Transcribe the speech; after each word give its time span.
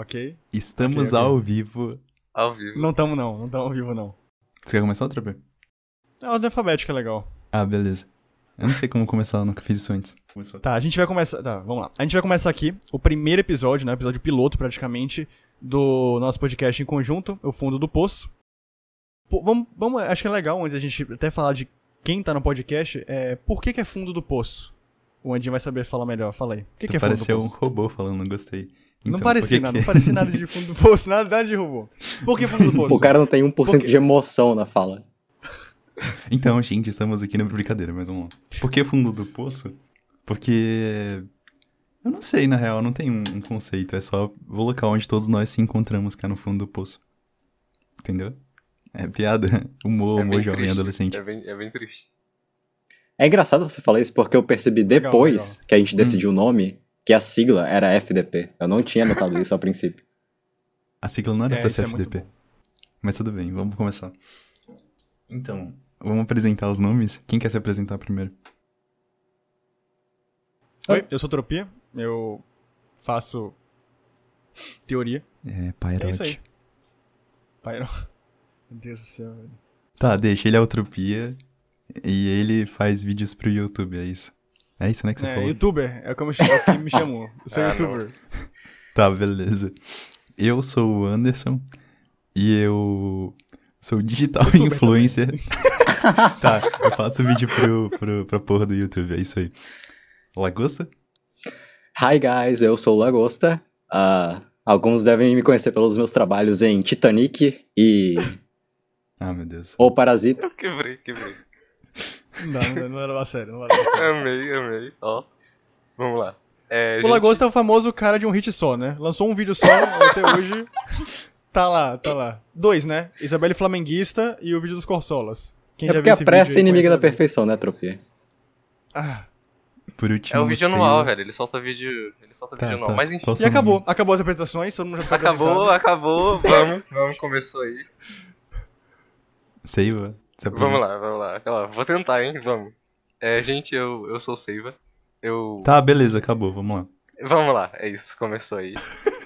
ok? 0.00 0.36
Estamos 0.52 0.96
Ok, 1.12 1.18
ok. 1.18 1.18
ao 1.18 1.38
vivo. 1.40 1.92
Ao 2.34 2.54
vivo. 2.54 2.78
Não 2.80 2.92
tamo 2.92 3.14
não, 3.16 3.38
não 3.38 3.48
tamo 3.48 3.64
ao 3.64 3.70
vivo 3.70 3.94
não. 3.94 4.14
Você 4.64 4.76
quer 4.76 4.80
começar 4.80 5.04
outra, 5.04 5.20
P? 5.22 5.36
A 6.22 6.32
ordem 6.32 6.46
alfabética 6.46 6.92
é 6.92 6.94
legal. 6.94 7.26
Ah, 7.52 7.64
beleza. 7.64 8.06
Eu 8.58 8.68
não 8.68 8.74
sei 8.74 8.88
como 8.88 9.06
começar, 9.06 9.38
eu 9.38 9.44
nunca 9.46 9.62
fiz 9.62 9.78
isso 9.78 9.92
antes. 9.92 10.14
Começou. 10.34 10.60
Tá, 10.60 10.74
a 10.74 10.80
gente 10.80 10.96
vai 10.98 11.06
começar. 11.06 11.42
Tá, 11.42 11.60
vamos 11.60 11.82
lá. 11.84 11.90
A 11.98 12.02
gente 12.02 12.12
vai 12.12 12.20
começar 12.20 12.50
aqui 12.50 12.74
o 12.92 12.98
primeiro 12.98 13.40
episódio, 13.40 13.86
né? 13.86 13.92
Episódio 13.94 14.20
piloto, 14.20 14.58
praticamente, 14.58 15.26
do 15.60 16.18
nosso 16.20 16.38
podcast 16.38 16.82
em 16.82 16.84
conjunto, 16.86 17.38
o 17.42 17.50
Fundo 17.52 17.78
do 17.78 17.88
Poço. 17.88 18.30
Pô, 19.30 19.42
vamos, 19.42 19.66
vamos, 19.76 20.02
acho 20.02 20.22
que 20.22 20.28
é 20.28 20.30
legal, 20.30 20.62
antes 20.62 20.76
a 20.76 20.80
gente 20.80 21.10
até 21.12 21.30
falar 21.30 21.54
de 21.54 21.66
quem 22.04 22.22
tá 22.22 22.34
no 22.34 22.42
podcast, 22.42 23.02
é, 23.06 23.36
por 23.36 23.62
que, 23.62 23.72
que 23.72 23.80
é 23.80 23.84
Fundo 23.84 24.12
do 24.12 24.20
Poço? 24.22 24.74
O 25.22 25.32
Andinho 25.34 25.52
vai 25.52 25.60
saber 25.60 25.84
falar 25.84 26.04
melhor, 26.04 26.32
fala 26.32 26.54
aí. 26.54 26.64
Por 26.64 26.78
que, 26.80 26.88
que 26.88 26.96
é 26.96 27.00
Fundo 27.00 27.10
do 27.10 27.16
pareceu 27.16 27.38
um 27.38 27.48
Poço? 27.48 27.58
robô 27.60 27.88
falando, 27.88 28.18
não 28.18 28.24
gostei. 29.04 29.10
não 29.12 29.18
Então, 29.18 29.20
parecia 29.20 29.58
que 29.58 29.62
nada, 29.62 29.72
que- 29.72 29.78
não 29.78 29.86
parecia 29.86 30.12
nada 30.12 30.30
de 30.30 30.46
Fundo 30.46 30.66
do 30.66 30.74
Poço, 30.74 31.08
nada, 31.08 31.22
nada 31.24 31.44
de 31.44 31.54
robô. 31.54 31.88
Por 32.24 32.38
que 32.38 32.46
Fundo 32.46 32.64
do 32.70 32.72
Poço? 32.76 32.94
O 32.94 33.00
cara 33.00 33.18
não 33.18 33.26
tem 33.26 33.42
1% 33.42 33.54
Porque- 33.54 33.86
de 33.86 33.96
emoção 33.96 34.54
na 34.54 34.66
fala. 34.66 35.04
Então, 36.30 36.60
gente, 36.62 36.88
estamos 36.88 37.22
aqui 37.22 37.36
na 37.36 37.44
brincadeira, 37.44 37.92
mas 37.92 38.08
vamos 38.08 38.24
lá. 38.24 38.28
Por 38.60 38.70
que 38.70 38.82
fundo 38.84 39.12
do 39.12 39.26
poço? 39.26 39.70
Porque. 40.24 41.22
Eu 42.02 42.10
não 42.10 42.22
sei, 42.22 42.46
na 42.48 42.56
real, 42.56 42.80
não 42.80 42.90
tem 42.92 43.10
um, 43.10 43.22
um 43.34 43.40
conceito. 43.42 43.94
É 43.94 44.00
só 44.00 44.32
o 44.48 44.62
local 44.62 44.92
onde 44.92 45.06
todos 45.06 45.28
nós 45.28 45.50
se 45.50 45.60
encontramos, 45.60 46.14
que 46.14 46.24
é 46.24 46.28
no 46.28 46.36
fundo 46.36 46.60
do 46.60 46.66
poço. 46.66 46.98
Entendeu? 48.00 48.32
É 48.94 49.06
piada. 49.06 49.66
Humor, 49.84 50.20
É 50.20 50.24
humor 50.24 50.40
jovem 50.40 50.60
triste. 50.62 50.72
adolescente. 50.78 51.16
É 51.18 51.22
bem, 51.22 51.42
é 51.46 51.54
bem 51.54 51.70
triste. 51.70 52.08
É 53.18 53.26
engraçado 53.26 53.68
você 53.68 53.82
falar 53.82 54.00
isso 54.00 54.14
porque 54.14 54.34
eu 54.34 54.42
percebi 54.42 54.82
Legal, 54.82 55.12
depois 55.12 55.50
legal. 55.50 55.66
que 55.68 55.74
a 55.74 55.78
gente 55.78 55.94
decidiu 55.94 56.30
o 56.30 56.32
nome 56.32 56.79
que 57.04 57.12
a 57.12 57.20
sigla 57.20 57.68
era 57.68 57.92
FDP. 57.92 58.50
Eu 58.58 58.68
não 58.68 58.82
tinha 58.82 59.04
notado 59.04 59.38
isso 59.38 59.52
ao 59.54 59.58
princípio. 59.60 60.04
A 61.00 61.08
sigla 61.08 61.34
não 61.34 61.44
era 61.46 61.56
É, 61.56 61.60
pra 61.60 61.68
ser 61.70 61.82
é 61.82 61.84
FDP. 61.86 62.18
bom. 62.20 62.26
Mas 63.02 63.16
tudo 63.16 63.32
bem, 63.32 63.50
vamos 63.52 63.74
começar. 63.74 64.12
Então, 65.28 65.74
vamos 65.98 66.22
apresentar 66.22 66.70
os 66.70 66.78
nomes? 66.78 67.22
Quem 67.26 67.38
quer 67.38 67.50
se 67.50 67.56
apresentar 67.56 67.96
primeiro? 67.98 68.32
Oi, 70.88 71.06
eu 71.10 71.18
sou 71.18 71.28
Tropia, 71.28 71.68
eu 71.94 72.42
faço 72.96 73.54
teoria. 74.86 75.24
É, 75.46 75.50
É 75.50 75.66
isso. 75.68 75.74
Pairote. 75.78 76.42
Pai, 77.62 77.80
não. 77.80 77.86
Meu 78.70 78.80
Deus 78.80 79.00
do 79.00 79.06
céu, 79.06 79.34
velho. 79.34 79.50
Tá, 79.98 80.16
deixa, 80.16 80.48
ele 80.48 80.56
é 80.56 80.60
Utopia 80.60 81.36
e 82.02 82.28
ele 82.28 82.64
faz 82.66 83.02
vídeos 83.02 83.34
pro 83.34 83.50
YouTube, 83.50 83.98
é 83.98 84.04
isso. 84.04 84.32
É 84.80 84.90
isso, 84.90 85.06
né, 85.06 85.12
que 85.12 85.20
você 85.20 85.26
É, 85.26 85.34
falou? 85.34 85.48
youtuber, 85.48 86.00
é 86.04 86.14
como 86.14 86.30
é 86.30 86.34
o 86.34 86.64
que 86.64 86.78
me 86.78 86.90
chamou. 86.90 87.24
Eu 87.44 87.50
sou 87.50 87.62
Ah, 87.62 87.68
youtuber. 87.68 88.08
Tá, 88.94 89.10
beleza. 89.10 89.72
Eu 90.38 90.62
sou 90.62 91.00
o 91.02 91.06
Anderson 91.06 91.60
e 92.34 92.58
eu 92.62 93.36
sou 93.80 94.00
digital 94.00 94.44
Youtuber 94.44 94.66
influencer. 94.66 95.34
tá, 96.40 96.62
eu 96.82 96.90
faço 96.92 97.22
vídeo 97.22 97.46
pro, 97.46 97.90
pro, 97.98 98.24
pra 98.26 98.40
porra 98.40 98.64
do 98.64 98.74
YouTube, 98.74 99.14
é 99.14 99.20
isso 99.20 99.38
aí. 99.38 99.50
Lagosta? 100.34 100.88
Hi 102.00 102.18
guys, 102.18 102.62
eu 102.62 102.74
sou 102.78 102.96
o 102.96 102.98
Lagosta. 102.98 103.60
Ah, 103.92 104.40
alguns 104.64 105.04
devem 105.04 105.36
me 105.36 105.42
conhecer 105.42 105.72
pelos 105.72 105.96
meus 105.98 106.10
trabalhos 106.10 106.62
em 106.62 106.80
Titanic 106.80 107.66
e 107.76 108.14
Ah, 109.18 109.34
meu 109.34 109.44
Deus. 109.44 109.74
O 109.76 109.90
Parasita. 109.90 110.46
Eu 110.46 110.50
quebrei, 110.50 110.96
quebrei. 110.96 111.34
Não, 112.46 112.88
não, 112.88 112.98
levar 112.98 113.20
a 113.22 113.24
sério, 113.24 113.52
não 113.52 113.60
vai 113.60 113.68
levar 113.68 113.90
a 113.90 113.96
sério. 113.96 114.16
Amei, 114.18 114.54
amei. 114.54 114.92
Ó. 115.00 115.22
Vamos 115.96 116.18
lá. 116.20 116.34
É, 116.68 116.98
O 116.98 117.02
gente, 117.02 117.10
Lagosta 117.10 117.44
é 117.44 117.48
o 117.48 117.52
famoso 117.52 117.92
cara 117.92 118.18
de 118.18 118.26
um 118.26 118.30
hit 118.30 118.50
só, 118.52 118.76
né? 118.76 118.96
Lançou 118.98 119.28
um 119.28 119.34
vídeo 119.34 119.54
só, 119.54 119.66
até 120.10 120.24
hoje. 120.38 120.66
Tá 121.52 121.68
lá, 121.68 121.98
tá 121.98 122.14
lá. 122.14 122.40
Dois, 122.54 122.84
né? 122.84 123.10
Isabelle 123.20 123.54
Flamenguista 123.54 124.38
e 124.40 124.54
o 124.54 124.60
vídeo 124.60 124.76
dos 124.76 124.84
Corsolas. 124.84 125.52
Quem 125.76 125.88
É 125.88 125.92
já 125.92 125.98
porque 125.98 126.14
viu 126.14 126.22
a 126.22 126.24
pressa 126.24 126.58
é 126.58 126.60
inimiga 126.60 126.88
da 126.88 126.96
perfeição, 126.98 127.44
né, 127.44 127.56
Tropia? 127.56 127.98
Ah, 128.94 129.24
Por 129.96 130.10
último, 130.12 130.38
É 130.38 130.42
o 130.42 130.46
vídeo 130.46 130.68
sei- 130.68 130.74
anual, 130.76 131.04
velho. 131.04 131.20
Ele 131.20 131.32
solta 131.32 131.58
vídeo. 131.60 131.90
Ele 132.22 132.32
solta 132.32 132.56
Tá, 132.56 132.66
vídeo 132.66 132.76
anual. 132.76 132.90
tá. 132.90 132.96
Mas 132.96 133.10
enfim. 133.10 133.24
Qual 133.24 133.36
E 133.40 133.44
acabou. 133.44 133.82
Acabou 133.86 134.14
as 134.14 134.20
apresentações, 134.20 134.74
todo 134.74 134.86
mundo 134.86 135.02
já 135.02 135.16
Acabou, 135.16 135.70
acabou. 135.70 136.38
Vamos, 136.38 136.82
vamos, 136.90 137.18
começou 137.18 137.62
aí. 137.62 137.84
Seiva? 139.64 140.14
Vamos 140.42 140.80
lá, 140.80 140.96
vamos 140.98 141.18
lá. 141.18 141.42
Ó, 141.46 141.66
Vou 141.68 141.84
tentar, 141.84 142.24
hein? 142.24 142.40
Vamos. 142.40 142.72
É, 143.20 143.42
gente, 143.42 143.74
eu, 143.74 144.08
eu 144.08 144.18
sou 144.18 144.34
o 144.34 144.36
Seiva. 144.36 144.74
Eu. 145.20 145.62
Tá, 145.64 145.80
beleza, 145.80 146.18
acabou, 146.18 146.52
vamos 146.52 146.78
lá. 146.78 146.86
Vamos 147.22 147.54
lá, 147.54 147.70
é 147.74 147.88
isso, 147.88 148.16
começou 148.16 148.58
aí. 148.58 148.74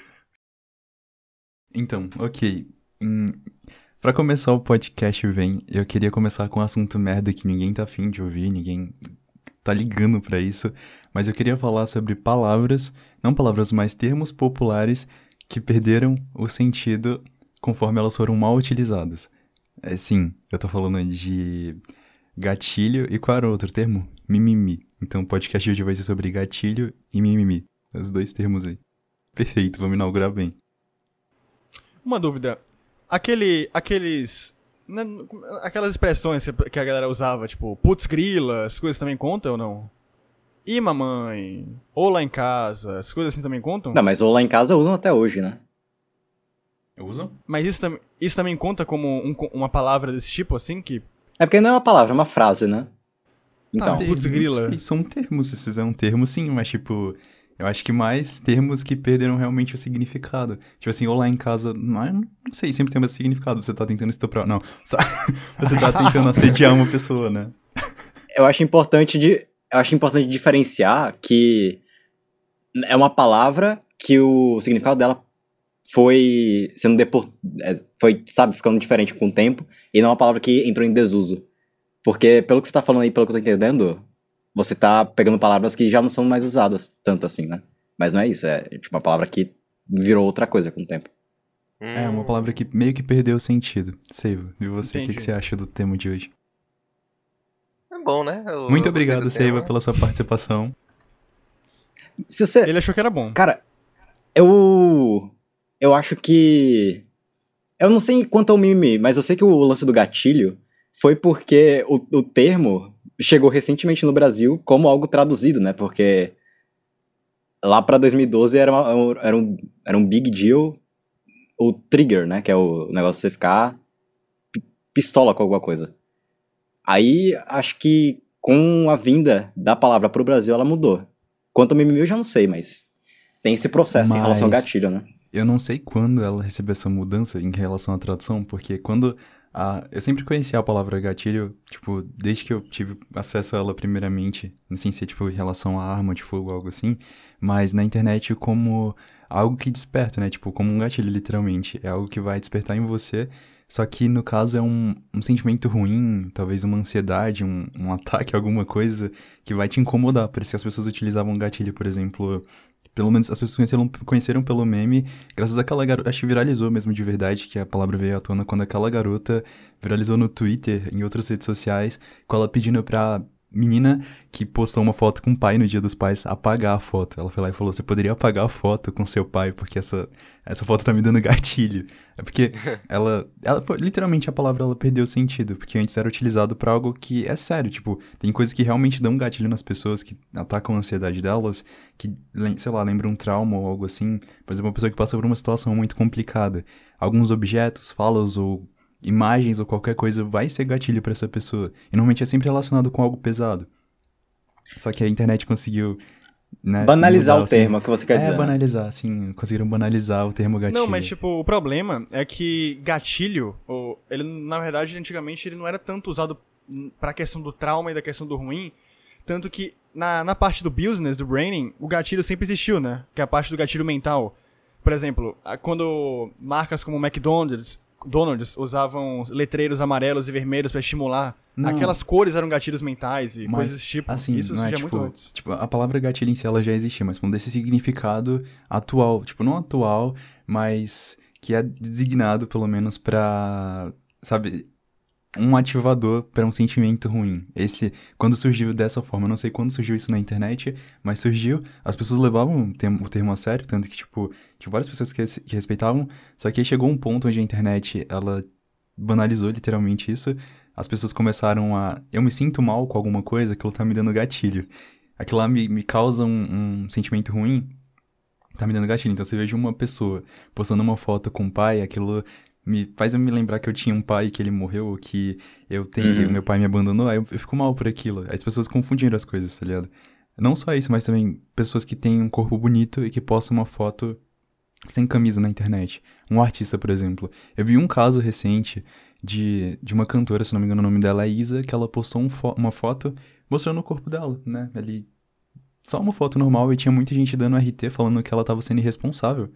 Então, 1.76 2.08
ok. 2.20 2.68
Hum, 3.02 3.32
pra 4.00 4.12
começar 4.12 4.52
o 4.52 4.60
podcast 4.60 5.26
vem, 5.26 5.60
eu 5.66 5.84
queria 5.84 6.08
começar 6.08 6.48
com 6.48 6.60
um 6.60 6.62
assunto 6.62 7.00
merda 7.00 7.32
que 7.32 7.48
ninguém 7.48 7.74
tá 7.74 7.82
afim 7.82 8.10
de 8.10 8.22
ouvir, 8.22 8.52
ninguém 8.52 8.94
tá 9.60 9.74
ligando 9.74 10.20
pra 10.20 10.38
isso, 10.38 10.72
mas 11.12 11.26
eu 11.26 11.34
queria 11.34 11.56
falar 11.56 11.86
sobre 11.86 12.14
palavras, 12.14 12.92
não 13.20 13.34
palavras, 13.34 13.72
mas 13.72 13.92
termos 13.92 14.30
populares 14.30 15.08
que 15.48 15.60
perderam 15.60 16.14
o 16.32 16.48
sentido 16.48 17.24
conforme 17.60 17.98
elas 17.98 18.14
foram 18.14 18.36
mal 18.36 18.54
utilizadas. 18.54 19.28
É, 19.82 19.96
sim, 19.96 20.32
eu 20.50 20.58
tô 20.58 20.68
falando 20.68 21.04
de 21.04 21.76
gatilho 22.36 23.06
e 23.12 23.18
qual 23.18 23.36
era 23.36 23.48
o 23.48 23.50
outro 23.50 23.70
termo? 23.72 24.08
Mimimi. 24.28 24.86
Então 25.02 25.20
o 25.22 25.26
podcast 25.26 25.64
de 25.66 25.72
hoje 25.72 25.82
vai 25.82 25.94
ser 25.94 26.04
sobre 26.04 26.30
gatilho 26.30 26.92
e 27.12 27.20
mimimi. 27.20 27.64
Os 27.92 28.10
dois 28.10 28.32
termos 28.32 28.64
aí. 28.64 28.78
Perfeito, 29.34 29.78
vamos 29.78 29.94
inaugurar 29.96 30.30
bem. 30.30 30.54
Uma 32.04 32.18
dúvida. 32.18 32.58
Aquele. 33.08 33.68
Aqueles. 33.74 34.54
né, 34.88 35.02
Aquelas 35.62 35.90
expressões 35.90 36.44
que 36.70 36.78
a 36.78 36.84
galera 36.84 37.08
usava, 37.08 37.46
tipo, 37.46 37.76
putz 37.76 38.06
grila, 38.06 38.66
as 38.66 38.78
coisas 38.78 38.98
também 38.98 39.16
contam 39.16 39.52
ou 39.52 39.58
não? 39.58 39.90
Ih, 40.66 40.80
mamãe. 40.80 41.68
Ou 41.94 42.08
lá 42.08 42.22
em 42.22 42.28
casa, 42.28 42.98
as 42.98 43.12
coisas 43.12 43.34
assim 43.34 43.42
também 43.42 43.60
contam? 43.60 43.92
Não, 43.92 44.02
mas 44.02 44.20
o 44.20 44.30
lá 44.30 44.40
em 44.40 44.48
casa 44.48 44.76
usam 44.76 44.94
até 44.94 45.12
hoje, 45.12 45.40
né? 45.42 45.58
Usam? 46.98 47.30
Mas 47.46 47.66
isso, 47.66 47.80
tam- 47.80 47.98
isso 48.24 48.36
também 48.36 48.56
conta 48.56 48.84
como 48.84 49.08
um- 49.24 49.34
uma 49.52 49.68
palavra 49.68 50.12
desse 50.12 50.30
tipo, 50.30 50.56
assim, 50.56 50.80
que. 50.82 51.02
É 51.38 51.46
porque 51.46 51.60
não 51.60 51.70
é 51.70 51.72
uma 51.74 51.80
palavra, 51.80 52.12
é 52.12 52.14
uma 52.14 52.24
frase, 52.24 52.66
né? 52.66 52.86
Então, 53.72 53.96
Tá. 53.98 54.04
putz, 54.04 54.22
Termos, 54.22 54.26
grila. 54.26 54.70
sim, 54.72 54.78
São 54.78 55.02
termos, 55.02 55.48
se 55.48 55.64
fizer 55.64 55.82
um 55.82 55.92
termo, 55.92 56.24
sim, 56.26 56.48
mas 56.48 56.68
tipo, 56.68 57.14
eu 57.58 57.66
acho 57.66 57.82
que 57.84 57.90
mais 57.92 58.38
termos 58.38 58.84
que 58.84 58.94
perderam 58.94 59.36
realmente 59.36 59.74
o 59.74 59.78
significado. 59.78 60.58
Tipo 60.78 60.90
assim, 60.90 61.06
ou 61.08 61.16
lá 61.16 61.28
em 61.28 61.36
casa, 61.36 61.74
não, 61.74 62.04
é- 62.04 62.12
não 62.12 62.26
sei, 62.52 62.72
sempre 62.72 62.92
tem 62.92 63.02
um 63.02 63.08
significado. 63.08 63.60
Você 63.62 63.74
tá 63.74 63.84
tentando 63.84 64.10
estuprar. 64.10 64.46
Não, 64.46 64.60
você 64.84 64.96
tá- 64.96 65.26
você 65.58 65.76
tá 65.76 65.92
tentando 65.92 66.28
assediar 66.28 66.72
uma 66.74 66.86
pessoa, 66.86 67.28
né? 67.30 67.50
eu 68.36 68.44
acho 68.46 68.62
importante 68.64 69.16
de 69.18 69.46
eu 69.72 69.78
acho 69.78 69.94
importante 69.94 70.28
diferenciar 70.28 71.16
que 71.20 71.80
é 72.86 72.94
uma 72.96 73.10
palavra 73.10 73.80
que 73.98 74.18
o 74.20 74.60
significado 74.60 74.96
dela 74.96 75.20
foi 75.92 76.72
sendo 76.76 76.96
depor, 76.96 77.28
é, 77.60 77.80
foi 78.00 78.22
sabe 78.26 78.54
ficando 78.56 78.78
diferente 78.78 79.14
com 79.14 79.28
o 79.28 79.32
tempo 79.32 79.66
e 79.92 80.00
não 80.00 80.08
é 80.08 80.10
uma 80.10 80.16
palavra 80.16 80.40
que 80.40 80.68
entrou 80.68 80.86
em 80.86 80.92
desuso 80.92 81.44
porque 82.02 82.42
pelo 82.42 82.60
que 82.62 82.68
você 82.68 82.72
tá 82.72 82.82
falando 82.82 83.02
aí 83.02 83.10
pelo 83.10 83.26
que 83.26 83.32
eu 83.32 83.34
tô 83.34 83.40
entendendo 83.40 84.02
você 84.54 84.74
tá 84.74 85.04
pegando 85.04 85.38
palavras 85.38 85.74
que 85.74 85.88
já 85.90 86.00
não 86.00 86.08
são 86.08 86.24
mais 86.24 86.44
usadas 86.44 86.88
tanto 87.02 87.26
assim 87.26 87.46
né 87.46 87.62
mas 87.98 88.12
não 88.12 88.20
é 88.20 88.26
isso 88.28 88.46
é 88.46 88.62
tipo 88.62 88.88
uma 88.94 89.00
palavra 89.00 89.26
que 89.26 89.52
virou 89.88 90.24
outra 90.24 90.46
coisa 90.46 90.70
com 90.70 90.82
o 90.82 90.86
tempo 90.86 91.10
É 91.80 92.08
uma 92.08 92.24
palavra 92.24 92.52
que 92.52 92.66
meio 92.72 92.94
que 92.94 93.02
perdeu 93.02 93.36
o 93.36 93.40
sentido. 93.40 93.98
Seiva, 94.10 94.54
e 94.58 94.66
você, 94.66 94.98
o 94.98 95.06
que, 95.06 95.12
que 95.14 95.22
você 95.22 95.32
acha 95.32 95.54
do 95.54 95.66
tema 95.66 95.98
de 95.98 96.08
hoje? 96.08 96.30
É 97.92 97.98
bom, 97.98 98.24
né? 98.24 98.42
Eu- 98.46 98.70
Muito 98.70 98.86
eu 98.86 98.90
obrigado, 98.90 99.22
do 99.22 99.30
Seiva, 99.30 99.60
pela 99.62 99.80
sua 99.82 99.92
participação. 99.92 100.74
se 102.28 102.46
você 102.46 102.60
Ele 102.68 102.78
achou 102.78 102.94
que 102.94 103.00
era 103.00 103.10
bom. 103.10 103.32
Cara, 103.34 103.62
eu. 104.34 105.30
Eu 105.84 105.94
acho 105.94 106.16
que. 106.16 107.04
Eu 107.78 107.90
não 107.90 108.00
sei 108.00 108.24
quanto 108.24 108.50
ao 108.50 108.56
mimimi, 108.58 108.98
mas 108.98 109.16
eu 109.16 109.22
sei 109.22 109.36
que 109.36 109.44
o 109.44 109.58
lance 109.58 109.84
do 109.84 109.92
gatilho 109.92 110.56
foi 110.92 111.14
porque 111.14 111.84
o, 111.88 111.96
o 112.18 112.22
termo 112.22 112.94
chegou 113.20 113.50
recentemente 113.50 114.06
no 114.06 114.12
Brasil 114.12 114.60
como 114.64 114.88
algo 114.88 115.06
traduzido, 115.06 115.60
né? 115.60 115.72
Porque 115.72 116.32
lá 117.62 117.82
pra 117.82 117.98
2012 117.98 118.56
era, 118.56 118.72
uma- 118.72 119.20
era, 119.20 119.36
um, 119.36 119.56
era 119.84 119.98
um 119.98 120.06
big 120.06 120.30
deal 120.30 120.78
o 121.58 121.72
trigger, 121.72 122.26
né? 122.26 122.40
Que 122.40 122.50
é 122.50 122.56
o 122.56 122.86
negócio 122.90 123.18
de 123.18 123.22
você 123.22 123.30
ficar 123.30 123.78
pi- 124.52 124.64
pistola 124.94 125.34
com 125.34 125.42
alguma 125.42 125.60
coisa. 125.60 125.94
Aí 126.86 127.34
acho 127.46 127.78
que 127.78 128.22
com 128.40 128.88
a 128.88 128.96
vinda 128.96 129.52
da 129.56 129.74
palavra 129.76 130.08
pro 130.08 130.24
Brasil 130.24 130.54
ela 130.54 130.64
mudou. 130.64 131.06
Quanto 131.52 131.72
ao 131.72 131.78
mimimi 131.78 132.00
eu 132.00 132.06
já 132.06 132.16
não 132.16 132.24
sei, 132.24 132.46
mas 132.46 132.86
tem 133.42 133.52
esse 133.54 133.68
processo 133.68 134.16
em 134.16 134.20
relação 134.20 134.44
ao 134.44 134.50
Mas- 134.50 134.60
gatilho, 134.64 134.88
né? 134.90 135.04
Eu 135.34 135.44
não 135.44 135.58
sei 135.58 135.80
quando 135.80 136.22
ela 136.22 136.42
recebeu 136.42 136.72
essa 136.72 136.88
mudança 136.88 137.40
em 137.40 137.50
relação 137.50 137.92
à 137.92 137.98
tradução, 137.98 138.44
porque 138.44 138.78
quando 138.78 139.16
a, 139.52 139.84
eu 139.90 140.00
sempre 140.00 140.24
conhecia 140.24 140.60
a 140.60 140.62
palavra 140.62 141.00
gatilho, 141.00 141.56
tipo, 141.66 142.02
desde 142.02 142.44
que 142.44 142.52
eu 142.52 142.60
tive 142.60 142.96
acesso 143.12 143.56
a 143.56 143.58
ela 143.58 143.74
primeiramente, 143.74 144.54
sem 144.76 144.92
ser, 144.92 145.06
tipo, 145.06 145.28
em 145.28 145.34
relação 145.34 145.80
à 145.80 145.84
arma 145.84 146.14
de 146.14 146.22
fogo 146.22 146.50
ou 146.50 146.54
algo 146.54 146.68
assim, 146.68 146.96
mas 147.40 147.72
na 147.72 147.82
internet 147.82 148.32
como 148.36 148.94
algo 149.28 149.56
que 149.56 149.72
desperta, 149.72 150.20
né? 150.20 150.30
Tipo, 150.30 150.52
como 150.52 150.72
um 150.72 150.78
gatilho, 150.78 151.10
literalmente. 151.10 151.80
É 151.82 151.88
algo 151.88 152.06
que 152.08 152.20
vai 152.20 152.38
despertar 152.38 152.76
em 152.76 152.86
você. 152.86 153.28
Só 153.68 153.84
que 153.86 154.08
no 154.08 154.22
caso 154.22 154.56
é 154.56 154.62
um, 154.62 154.94
um 155.12 155.20
sentimento 155.20 155.68
ruim, 155.68 156.30
talvez 156.32 156.62
uma 156.62 156.76
ansiedade, 156.76 157.42
um, 157.42 157.66
um 157.80 157.90
ataque, 157.94 158.36
alguma 158.36 158.64
coisa 158.64 159.10
que 159.44 159.52
vai 159.52 159.68
te 159.68 159.80
incomodar. 159.80 160.28
Por 160.28 160.42
isso 160.42 160.50
que 160.52 160.56
as 160.56 160.62
pessoas 160.64 160.86
utilizavam 160.86 161.34
gatilho, 161.34 161.72
por 161.72 161.86
exemplo. 161.86 162.42
Pelo 162.94 163.10
menos 163.10 163.30
as 163.30 163.38
pessoas 163.38 163.56
conheceram, 163.56 163.88
conheceram 164.04 164.42
pelo 164.42 164.64
meme, 164.64 165.06
graças 165.36 165.58
àquela 165.58 165.84
garota. 165.84 166.10
Acho 166.10 166.20
que 166.20 166.26
viralizou 166.26 166.70
mesmo 166.70 166.92
de 166.92 167.02
verdade, 167.02 167.48
que 167.48 167.58
a 167.58 167.66
palavra 167.66 167.98
veio 167.98 168.16
à 168.16 168.20
tona 168.20 168.44
quando 168.44 168.62
aquela 168.62 168.88
garota 168.88 169.42
viralizou 169.82 170.16
no 170.16 170.28
Twitter, 170.28 170.88
em 170.92 171.02
outras 171.02 171.28
redes 171.28 171.44
sociais, 171.44 171.98
com 172.26 172.36
ela 172.36 172.48
pedindo 172.48 172.82
pra 172.82 173.20
menina 173.54 174.04
que 174.32 174.44
postou 174.44 174.82
uma 174.82 174.92
foto 174.92 175.22
com 175.22 175.32
o 175.32 175.36
pai 175.36 175.58
no 175.58 175.66
dia 175.66 175.80
dos 175.80 175.94
pais 175.94 176.26
apagar 176.26 176.76
a 176.76 176.80
foto. 176.80 177.20
Ela 177.20 177.30
foi 177.30 177.42
lá 177.42 177.50
e 177.50 177.52
falou: 177.52 177.72
Você 177.72 177.82
poderia 177.82 178.12
apagar 178.12 178.44
a 178.44 178.48
foto 178.48 178.92
com 178.92 179.06
seu 179.06 179.24
pai, 179.24 179.52
porque 179.52 179.78
essa, 179.78 180.08
essa 180.44 180.64
foto 180.64 180.84
tá 180.84 180.92
me 180.92 181.00
dando 181.00 181.20
gatilho. 181.20 181.86
É 182.16 182.22
porque 182.22 182.52
ela. 182.88 183.28
ela 183.42 183.64
literalmente 183.80 184.28
a 184.28 184.32
palavra 184.32 184.64
ela 184.64 184.74
perdeu 184.74 185.06
sentido, 185.06 185.56
porque 185.56 185.78
antes 185.78 185.96
era 185.96 186.08
utilizado 186.08 186.56
para 186.56 186.72
algo 186.72 186.92
que 186.92 187.26
é 187.26 187.36
sério. 187.36 187.70
Tipo, 187.70 188.00
tem 188.18 188.32
coisas 188.32 188.52
que 188.52 188.62
realmente 188.62 189.00
dão 189.00 189.16
gatilho 189.16 189.48
nas 189.48 189.62
pessoas, 189.62 190.02
que 190.02 190.16
atacam 190.34 190.74
a 190.74 190.78
ansiedade 190.78 191.22
delas, 191.22 191.64
que, 191.96 192.12
sei 192.56 192.72
lá, 192.72 192.82
lembram 192.82 193.10
um 193.10 193.16
trauma 193.16 193.56
ou 193.56 193.66
algo 193.66 193.86
assim. 193.86 194.18
Por 194.44 194.52
exemplo, 194.52 194.68
uma 194.68 194.74
pessoa 194.74 194.90
que 194.90 194.96
passa 194.96 195.16
por 195.16 195.24
uma 195.24 195.34
situação 195.34 195.74
muito 195.74 195.94
complicada. 195.94 196.64
Alguns 196.98 197.30
objetos, 197.30 197.92
falas 197.92 198.36
ou 198.36 198.62
imagens 199.04 199.58
ou 199.58 199.66
qualquer 199.66 199.94
coisa 199.94 200.24
vai 200.24 200.48
ser 200.48 200.64
gatilho 200.64 201.02
para 201.02 201.12
essa 201.12 201.28
pessoa. 201.28 201.72
E 201.92 201.96
normalmente 201.96 202.22
é 202.22 202.26
sempre 202.26 202.48
relacionado 202.48 202.90
com 202.90 203.02
algo 203.02 203.16
pesado. 203.16 203.66
Só 204.76 204.90
que 204.92 205.04
a 205.04 205.08
internet 205.08 205.46
conseguiu. 205.46 205.98
Né, 206.62 206.84
banalizar 206.84 207.34
mudar, 207.34 207.42
o 207.42 207.44
assim, 207.44 207.56
termo, 207.56 207.76
é 207.76 207.78
o 207.78 207.82
que 207.82 207.90
você 207.90 208.06
quer 208.06 208.14
é, 208.14 208.18
dizer. 208.18 208.30
né? 208.30 208.36
banalizar, 208.36 208.86
assim, 208.86 209.32
conseguiram 209.32 209.66
banalizar 209.66 210.24
o 210.24 210.32
termo 210.32 210.58
gatilho. 210.58 210.80
Não, 210.80 210.86
mas 210.86 211.04
tipo, 211.04 211.40
o 211.40 211.44
problema 211.44 212.06
é 212.12 212.24
que 212.24 212.80
gatilho, 212.84 213.56
ou, 213.66 214.00
ele 214.08 214.22
na 214.22 214.60
verdade 214.60 214.96
antigamente 214.96 215.48
ele 215.48 215.56
não 215.56 215.66
era 215.66 215.80
tanto 215.80 216.10
usado 216.10 216.38
pra 217.00 217.12
questão 217.12 217.42
do 217.42 217.52
trauma 217.52 217.90
e 217.90 217.94
da 217.94 218.00
questão 218.00 218.24
do 218.24 218.36
ruim, 218.36 218.70
tanto 219.26 219.50
que 219.50 219.74
na, 219.92 220.22
na 220.22 220.34
parte 220.34 220.62
do 220.62 220.70
business, 220.70 221.16
do 221.16 221.26
braining, 221.26 221.72
o 221.78 221.88
gatilho 221.88 222.22
sempre 222.22 222.44
existiu, 222.46 222.78
né? 222.78 223.04
Que 223.14 223.20
é 223.20 223.24
a 223.24 223.26
parte 223.26 223.50
do 223.50 223.56
gatilho 223.56 223.84
mental. 223.84 224.36
Por 224.82 224.92
exemplo, 224.92 225.36
quando 225.60 226.30
marcas 226.38 226.84
como 226.84 227.04
McDonald's 227.04 227.80
Donalds 228.06 228.56
usavam 228.56 229.24
letreiros 229.28 229.80
amarelos 229.80 230.28
e 230.28 230.32
vermelhos 230.32 230.72
para 230.72 230.80
estimular. 230.80 231.36
Não. 231.56 231.70
Aquelas 231.70 232.02
cores 232.02 232.34
eram 232.34 232.48
gatilhos 232.48 232.82
mentais 232.82 233.36
e 233.36 233.46
mas, 233.46 233.54
coisas 233.54 233.74
desse 233.74 233.86
tipo. 233.86 234.10
Assim, 234.10 234.36
Isso 234.36 234.54
não 234.54 234.64
é, 234.64 234.72
tipo, 234.72 234.82
muito 234.82 234.98
antes. 234.98 235.30
Tipo, 235.32 235.52
a 235.52 235.68
palavra 235.68 236.00
gatilho 236.00 236.30
em 236.30 236.34
si 236.34 236.46
ela 236.46 236.62
já 236.62 236.72
existia, 236.72 237.06
mas 237.06 237.18
com 237.18 237.30
desse 237.30 237.50
significado 237.50 238.44
atual. 238.68 239.24
Tipo, 239.24 239.44
não 239.44 239.56
atual, 239.56 240.14
mas 240.46 241.16
que 241.40 241.54
é 241.54 241.62
designado 241.62 242.46
pelo 242.46 242.66
menos 242.66 242.98
pra. 242.98 243.92
Sabe? 244.22 244.64
Um 245.38 245.56
ativador 245.56 246.22
para 246.24 246.46
um 246.46 246.52
sentimento 246.52 247.08
ruim. 247.08 247.46
Esse, 247.54 247.92
quando 248.16 248.36
surgiu 248.36 248.72
dessa 248.72 249.02
forma, 249.02 249.26
eu 249.26 249.28
não 249.28 249.36
sei 249.36 249.50
quando 249.50 249.70
surgiu 249.72 249.96
isso 249.96 250.10
na 250.10 250.18
internet, 250.18 250.74
mas 251.02 251.18
surgiu, 251.18 251.62
as 251.84 251.96
pessoas 251.96 252.18
levavam 252.20 252.68
o 252.68 252.74
termo, 252.74 253.04
o 253.04 253.08
termo 253.08 253.32
a 253.32 253.36
sério, 253.36 253.66
tanto 253.66 253.88
que, 253.88 253.96
tipo, 253.96 254.30
tinha 254.58 254.70
várias 254.70 254.88
pessoas 254.88 255.12
que, 255.12 255.24
que 255.40 255.54
respeitavam, 255.54 256.08
só 256.36 256.50
que 256.50 256.60
aí 256.60 256.64
chegou 256.64 256.88
um 256.88 256.96
ponto 256.96 257.28
onde 257.28 257.40
a 257.40 257.42
internet, 257.42 258.06
ela 258.08 258.42
banalizou 258.96 259.50
literalmente 259.50 260.10
isso, 260.10 260.36
as 260.76 260.88
pessoas 260.88 261.12
começaram 261.12 261.76
a, 261.76 262.00
eu 262.12 262.20
me 262.20 262.30
sinto 262.30 262.60
mal 262.60 262.86
com 262.86 262.98
alguma 262.98 263.22
coisa, 263.22 263.52
aquilo 263.52 263.72
tá 263.72 263.84
me 263.84 263.94
dando 263.94 264.12
gatilho. 264.12 264.66
Aquilo 265.16 265.38
lá 265.38 265.46
me, 265.46 265.68
me 265.68 265.82
causa 265.84 266.24
um, 266.24 266.84
um 266.84 266.90
sentimento 266.90 267.32
ruim, 267.32 267.68
tá 268.56 268.66
me 268.66 268.72
dando 268.72 268.86
gatilho. 268.86 269.12
Então, 269.12 269.24
você 269.24 269.36
veja 269.36 269.54
uma 269.54 269.72
pessoa 269.72 270.22
postando 270.52 270.82
uma 270.82 270.96
foto 270.96 271.30
com 271.30 271.46
o 271.46 271.50
pai, 271.50 271.80
aquilo 271.80 272.24
me 272.64 272.90
faz 272.96 273.14
eu 273.14 273.20
me 273.20 273.30
lembrar 273.30 273.58
que 273.58 273.68
eu 273.68 273.72
tinha 273.72 273.94
um 273.94 274.02
pai 274.02 274.30
que 274.30 274.42
ele 274.42 274.50
morreu, 274.50 274.98
que 275.00 275.38
eu 275.68 275.84
tenho, 275.84 276.26
uhum. 276.26 276.32
meu 276.32 276.42
pai 276.42 276.58
me 276.58 276.64
abandonou, 276.64 277.08
aí 277.08 277.16
eu, 277.16 277.26
eu, 277.30 277.38
fico 277.38 277.54
mal 277.54 277.74
por 277.74 277.86
aquilo. 277.86 278.24
As 278.32 278.42
pessoas 278.42 278.66
confundiram 278.68 279.16
as 279.16 279.24
coisas, 279.24 279.58
tá 279.58 279.66
ligado? 279.66 279.88
Não 280.36 280.56
só 280.56 280.74
isso, 280.74 280.90
mas 280.90 281.04
também 281.04 281.40
pessoas 281.54 281.84
que 281.84 281.94
têm 281.94 282.20
um 282.20 282.28
corpo 282.28 282.56
bonito 282.58 283.04
e 283.04 283.10
que 283.10 283.20
postam 283.20 283.56
uma 283.56 283.66
foto 283.66 284.18
sem 284.86 285.06
camisa 285.06 285.40
na 285.40 285.48
internet. 285.48 286.02
Um 286.30 286.42
artista, 286.42 286.76
por 286.76 286.90
exemplo. 286.90 287.30
Eu 287.56 287.64
vi 287.64 287.76
um 287.76 287.86
caso 287.86 288.20
recente 288.20 288.84
de, 289.22 289.78
de 289.82 289.94
uma 289.94 290.04
cantora, 290.04 290.44
se 290.44 290.52
não 290.52 290.60
me 290.60 290.66
engano 290.66 290.80
o 290.80 290.82
nome 290.82 291.00
dela 291.00 291.24
é 291.24 291.28
Isa, 291.28 291.62
que 291.62 291.74
ela 291.74 291.88
postou 291.88 292.20
um 292.20 292.28
fo 292.28 292.54
uma 292.56 292.72
foto 292.72 293.14
mostrando 293.48 293.78
o 293.78 293.82
corpo 293.82 294.10
dela, 294.10 294.40
né? 294.44 294.70
Ali, 294.74 295.06
só 295.82 296.00
uma 296.00 296.12
foto 296.12 296.38
normal 296.38 296.72
e 296.72 296.76
tinha 296.76 296.90
muita 296.92 297.14
gente 297.14 297.36
dando 297.36 297.56
RT 297.56 297.90
falando 297.90 298.22
que 298.22 298.32
ela 298.32 298.44
tava 298.44 298.60
sendo 298.60 298.78
irresponsável. 298.78 299.50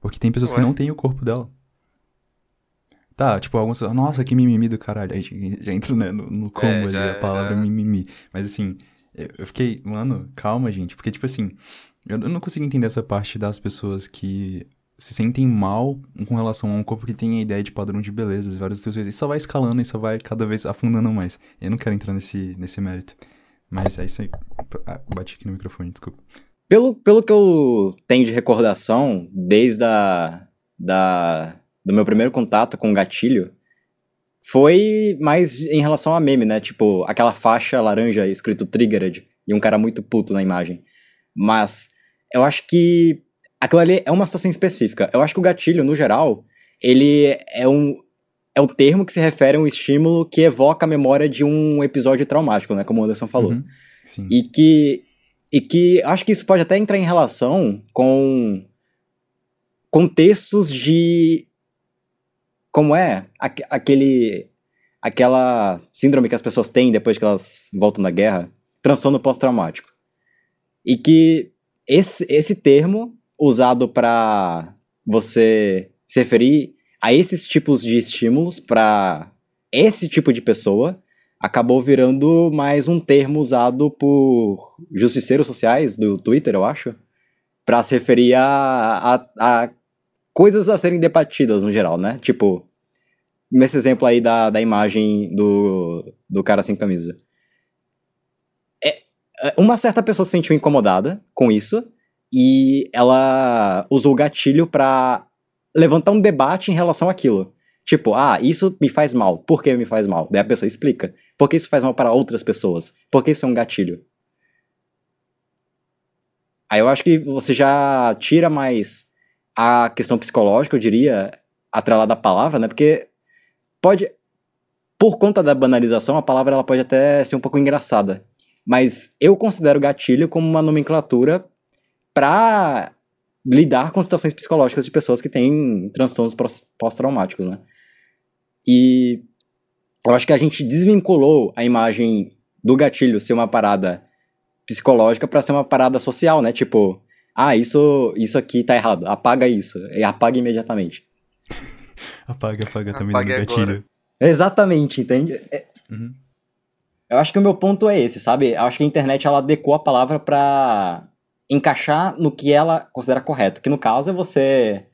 Porque 0.00 0.18
tem 0.18 0.32
pessoas 0.32 0.52
Ué? 0.52 0.56
que 0.56 0.62
não 0.62 0.74
têm 0.74 0.90
o 0.90 0.94
corpo 0.94 1.24
dela. 1.24 1.50
Tá, 3.20 3.38
tipo, 3.38 3.58
alguns. 3.58 3.82
Nossa, 3.82 4.24
que 4.24 4.34
mimimi 4.34 4.66
do 4.66 4.78
caralho. 4.78 5.12
Aí 5.12 5.20
já 5.60 5.74
entra 5.74 5.94
né, 5.94 6.10
no, 6.10 6.30
no 6.30 6.50
combo 6.50 6.66
é, 6.66 6.84
ali 6.86 6.96
a 6.96 7.14
palavra 7.16 7.54
já... 7.54 7.60
mimimi. 7.60 8.08
Mas 8.32 8.46
assim, 8.46 8.78
eu 9.14 9.44
fiquei, 9.44 9.82
mano, 9.84 10.32
calma, 10.34 10.72
gente. 10.72 10.96
Porque, 10.96 11.10
tipo 11.10 11.26
assim, 11.26 11.50
eu 12.08 12.16
não 12.16 12.40
consigo 12.40 12.64
entender 12.64 12.86
essa 12.86 13.02
parte 13.02 13.38
das 13.38 13.58
pessoas 13.58 14.08
que 14.08 14.66
se 14.98 15.12
sentem 15.12 15.46
mal 15.46 16.00
com 16.26 16.34
relação 16.34 16.70
a 16.70 16.74
um 16.74 16.82
corpo 16.82 17.04
que 17.04 17.12
tem 17.12 17.40
a 17.40 17.42
ideia 17.42 17.62
de 17.62 17.70
padrão 17.70 18.00
de 18.00 18.10
beleza, 18.10 18.58
várias 18.58 18.82
coisas. 18.82 19.06
E 19.06 19.12
só 19.12 19.26
vai 19.26 19.36
escalando 19.36 19.82
e 19.82 19.84
só 19.84 19.98
vai 19.98 20.18
cada 20.18 20.46
vez 20.46 20.64
afundando 20.64 21.12
mais. 21.12 21.38
Eu 21.60 21.70
não 21.70 21.76
quero 21.76 21.94
entrar 21.94 22.14
nesse, 22.14 22.56
nesse 22.58 22.80
mérito. 22.80 23.14
Mas 23.70 23.98
é 23.98 24.06
isso 24.06 24.22
aí. 24.22 24.30
Ah, 24.86 24.98
bati 25.14 25.34
aqui 25.34 25.44
no 25.46 25.52
microfone, 25.52 25.90
desculpa. 25.90 26.18
Pelo, 26.66 26.94
pelo 26.94 27.22
que 27.22 27.32
eu 27.34 27.94
tenho 28.08 28.24
de 28.24 28.32
recordação, 28.32 29.28
desde 29.30 29.84
a 29.84 30.46
da 30.78 31.59
do 31.84 31.94
meu 31.94 32.04
primeiro 32.04 32.30
contato 32.30 32.76
com 32.76 32.90
o 32.90 32.94
gatilho 32.94 33.52
foi 34.42 35.16
mais 35.20 35.60
em 35.60 35.80
relação 35.80 36.14
a 36.14 36.20
meme, 36.20 36.44
né? 36.44 36.60
Tipo, 36.60 37.04
aquela 37.04 37.32
faixa 37.32 37.80
laranja 37.80 38.26
escrito 38.26 38.66
Triggered 38.66 39.26
e 39.46 39.54
um 39.54 39.60
cara 39.60 39.78
muito 39.78 40.02
puto 40.02 40.32
na 40.32 40.42
imagem. 40.42 40.82
Mas 41.34 41.90
eu 42.32 42.42
acho 42.42 42.66
que 42.66 43.22
aquilo 43.60 43.80
ali 43.80 44.02
é 44.04 44.10
uma 44.10 44.26
situação 44.26 44.50
específica. 44.50 45.10
Eu 45.12 45.22
acho 45.22 45.34
que 45.34 45.40
o 45.40 45.42
gatilho, 45.42 45.84
no 45.84 45.94
geral, 45.94 46.44
ele 46.82 47.38
é 47.52 47.68
um 47.68 47.96
é 48.52 48.60
um 48.60 48.66
termo 48.66 49.06
que 49.06 49.12
se 49.12 49.20
refere 49.20 49.56
a 49.56 49.60
um 49.60 49.66
estímulo 49.66 50.28
que 50.28 50.40
evoca 50.40 50.84
a 50.84 50.88
memória 50.88 51.28
de 51.28 51.44
um 51.44 51.84
episódio 51.84 52.26
traumático, 52.26 52.74
né? 52.74 52.82
Como 52.82 53.00
o 53.00 53.04
Anderson 53.04 53.28
falou. 53.28 53.52
Uhum, 53.52 53.64
e 54.30 54.42
que 54.42 55.04
e 55.52 55.60
que 55.60 56.02
acho 56.02 56.24
que 56.24 56.32
isso 56.32 56.46
pode 56.46 56.62
até 56.62 56.76
entrar 56.76 56.98
em 56.98 57.04
relação 57.04 57.82
com 57.92 58.64
contextos 59.90 60.72
de 60.72 61.46
como 62.70 62.94
é 62.94 63.26
aquele 63.68 64.48
aquela 65.02 65.80
síndrome 65.92 66.28
que 66.28 66.34
as 66.34 66.42
pessoas 66.42 66.68
têm 66.68 66.92
depois 66.92 67.16
que 67.16 67.24
elas 67.24 67.70
voltam 67.72 68.02
da 68.02 68.10
guerra, 68.10 68.50
transtorno 68.82 69.18
pós-traumático. 69.18 69.88
E 70.84 70.96
que 70.96 71.52
esse, 71.88 72.26
esse 72.28 72.54
termo 72.54 73.16
usado 73.38 73.88
para 73.88 74.74
você 75.06 75.90
se 76.06 76.20
referir 76.20 76.74
a 77.00 77.12
esses 77.14 77.46
tipos 77.46 77.82
de 77.82 77.96
estímulos 77.96 78.60
para 78.60 79.32
esse 79.72 80.08
tipo 80.08 80.32
de 80.32 80.42
pessoa 80.42 81.02
acabou 81.40 81.80
virando 81.80 82.50
mais 82.52 82.86
um 82.86 83.00
termo 83.00 83.40
usado 83.40 83.90
por 83.90 84.76
justiceiros 84.92 85.46
sociais 85.46 85.96
do 85.96 86.18
Twitter, 86.18 86.54
eu 86.54 86.64
acho, 86.64 86.94
para 87.64 87.82
se 87.82 87.94
referir 87.94 88.34
a, 88.34 88.44
a, 89.38 89.62
a 89.62 89.70
coisas 90.32 90.68
a 90.68 90.78
serem 90.78 91.00
debatidas 91.00 91.62
no 91.62 91.72
geral, 91.72 91.98
né? 91.98 92.18
Tipo, 92.20 92.68
nesse 93.50 93.76
exemplo 93.76 94.06
aí 94.06 94.20
da, 94.20 94.50
da 94.50 94.60
imagem 94.60 95.34
do, 95.34 96.14
do 96.28 96.42
cara 96.42 96.62
sem 96.62 96.76
camisa. 96.76 97.16
É, 98.82 99.02
é, 99.42 99.54
uma 99.56 99.76
certa 99.76 100.02
pessoa 100.02 100.24
se 100.24 100.32
sentiu 100.32 100.54
incomodada 100.54 101.24
com 101.34 101.50
isso 101.50 101.84
e 102.32 102.88
ela 102.92 103.86
usou 103.90 104.12
o 104.12 104.16
gatilho 104.16 104.66
para 104.66 105.26
levantar 105.74 106.12
um 106.12 106.20
debate 106.20 106.70
em 106.70 106.74
relação 106.74 107.08
àquilo. 107.08 107.54
Tipo, 107.84 108.14
ah, 108.14 108.38
isso 108.40 108.76
me 108.80 108.88
faz 108.88 109.12
mal. 109.12 109.38
Por 109.38 109.62
que 109.62 109.74
me 109.76 109.84
faz 109.84 110.06
mal? 110.06 110.28
Daí 110.30 110.40
a 110.40 110.44
pessoa 110.44 110.66
explica. 110.66 111.12
Por 111.36 111.48
que 111.48 111.56
isso 111.56 111.68
faz 111.68 111.82
mal 111.82 111.94
para 111.94 112.12
outras 112.12 112.42
pessoas? 112.42 112.94
Por 113.10 113.24
que 113.24 113.32
isso 113.32 113.44
é 113.44 113.48
um 113.48 113.54
gatilho? 113.54 114.04
Aí 116.70 116.78
eu 116.78 116.88
acho 116.88 117.02
que 117.02 117.18
você 117.18 117.52
já 117.52 118.14
tira 118.20 118.48
mais 118.48 119.09
a 119.56 119.90
questão 119.90 120.18
psicológica, 120.18 120.76
eu 120.76 120.80
diria, 120.80 121.32
atrelada 121.72 122.14
à 122.14 122.16
palavra, 122.16 122.58
né? 122.58 122.68
Porque 122.68 123.08
pode. 123.80 124.10
Por 124.98 125.18
conta 125.18 125.42
da 125.42 125.54
banalização, 125.54 126.16
a 126.16 126.22
palavra 126.22 126.54
ela 126.54 126.64
pode 126.64 126.80
até 126.80 127.24
ser 127.24 127.34
um 127.34 127.40
pouco 127.40 127.58
engraçada. 127.58 128.24
Mas 128.66 129.14
eu 129.18 129.34
considero 129.36 129.80
gatilho 129.80 130.28
como 130.28 130.46
uma 130.46 130.60
nomenclatura 130.60 131.44
para 132.12 132.92
lidar 133.44 133.92
com 133.92 134.02
situações 134.02 134.34
psicológicas 134.34 134.84
de 134.84 134.90
pessoas 134.90 135.20
que 135.20 135.28
têm 135.28 135.90
transtornos 135.94 136.36
pós-traumáticos, 136.78 137.46
né? 137.46 137.58
E 138.66 139.22
eu 140.06 140.14
acho 140.14 140.26
que 140.26 140.32
a 140.32 140.38
gente 140.38 140.62
desvinculou 140.62 141.52
a 141.56 141.64
imagem 141.64 142.36
do 142.62 142.76
gatilho 142.76 143.18
ser 143.18 143.32
uma 143.32 143.48
parada 143.48 144.04
psicológica 144.66 145.26
para 145.26 145.42
ser 145.42 145.52
uma 145.52 145.64
parada 145.64 145.98
social, 145.98 146.42
né? 146.42 146.52
Tipo, 146.52 147.02
Ah, 147.42 147.56
isso, 147.56 148.12
isso 148.16 148.36
aqui 148.36 148.62
tá 148.62 148.74
errado. 148.74 149.06
Apaga 149.06 149.48
isso. 149.48 149.78
E 149.92 150.02
apaga 150.02 150.38
imediatamente. 150.38 151.04
Apaga, 152.28 152.64
apaga, 152.64 152.92
tá 152.92 153.02
me 153.04 153.10
Apague 153.10 153.30
dando 153.32 153.42
agora. 153.42 153.60
gatilho. 153.66 153.84
Exatamente, 154.20 155.00
entende? 155.00 155.40
É- 155.50 155.66
Uhum. 155.90 156.14
Eu 157.08 157.18
acho 157.18 157.32
que 157.32 157.38
o 157.40 157.42
meu 157.42 157.54
ponto 157.56 157.88
é 157.88 157.98
esse, 157.98 158.20
sabe? 158.20 158.50
Eu 158.52 158.62
acho 158.62 158.76
que 158.78 158.84
a 158.84 158.86
internet 158.86 159.26
ela 159.26 159.38
adequou 159.38 159.74
a 159.74 159.78
palavra 159.80 160.20
pra 160.20 161.08
encaixar 161.50 162.14
no 162.16 162.30
que 162.30 162.52
ela 162.52 162.88
considera 162.92 163.20
correto. 163.20 163.60
Que 163.60 163.68
no 163.68 163.76
caso 163.76 164.10
é 164.10 164.12
você 164.12 164.86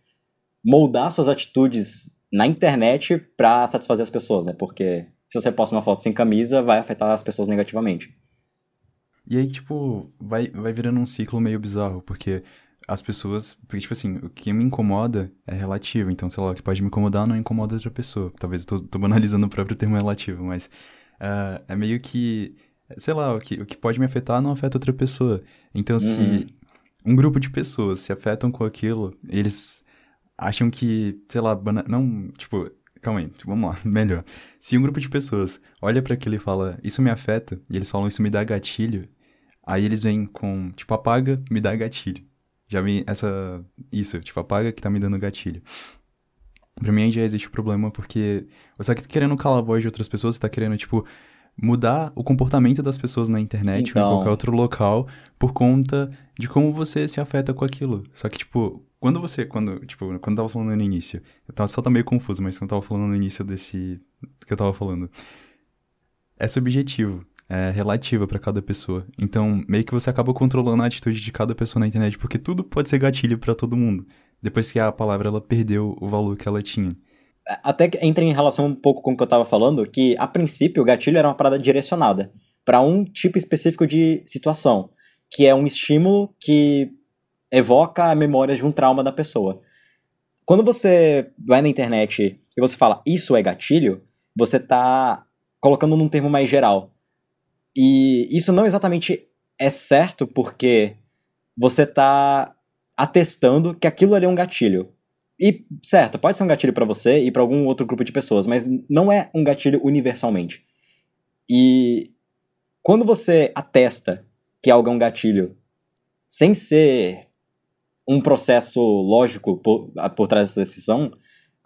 moldar 0.64 1.12
suas 1.12 1.28
atitudes 1.28 2.08
na 2.32 2.46
internet 2.46 3.18
pra 3.36 3.66
satisfazer 3.66 4.02
as 4.04 4.08
pessoas, 4.10 4.46
né? 4.46 4.54
Porque 4.58 5.04
se 5.28 5.38
você 5.38 5.52
posta 5.52 5.76
uma 5.76 5.82
foto 5.82 6.02
sem 6.02 6.12
camisa, 6.14 6.62
vai 6.62 6.78
afetar 6.78 7.10
as 7.10 7.22
pessoas 7.22 7.48
negativamente. 7.48 8.16
E 9.28 9.36
aí, 9.36 9.46
tipo, 9.46 10.12
vai, 10.20 10.48
vai 10.48 10.72
virando 10.72 11.00
um 11.00 11.06
ciclo 11.06 11.40
meio 11.40 11.58
bizarro, 11.58 12.00
porque 12.02 12.42
as 12.86 13.02
pessoas. 13.02 13.54
Porque, 13.66 13.80
tipo 13.80 13.92
assim, 13.92 14.16
o 14.18 14.30
que 14.30 14.52
me 14.52 14.62
incomoda 14.64 15.32
é 15.46 15.54
relativo. 15.54 16.10
Então, 16.10 16.28
sei 16.30 16.42
lá, 16.42 16.50
o 16.52 16.54
que 16.54 16.62
pode 16.62 16.80
me 16.80 16.86
incomodar 16.88 17.26
não 17.26 17.36
incomoda 17.36 17.74
outra 17.74 17.90
pessoa. 17.90 18.32
Talvez 18.38 18.62
eu 18.62 18.66
tô, 18.68 18.80
tô 18.80 18.98
banalizando 18.98 19.46
o 19.46 19.50
próprio 19.50 19.76
termo 19.76 19.96
relativo, 19.96 20.44
mas. 20.44 20.70
ah, 21.20 21.60
é 21.68 21.74
meio 21.76 21.98
que. 22.00 22.54
Sei 22.98 23.12
lá, 23.12 23.34
o 23.34 23.40
que, 23.40 23.54
o 23.60 23.66
que 23.66 23.76
pode 23.76 23.98
me 23.98 24.06
afetar 24.06 24.40
não 24.40 24.52
afeta 24.52 24.76
outra 24.78 24.92
pessoa. 24.92 25.42
Então, 25.74 25.96
Uhum. 25.96 26.00
se 26.00 26.46
um 27.04 27.16
grupo 27.16 27.40
de 27.40 27.50
pessoas 27.50 27.98
se 28.00 28.12
afetam 28.12 28.50
com 28.52 28.62
aquilo, 28.64 29.12
eles 29.28 29.84
acham 30.38 30.70
que, 30.70 31.20
sei 31.28 31.40
lá, 31.40 31.52
bana- 31.54 31.84
não. 31.88 32.28
Tipo, 32.38 32.70
calma 33.02 33.18
aí, 33.20 33.30
vamos 33.44 33.68
lá, 33.70 33.78
melhor. 33.84 34.24
Se 34.60 34.78
um 34.78 34.82
grupo 34.82 35.00
de 35.00 35.08
pessoas 35.08 35.60
olha 35.82 36.00
pra 36.00 36.14
aquilo 36.14 36.36
e 36.36 36.38
fala, 36.38 36.78
isso 36.82 37.02
me 37.02 37.10
afeta, 37.10 37.60
e 37.68 37.74
eles 37.76 37.90
falam, 37.90 38.06
isso 38.08 38.22
me 38.22 38.30
dá 38.30 38.44
gatilho, 38.44 39.08
aí 39.66 39.84
eles 39.84 40.02
vêm 40.02 40.24
com, 40.24 40.70
tipo, 40.72 40.94
apaga, 40.94 41.42
me 41.50 41.60
dá 41.60 41.74
gatilho. 41.76 42.24
Já 42.68 42.80
vi 42.80 43.04
essa. 43.06 43.64
Isso, 43.92 44.18
tipo, 44.20 44.38
apaga 44.40 44.72
que 44.72 44.80
tá 44.80 44.88
me 44.88 44.98
dando 44.98 45.18
gatilho. 45.18 45.60
Pra 46.76 46.92
mim 46.92 47.02
aí 47.04 47.10
já 47.10 47.22
existe 47.22 47.48
o 47.48 47.50
problema, 47.50 47.90
porque 47.90 48.46
você 48.78 48.94
tá 48.94 49.02
querendo 49.02 49.34
calar 49.36 49.58
a 49.58 49.62
voz 49.62 49.80
de 49.80 49.88
outras 49.88 50.08
pessoas, 50.08 50.34
você 50.34 50.40
tá 50.40 50.48
querendo, 50.48 50.76
tipo, 50.76 51.06
mudar 51.60 52.12
o 52.14 52.22
comportamento 52.22 52.82
das 52.82 52.98
pessoas 52.98 53.28
na 53.30 53.40
internet 53.40 53.86
ou 53.86 53.90
Então. 53.90 54.10
em 54.10 54.14
qualquer 54.16 54.30
outro 54.30 54.52
local 54.52 55.08
por 55.38 55.52
conta 55.54 56.10
de 56.38 56.46
como 56.48 56.72
você 56.72 57.08
se 57.08 57.18
afeta 57.20 57.54
com 57.54 57.64
aquilo. 57.64 58.04
Só 58.12 58.28
que, 58.28 58.36
tipo, 58.38 58.84
quando 59.00 59.20
você, 59.20 59.46
quando, 59.46 59.78
tipo, 59.86 60.06
quando 60.18 60.32
eu 60.32 60.36
tava 60.36 60.48
falando 60.50 60.76
no 60.76 60.82
início, 60.82 61.22
eu 61.48 61.54
tava, 61.54 61.68
só 61.68 61.80
tá 61.80 61.88
meio 61.88 62.04
confuso, 62.04 62.42
mas 62.42 62.58
quando 62.58 62.64
eu 62.72 62.76
tava 62.76 62.82
falando 62.82 63.06
no 63.08 63.16
início 63.16 63.42
desse, 63.42 63.98
que 64.46 64.52
eu 64.52 64.56
tava 64.56 64.74
falando, 64.74 65.10
é 66.38 66.46
subjetivo, 66.48 67.24
é 67.48 67.70
relativo 67.70 68.26
pra 68.26 68.38
cada 68.38 68.60
pessoa. 68.60 69.06
Então, 69.18 69.62
meio 69.68 69.84
que 69.84 69.92
você 69.92 70.10
acaba 70.10 70.34
controlando 70.34 70.82
a 70.82 70.86
atitude 70.86 71.20
de 71.20 71.32
cada 71.32 71.54
pessoa 71.54 71.80
na 71.80 71.86
internet, 71.86 72.18
porque 72.18 72.38
tudo 72.38 72.64
pode 72.64 72.88
ser 72.88 72.98
gatilho 72.98 73.38
pra 73.38 73.54
todo 73.54 73.76
mundo. 73.76 74.06
Depois 74.42 74.70
que 74.70 74.78
a 74.78 74.92
palavra 74.92 75.28
ela 75.28 75.40
perdeu 75.40 75.96
o 76.00 76.08
valor 76.08 76.36
que 76.36 76.48
ela 76.48 76.62
tinha. 76.62 76.96
Até 77.62 77.88
que 77.88 78.04
entra 78.04 78.24
em 78.24 78.32
relação 78.32 78.66
um 78.66 78.74
pouco 78.74 79.00
com 79.02 79.12
o 79.12 79.16
que 79.16 79.22
eu 79.22 79.26
tava 79.26 79.44
falando, 79.44 79.88
que 79.88 80.16
a 80.18 80.26
princípio 80.26 80.82
o 80.82 80.86
gatilho 80.86 81.18
era 81.18 81.28
uma 81.28 81.34
parada 81.34 81.58
direcionada 81.58 82.32
para 82.64 82.80
um 82.80 83.04
tipo 83.04 83.38
específico 83.38 83.86
de 83.86 84.22
situação, 84.26 84.90
que 85.30 85.46
é 85.46 85.54
um 85.54 85.64
estímulo 85.64 86.34
que 86.40 86.90
evoca 87.50 88.12
memórias 88.16 88.58
de 88.58 88.66
um 88.66 88.72
trauma 88.72 89.04
da 89.04 89.12
pessoa. 89.12 89.60
Quando 90.44 90.64
você 90.64 91.30
vai 91.38 91.62
na 91.62 91.68
internet 91.68 92.40
e 92.56 92.60
você 92.60 92.76
fala 92.76 93.02
isso 93.06 93.36
é 93.36 93.42
gatilho, 93.42 94.02
você 94.36 94.58
tá 94.58 95.24
colocando 95.60 95.96
num 95.96 96.08
termo 96.08 96.28
mais 96.28 96.48
geral. 96.48 96.95
E 97.76 98.26
isso 98.34 98.52
não 98.52 98.64
exatamente 98.64 99.28
é 99.58 99.68
certo 99.68 100.26
porque 100.26 100.96
você 101.56 101.86
tá 101.86 102.54
atestando 102.96 103.74
que 103.74 103.86
aquilo 103.86 104.14
ali 104.14 104.24
é 104.24 104.28
um 104.28 104.34
gatilho. 104.34 104.92
E, 105.38 105.66
certo, 105.82 106.18
pode 106.18 106.38
ser 106.38 106.44
um 106.44 106.46
gatilho 106.48 106.72
pra 106.72 106.86
você 106.86 107.18
e 107.18 107.30
pra 107.30 107.42
algum 107.42 107.66
outro 107.66 107.84
grupo 107.86 108.02
de 108.04 108.12
pessoas, 108.12 108.46
mas 108.46 108.66
não 108.88 109.12
é 109.12 109.30
um 109.34 109.44
gatilho 109.44 109.80
universalmente. 109.84 110.64
E 111.48 112.06
quando 112.82 113.04
você 113.04 113.52
atesta 113.54 114.24
que 114.62 114.70
algo 114.70 114.88
é 114.88 114.92
um 114.92 114.98
gatilho, 114.98 115.56
sem 116.28 116.54
ser 116.54 117.28
um 118.08 118.20
processo 118.20 118.80
lógico 118.80 119.58
por, 119.58 119.92
por 120.16 120.26
trás 120.26 120.50
dessa 120.50 120.60
decisão, 120.60 121.12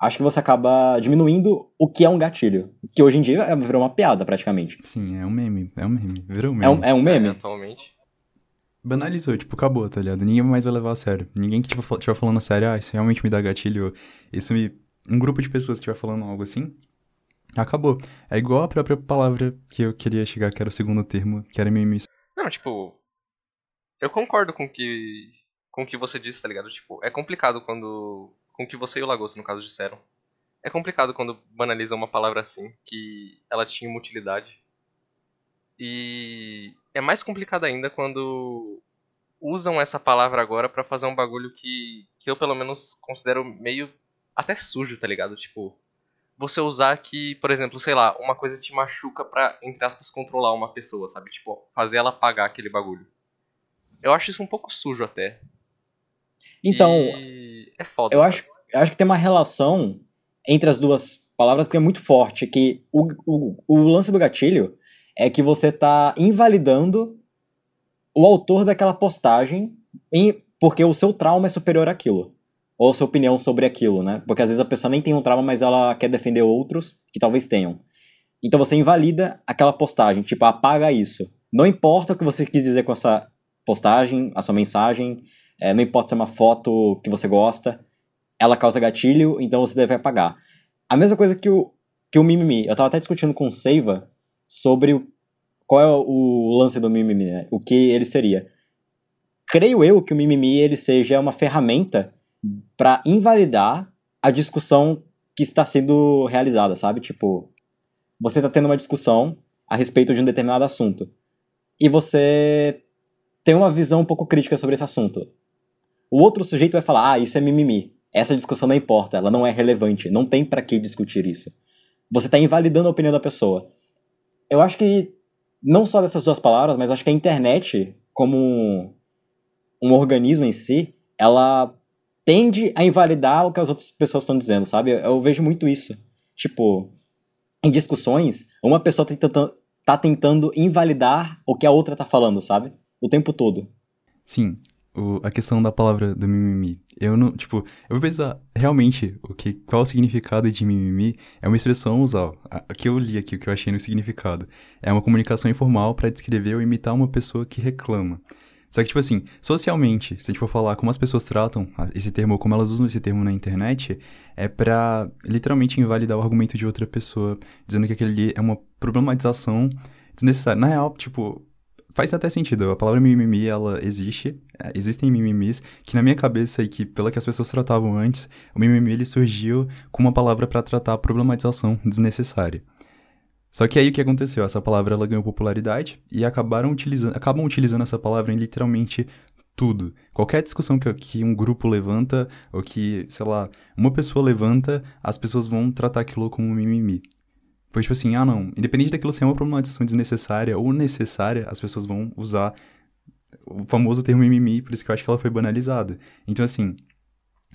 acho 0.00 0.16
que 0.16 0.22
você 0.22 0.40
acaba 0.40 0.98
diminuindo 0.98 1.70
o 1.78 1.88
que 1.88 2.04
é 2.04 2.08
um 2.08 2.18
gatilho. 2.18 2.74
Que 2.92 3.02
hoje 3.02 3.18
em 3.18 3.22
dia 3.22 3.42
é- 3.42 3.54
virou 3.56 3.82
uma 3.82 3.94
piada, 3.94 4.24
praticamente. 4.24 4.78
Sim, 4.82 5.16
é 5.16 5.26
um 5.26 5.30
meme, 5.30 5.70
é 5.76 5.84
um 5.84 5.90
meme, 5.90 6.24
virou 6.26 6.52
um 6.52 6.54
meme. 6.54 6.64
É 6.64 6.68
um, 6.68 6.84
é 6.84 6.94
um 6.94 7.02
meme? 7.02 7.28
É, 7.28 7.30
atualmente. 7.30 7.94
Banalizou, 8.82 9.36
tipo, 9.36 9.54
acabou, 9.54 9.88
tá 9.90 10.00
ligado? 10.00 10.24
Ninguém 10.24 10.42
mais 10.42 10.64
vai 10.64 10.72
levar 10.72 10.92
a 10.92 10.96
sério. 10.96 11.28
Ninguém 11.36 11.60
que, 11.60 11.68
tipo, 11.68 11.82
estiver 11.94 12.14
falando 12.14 12.40
sério, 12.40 12.70
ah, 12.70 12.78
isso 12.78 12.92
realmente 12.92 13.22
me 13.22 13.28
dá 13.28 13.40
gatilho, 13.40 13.92
isso 14.32 14.54
me... 14.54 14.72
Um 15.08 15.18
grupo 15.18 15.42
de 15.42 15.50
pessoas 15.50 15.78
que 15.78 15.82
estiver 15.82 15.96
falando 15.98 16.24
algo 16.24 16.42
assim, 16.42 16.74
acabou. 17.56 17.98
É 18.30 18.38
igual 18.38 18.62
a 18.62 18.68
própria 18.68 18.96
palavra 18.96 19.54
que 19.70 19.82
eu 19.82 19.94
queria 19.94 20.24
chegar, 20.24 20.50
que 20.50 20.62
era 20.62 20.68
o 20.68 20.72
segundo 20.72 21.04
termo, 21.04 21.42
que 21.44 21.60
era 21.60 21.70
mimimi. 21.70 21.98
Não, 22.36 22.48
tipo. 22.48 22.98
Eu 24.00 24.08
concordo 24.08 24.52
com 24.52 24.68
que, 24.68 25.30
com 25.70 25.82
o 25.82 25.86
que 25.86 25.96
você 25.96 26.18
disse, 26.18 26.40
tá 26.40 26.48
ligado? 26.48 26.70
Tipo, 26.70 27.00
é 27.02 27.10
complicado 27.10 27.60
quando. 27.62 28.32
Com 28.60 28.64
o 28.64 28.66
que 28.66 28.76
você 28.76 29.00
e 29.00 29.02
o 29.02 29.06
Lagosta, 29.06 29.38
no 29.40 29.42
caso, 29.42 29.62
disseram. 29.62 29.98
É 30.62 30.68
complicado 30.68 31.14
quando 31.14 31.40
banaliza 31.50 31.94
uma 31.94 32.06
palavra 32.06 32.42
assim, 32.42 32.70
que 32.84 33.40
ela 33.50 33.64
tinha 33.64 33.88
uma 33.90 33.98
utilidade. 33.98 34.60
E 35.78 36.74
é 36.92 37.00
mais 37.00 37.22
complicado 37.22 37.64
ainda 37.64 37.88
quando 37.88 38.82
usam 39.40 39.80
essa 39.80 39.98
palavra 39.98 40.42
agora 40.42 40.68
pra 40.68 40.84
fazer 40.84 41.06
um 41.06 41.14
bagulho 41.14 41.54
que, 41.54 42.06
que 42.18 42.30
eu 42.30 42.36
pelo 42.36 42.54
menos 42.54 42.92
considero 43.00 43.42
meio 43.42 43.90
até 44.36 44.54
sujo, 44.54 45.00
tá 45.00 45.06
ligado? 45.06 45.34
Tipo, 45.36 45.74
você 46.36 46.60
usar 46.60 46.98
que, 46.98 47.36
por 47.36 47.50
exemplo, 47.50 47.80
sei 47.80 47.94
lá, 47.94 48.14
uma 48.18 48.34
coisa 48.34 48.60
te 48.60 48.74
machuca 48.74 49.24
pra, 49.24 49.58
entre 49.62 49.82
aspas, 49.86 50.10
controlar 50.10 50.52
uma 50.52 50.70
pessoa, 50.70 51.08
sabe? 51.08 51.30
Tipo, 51.30 51.66
fazer 51.74 51.96
ela 51.96 52.12
pagar 52.12 52.44
aquele 52.44 52.68
bagulho. 52.68 53.06
Eu 54.02 54.12
acho 54.12 54.30
isso 54.30 54.42
um 54.42 54.46
pouco 54.46 54.70
sujo 54.70 55.02
até. 55.02 55.40
Então, 56.62 56.90
E 56.92 57.70
é 57.78 57.84
foda. 57.84 58.14
eu 58.14 58.20
sabe? 58.22 58.34
acho, 58.34 58.49
acho 58.74 58.90
que 58.90 58.96
tem 58.96 59.04
uma 59.04 59.16
relação 59.16 60.00
entre 60.48 60.68
as 60.70 60.78
duas 60.78 61.20
palavras 61.36 61.68
que 61.68 61.76
é 61.76 61.80
muito 61.80 62.00
forte, 62.00 62.46
que 62.46 62.82
o, 62.92 63.08
o, 63.26 63.56
o 63.66 63.78
lance 63.78 64.10
do 64.12 64.18
gatilho 64.18 64.74
é 65.16 65.28
que 65.30 65.42
você 65.42 65.70
tá 65.72 66.14
invalidando 66.16 67.18
o 68.14 68.26
autor 68.26 68.64
daquela 68.64 68.92
postagem 68.94 69.72
em- 70.12 70.42
porque 70.60 70.84
o 70.84 70.92
seu 70.94 71.12
trauma 71.12 71.46
é 71.46 71.50
superior 71.50 71.88
àquilo. 71.88 72.34
Ou 72.78 72.90
a 72.90 72.94
sua 72.94 73.06
opinião 73.06 73.38
sobre 73.38 73.66
aquilo, 73.66 74.02
né? 74.02 74.22
Porque 74.26 74.42
às 74.42 74.48
vezes 74.48 74.60
a 74.60 74.64
pessoa 74.64 74.90
nem 74.90 75.00
tem 75.02 75.12
um 75.14 75.22
trauma, 75.22 75.42
mas 75.42 75.60
ela 75.62 75.94
quer 75.94 76.08
defender 76.08 76.42
outros 76.42 76.98
que 77.12 77.18
talvez 77.20 77.46
tenham. 77.46 77.80
Então 78.42 78.58
você 78.58 78.74
invalida 78.74 79.40
aquela 79.46 79.72
postagem, 79.72 80.22
tipo, 80.22 80.44
apaga 80.46 80.90
isso. 80.90 81.30
Não 81.52 81.66
importa 81.66 82.12
o 82.12 82.16
que 82.16 82.24
você 82.24 82.46
quis 82.46 82.62
dizer 82.64 82.82
com 82.84 82.92
essa 82.92 83.26
postagem, 83.66 84.32
a 84.34 84.40
sua 84.42 84.54
mensagem, 84.54 85.22
é, 85.60 85.74
não 85.74 85.82
importa 85.82 86.08
se 86.08 86.14
é 86.14 86.16
uma 86.16 86.26
foto 86.26 86.98
que 87.04 87.10
você 87.10 87.28
gosta, 87.28 87.84
ela 88.40 88.56
causa 88.56 88.80
gatilho, 88.80 89.38
então 89.38 89.60
você 89.60 89.74
deve 89.74 89.92
apagar. 89.92 90.38
A 90.88 90.96
mesma 90.96 91.16
coisa 91.16 91.36
que 91.36 91.50
o, 91.50 91.70
que 92.10 92.18
o 92.18 92.24
mimimi. 92.24 92.66
Eu 92.66 92.74
tava 92.74 92.86
até 92.86 92.98
discutindo 92.98 93.34
com 93.34 93.46
o 93.46 93.50
Seiva 93.50 94.10
sobre 94.48 94.94
o, 94.94 95.06
qual 95.66 95.80
é 95.80 95.86
o, 95.86 96.58
lance 96.58 96.80
do 96.80 96.88
mimimi, 96.88 97.26
né? 97.26 97.46
O 97.50 97.60
que 97.60 97.90
ele 97.90 98.06
seria. 98.06 98.50
Creio 99.46 99.84
eu 99.84 100.00
que 100.02 100.14
o 100.14 100.16
mimimi 100.16 100.58
ele 100.58 100.76
seja 100.76 101.20
uma 101.20 101.32
ferramenta 101.32 102.14
para 102.76 103.02
invalidar 103.04 103.92
a 104.22 104.30
discussão 104.30 105.02
que 105.36 105.42
está 105.42 105.64
sendo 105.64 106.24
realizada, 106.26 106.74
sabe? 106.74 107.00
Tipo, 107.00 107.52
você 108.18 108.40
tá 108.40 108.48
tendo 108.48 108.66
uma 108.66 108.76
discussão 108.76 109.36
a 109.68 109.76
respeito 109.76 110.14
de 110.14 110.20
um 110.20 110.24
determinado 110.24 110.64
assunto. 110.64 111.10
E 111.78 111.88
você 111.88 112.82
tem 113.44 113.54
uma 113.54 113.70
visão 113.70 114.00
um 114.00 114.04
pouco 114.04 114.26
crítica 114.26 114.56
sobre 114.56 114.74
esse 114.74 114.84
assunto. 114.84 115.28
O 116.10 116.22
outro 116.22 116.44
sujeito 116.44 116.72
vai 116.72 116.82
falar: 116.82 117.12
"Ah, 117.12 117.18
isso 117.18 117.36
é 117.36 117.40
mimimi. 117.40 117.99
Essa 118.12 118.34
discussão 118.34 118.68
não 118.68 118.74
importa, 118.74 119.16
ela 119.16 119.30
não 119.30 119.46
é 119.46 119.50
relevante, 119.50 120.10
não 120.10 120.26
tem 120.26 120.44
pra 120.44 120.62
que 120.62 120.78
discutir 120.78 121.26
isso". 121.26 121.52
Você 122.10 122.28
tá 122.28 122.38
invalidando 122.38 122.88
a 122.88 122.90
opinião 122.90 123.12
da 123.12 123.20
pessoa. 123.20 123.68
Eu 124.48 124.60
acho 124.60 124.76
que 124.76 125.12
não 125.62 125.86
só 125.86 126.00
dessas 126.00 126.24
duas 126.24 126.38
palavras, 126.38 126.76
mas 126.76 126.90
acho 126.90 127.04
que 127.04 127.10
a 127.10 127.12
internet 127.12 127.94
como 128.20 128.36
um, 128.36 128.92
um 129.82 129.92
organismo 129.92 130.44
em 130.44 130.52
si, 130.52 130.94
ela 131.18 131.74
tende 132.24 132.72
a 132.76 132.84
invalidar 132.84 133.46
o 133.46 133.52
que 133.52 133.60
as 133.60 133.68
outras 133.68 133.90
pessoas 133.90 134.24
estão 134.24 134.36
dizendo, 134.36 134.66
sabe? 134.66 134.90
Eu, 134.90 134.98
eu 134.98 135.20
vejo 135.20 135.42
muito 135.42 135.66
isso. 135.66 135.96
Tipo, 136.36 136.92
em 137.64 137.70
discussões, 137.70 138.46
uma 138.62 138.80
pessoa 138.80 139.06
tá 139.06 139.16
tentando, 139.16 139.54
tá 139.84 139.96
tentando 139.96 140.52
invalidar 140.54 141.40
o 141.46 141.56
que 141.56 141.66
a 141.66 141.70
outra 141.70 141.96
tá 141.96 142.04
falando, 142.04 142.40
sabe? 142.40 142.72
O 143.00 143.08
tempo 143.08 143.32
todo. 143.32 143.68
Sim, 144.26 144.58
o- 144.94 145.20
a 145.22 145.30
questão 145.30 145.62
da 145.62 145.70
palavra 145.72 146.14
do 146.14 146.26
mimimi. 146.26 146.80
Eu 147.00 147.16
não, 147.16 147.32
tipo, 147.32 147.58
eu 147.58 147.64
vou 147.90 148.00
pensar 148.00 148.38
realmente 148.56 149.16
o 149.22 149.34
que, 149.34 149.54
qual 149.54 149.82
o 149.82 149.86
significado 149.86 150.50
de 150.50 150.64
mimimi 150.64 151.16
é 151.40 151.48
uma 151.48 151.56
expressão 151.56 152.02
usual. 152.02 152.36
A, 152.50 152.58
a 152.68 152.74
que 152.74 152.88
eu 152.88 152.98
li 152.98 153.16
aqui, 153.16 153.36
o 153.36 153.38
que 153.38 153.48
eu 153.48 153.52
achei 153.52 153.72
no 153.72 153.80
significado. 153.80 154.48
É 154.82 154.92
uma 154.92 155.02
comunicação 155.02 155.50
informal 155.50 155.94
para 155.94 156.10
descrever 156.10 156.54
ou 156.56 156.62
imitar 156.62 156.94
uma 156.94 157.08
pessoa 157.08 157.46
que 157.46 157.60
reclama. 157.60 158.20
Só 158.70 158.82
que, 158.82 158.86
tipo 158.88 159.00
assim, 159.00 159.24
socialmente, 159.42 160.14
se 160.20 160.30
a 160.30 160.32
gente 160.32 160.38
for 160.38 160.46
falar 160.48 160.76
como 160.76 160.90
as 160.90 160.98
pessoas 160.98 161.24
tratam 161.24 161.66
esse 161.92 162.12
termo, 162.12 162.38
como 162.38 162.54
elas 162.54 162.70
usam 162.70 162.86
esse 162.86 163.00
termo 163.00 163.24
na 163.24 163.32
internet, 163.32 163.98
é 164.36 164.46
pra 164.46 165.10
literalmente 165.26 165.80
invalidar 165.80 166.16
o 166.16 166.22
argumento 166.22 166.56
de 166.56 166.64
outra 166.64 166.86
pessoa, 166.86 167.36
dizendo 167.66 167.88
que 167.88 167.92
aquele 167.94 168.10
ali 168.12 168.32
é 168.36 168.40
uma 168.40 168.56
problematização 168.78 169.68
desnecessária. 170.14 170.60
Na 170.60 170.68
real, 170.68 170.94
tipo, 170.96 171.44
faz 171.94 172.14
até 172.14 172.28
sentido. 172.28 172.70
A 172.70 172.76
palavra 172.76 173.00
mimimi, 173.00 173.46
ela 173.46 173.84
existe. 173.84 174.38
É, 174.62 174.72
existem 174.74 175.10
mimimis 175.10 175.62
que 175.82 175.94
na 175.94 176.02
minha 176.02 176.14
cabeça 176.14 176.62
e 176.62 176.68
que 176.68 176.84
pela 176.84 177.10
que 177.10 177.18
as 177.18 177.24
pessoas 177.24 177.48
tratavam 177.48 177.96
antes, 177.96 178.28
o 178.54 178.60
mimimi 178.60 178.92
ele 178.92 179.04
surgiu 179.04 179.66
com 179.90 180.02
uma 180.02 180.12
palavra 180.12 180.46
para 180.46 180.62
tratar 180.62 180.92
a 180.92 180.98
problematização 180.98 181.78
desnecessária. 181.84 182.62
Só 183.50 183.66
que 183.66 183.78
aí 183.78 183.88
o 183.88 183.92
que 183.92 184.00
aconteceu? 184.00 184.44
Essa 184.44 184.60
palavra 184.60 184.94
ela 184.94 185.06
ganhou 185.06 185.24
popularidade 185.24 186.00
e 186.10 186.24
acabaram 186.24 186.70
utilizando, 186.70 187.16
acabam 187.16 187.44
utilizando 187.44 187.82
essa 187.82 187.98
palavra 187.98 188.32
em 188.32 188.36
literalmente 188.36 189.08
tudo. 189.56 189.92
Qualquer 190.12 190.42
discussão 190.42 190.78
que, 190.78 190.92
que 190.94 191.24
um 191.24 191.34
grupo 191.34 191.68
levanta, 191.68 192.28
ou 192.52 192.62
que, 192.62 193.06
sei 193.08 193.26
lá, 193.26 193.50
uma 193.76 193.90
pessoa 193.90 194.24
levanta, 194.24 194.82
as 195.02 195.18
pessoas 195.18 195.46
vão 195.46 195.70
tratar 195.72 196.00
aquilo 196.00 196.30
como 196.30 196.54
mimimi. 196.54 197.02
Pois, 197.72 197.84
tipo 197.84 197.92
assim, 197.92 198.14
ah 198.14 198.24
não, 198.24 198.50
independente 198.56 198.90
daquilo 198.90 199.12
ser 199.12 199.24
uma 199.24 199.34
problematização 199.34 199.84
desnecessária 199.84 200.56
ou 200.56 200.72
necessária, 200.72 201.46
as 201.48 201.60
pessoas 201.60 201.86
vão 201.86 202.12
usar 202.16 202.54
o 203.46 203.64
famoso 203.66 204.02
termo 204.02 204.22
mimimi, 204.22 204.62
por 204.62 204.72
isso 204.72 204.84
que 204.84 204.90
eu 204.90 204.94
acho 204.94 205.04
que 205.04 205.10
ela 205.10 205.18
foi 205.18 205.30
banalizada. 205.30 205.98
Então, 206.26 206.44
assim, 206.44 206.76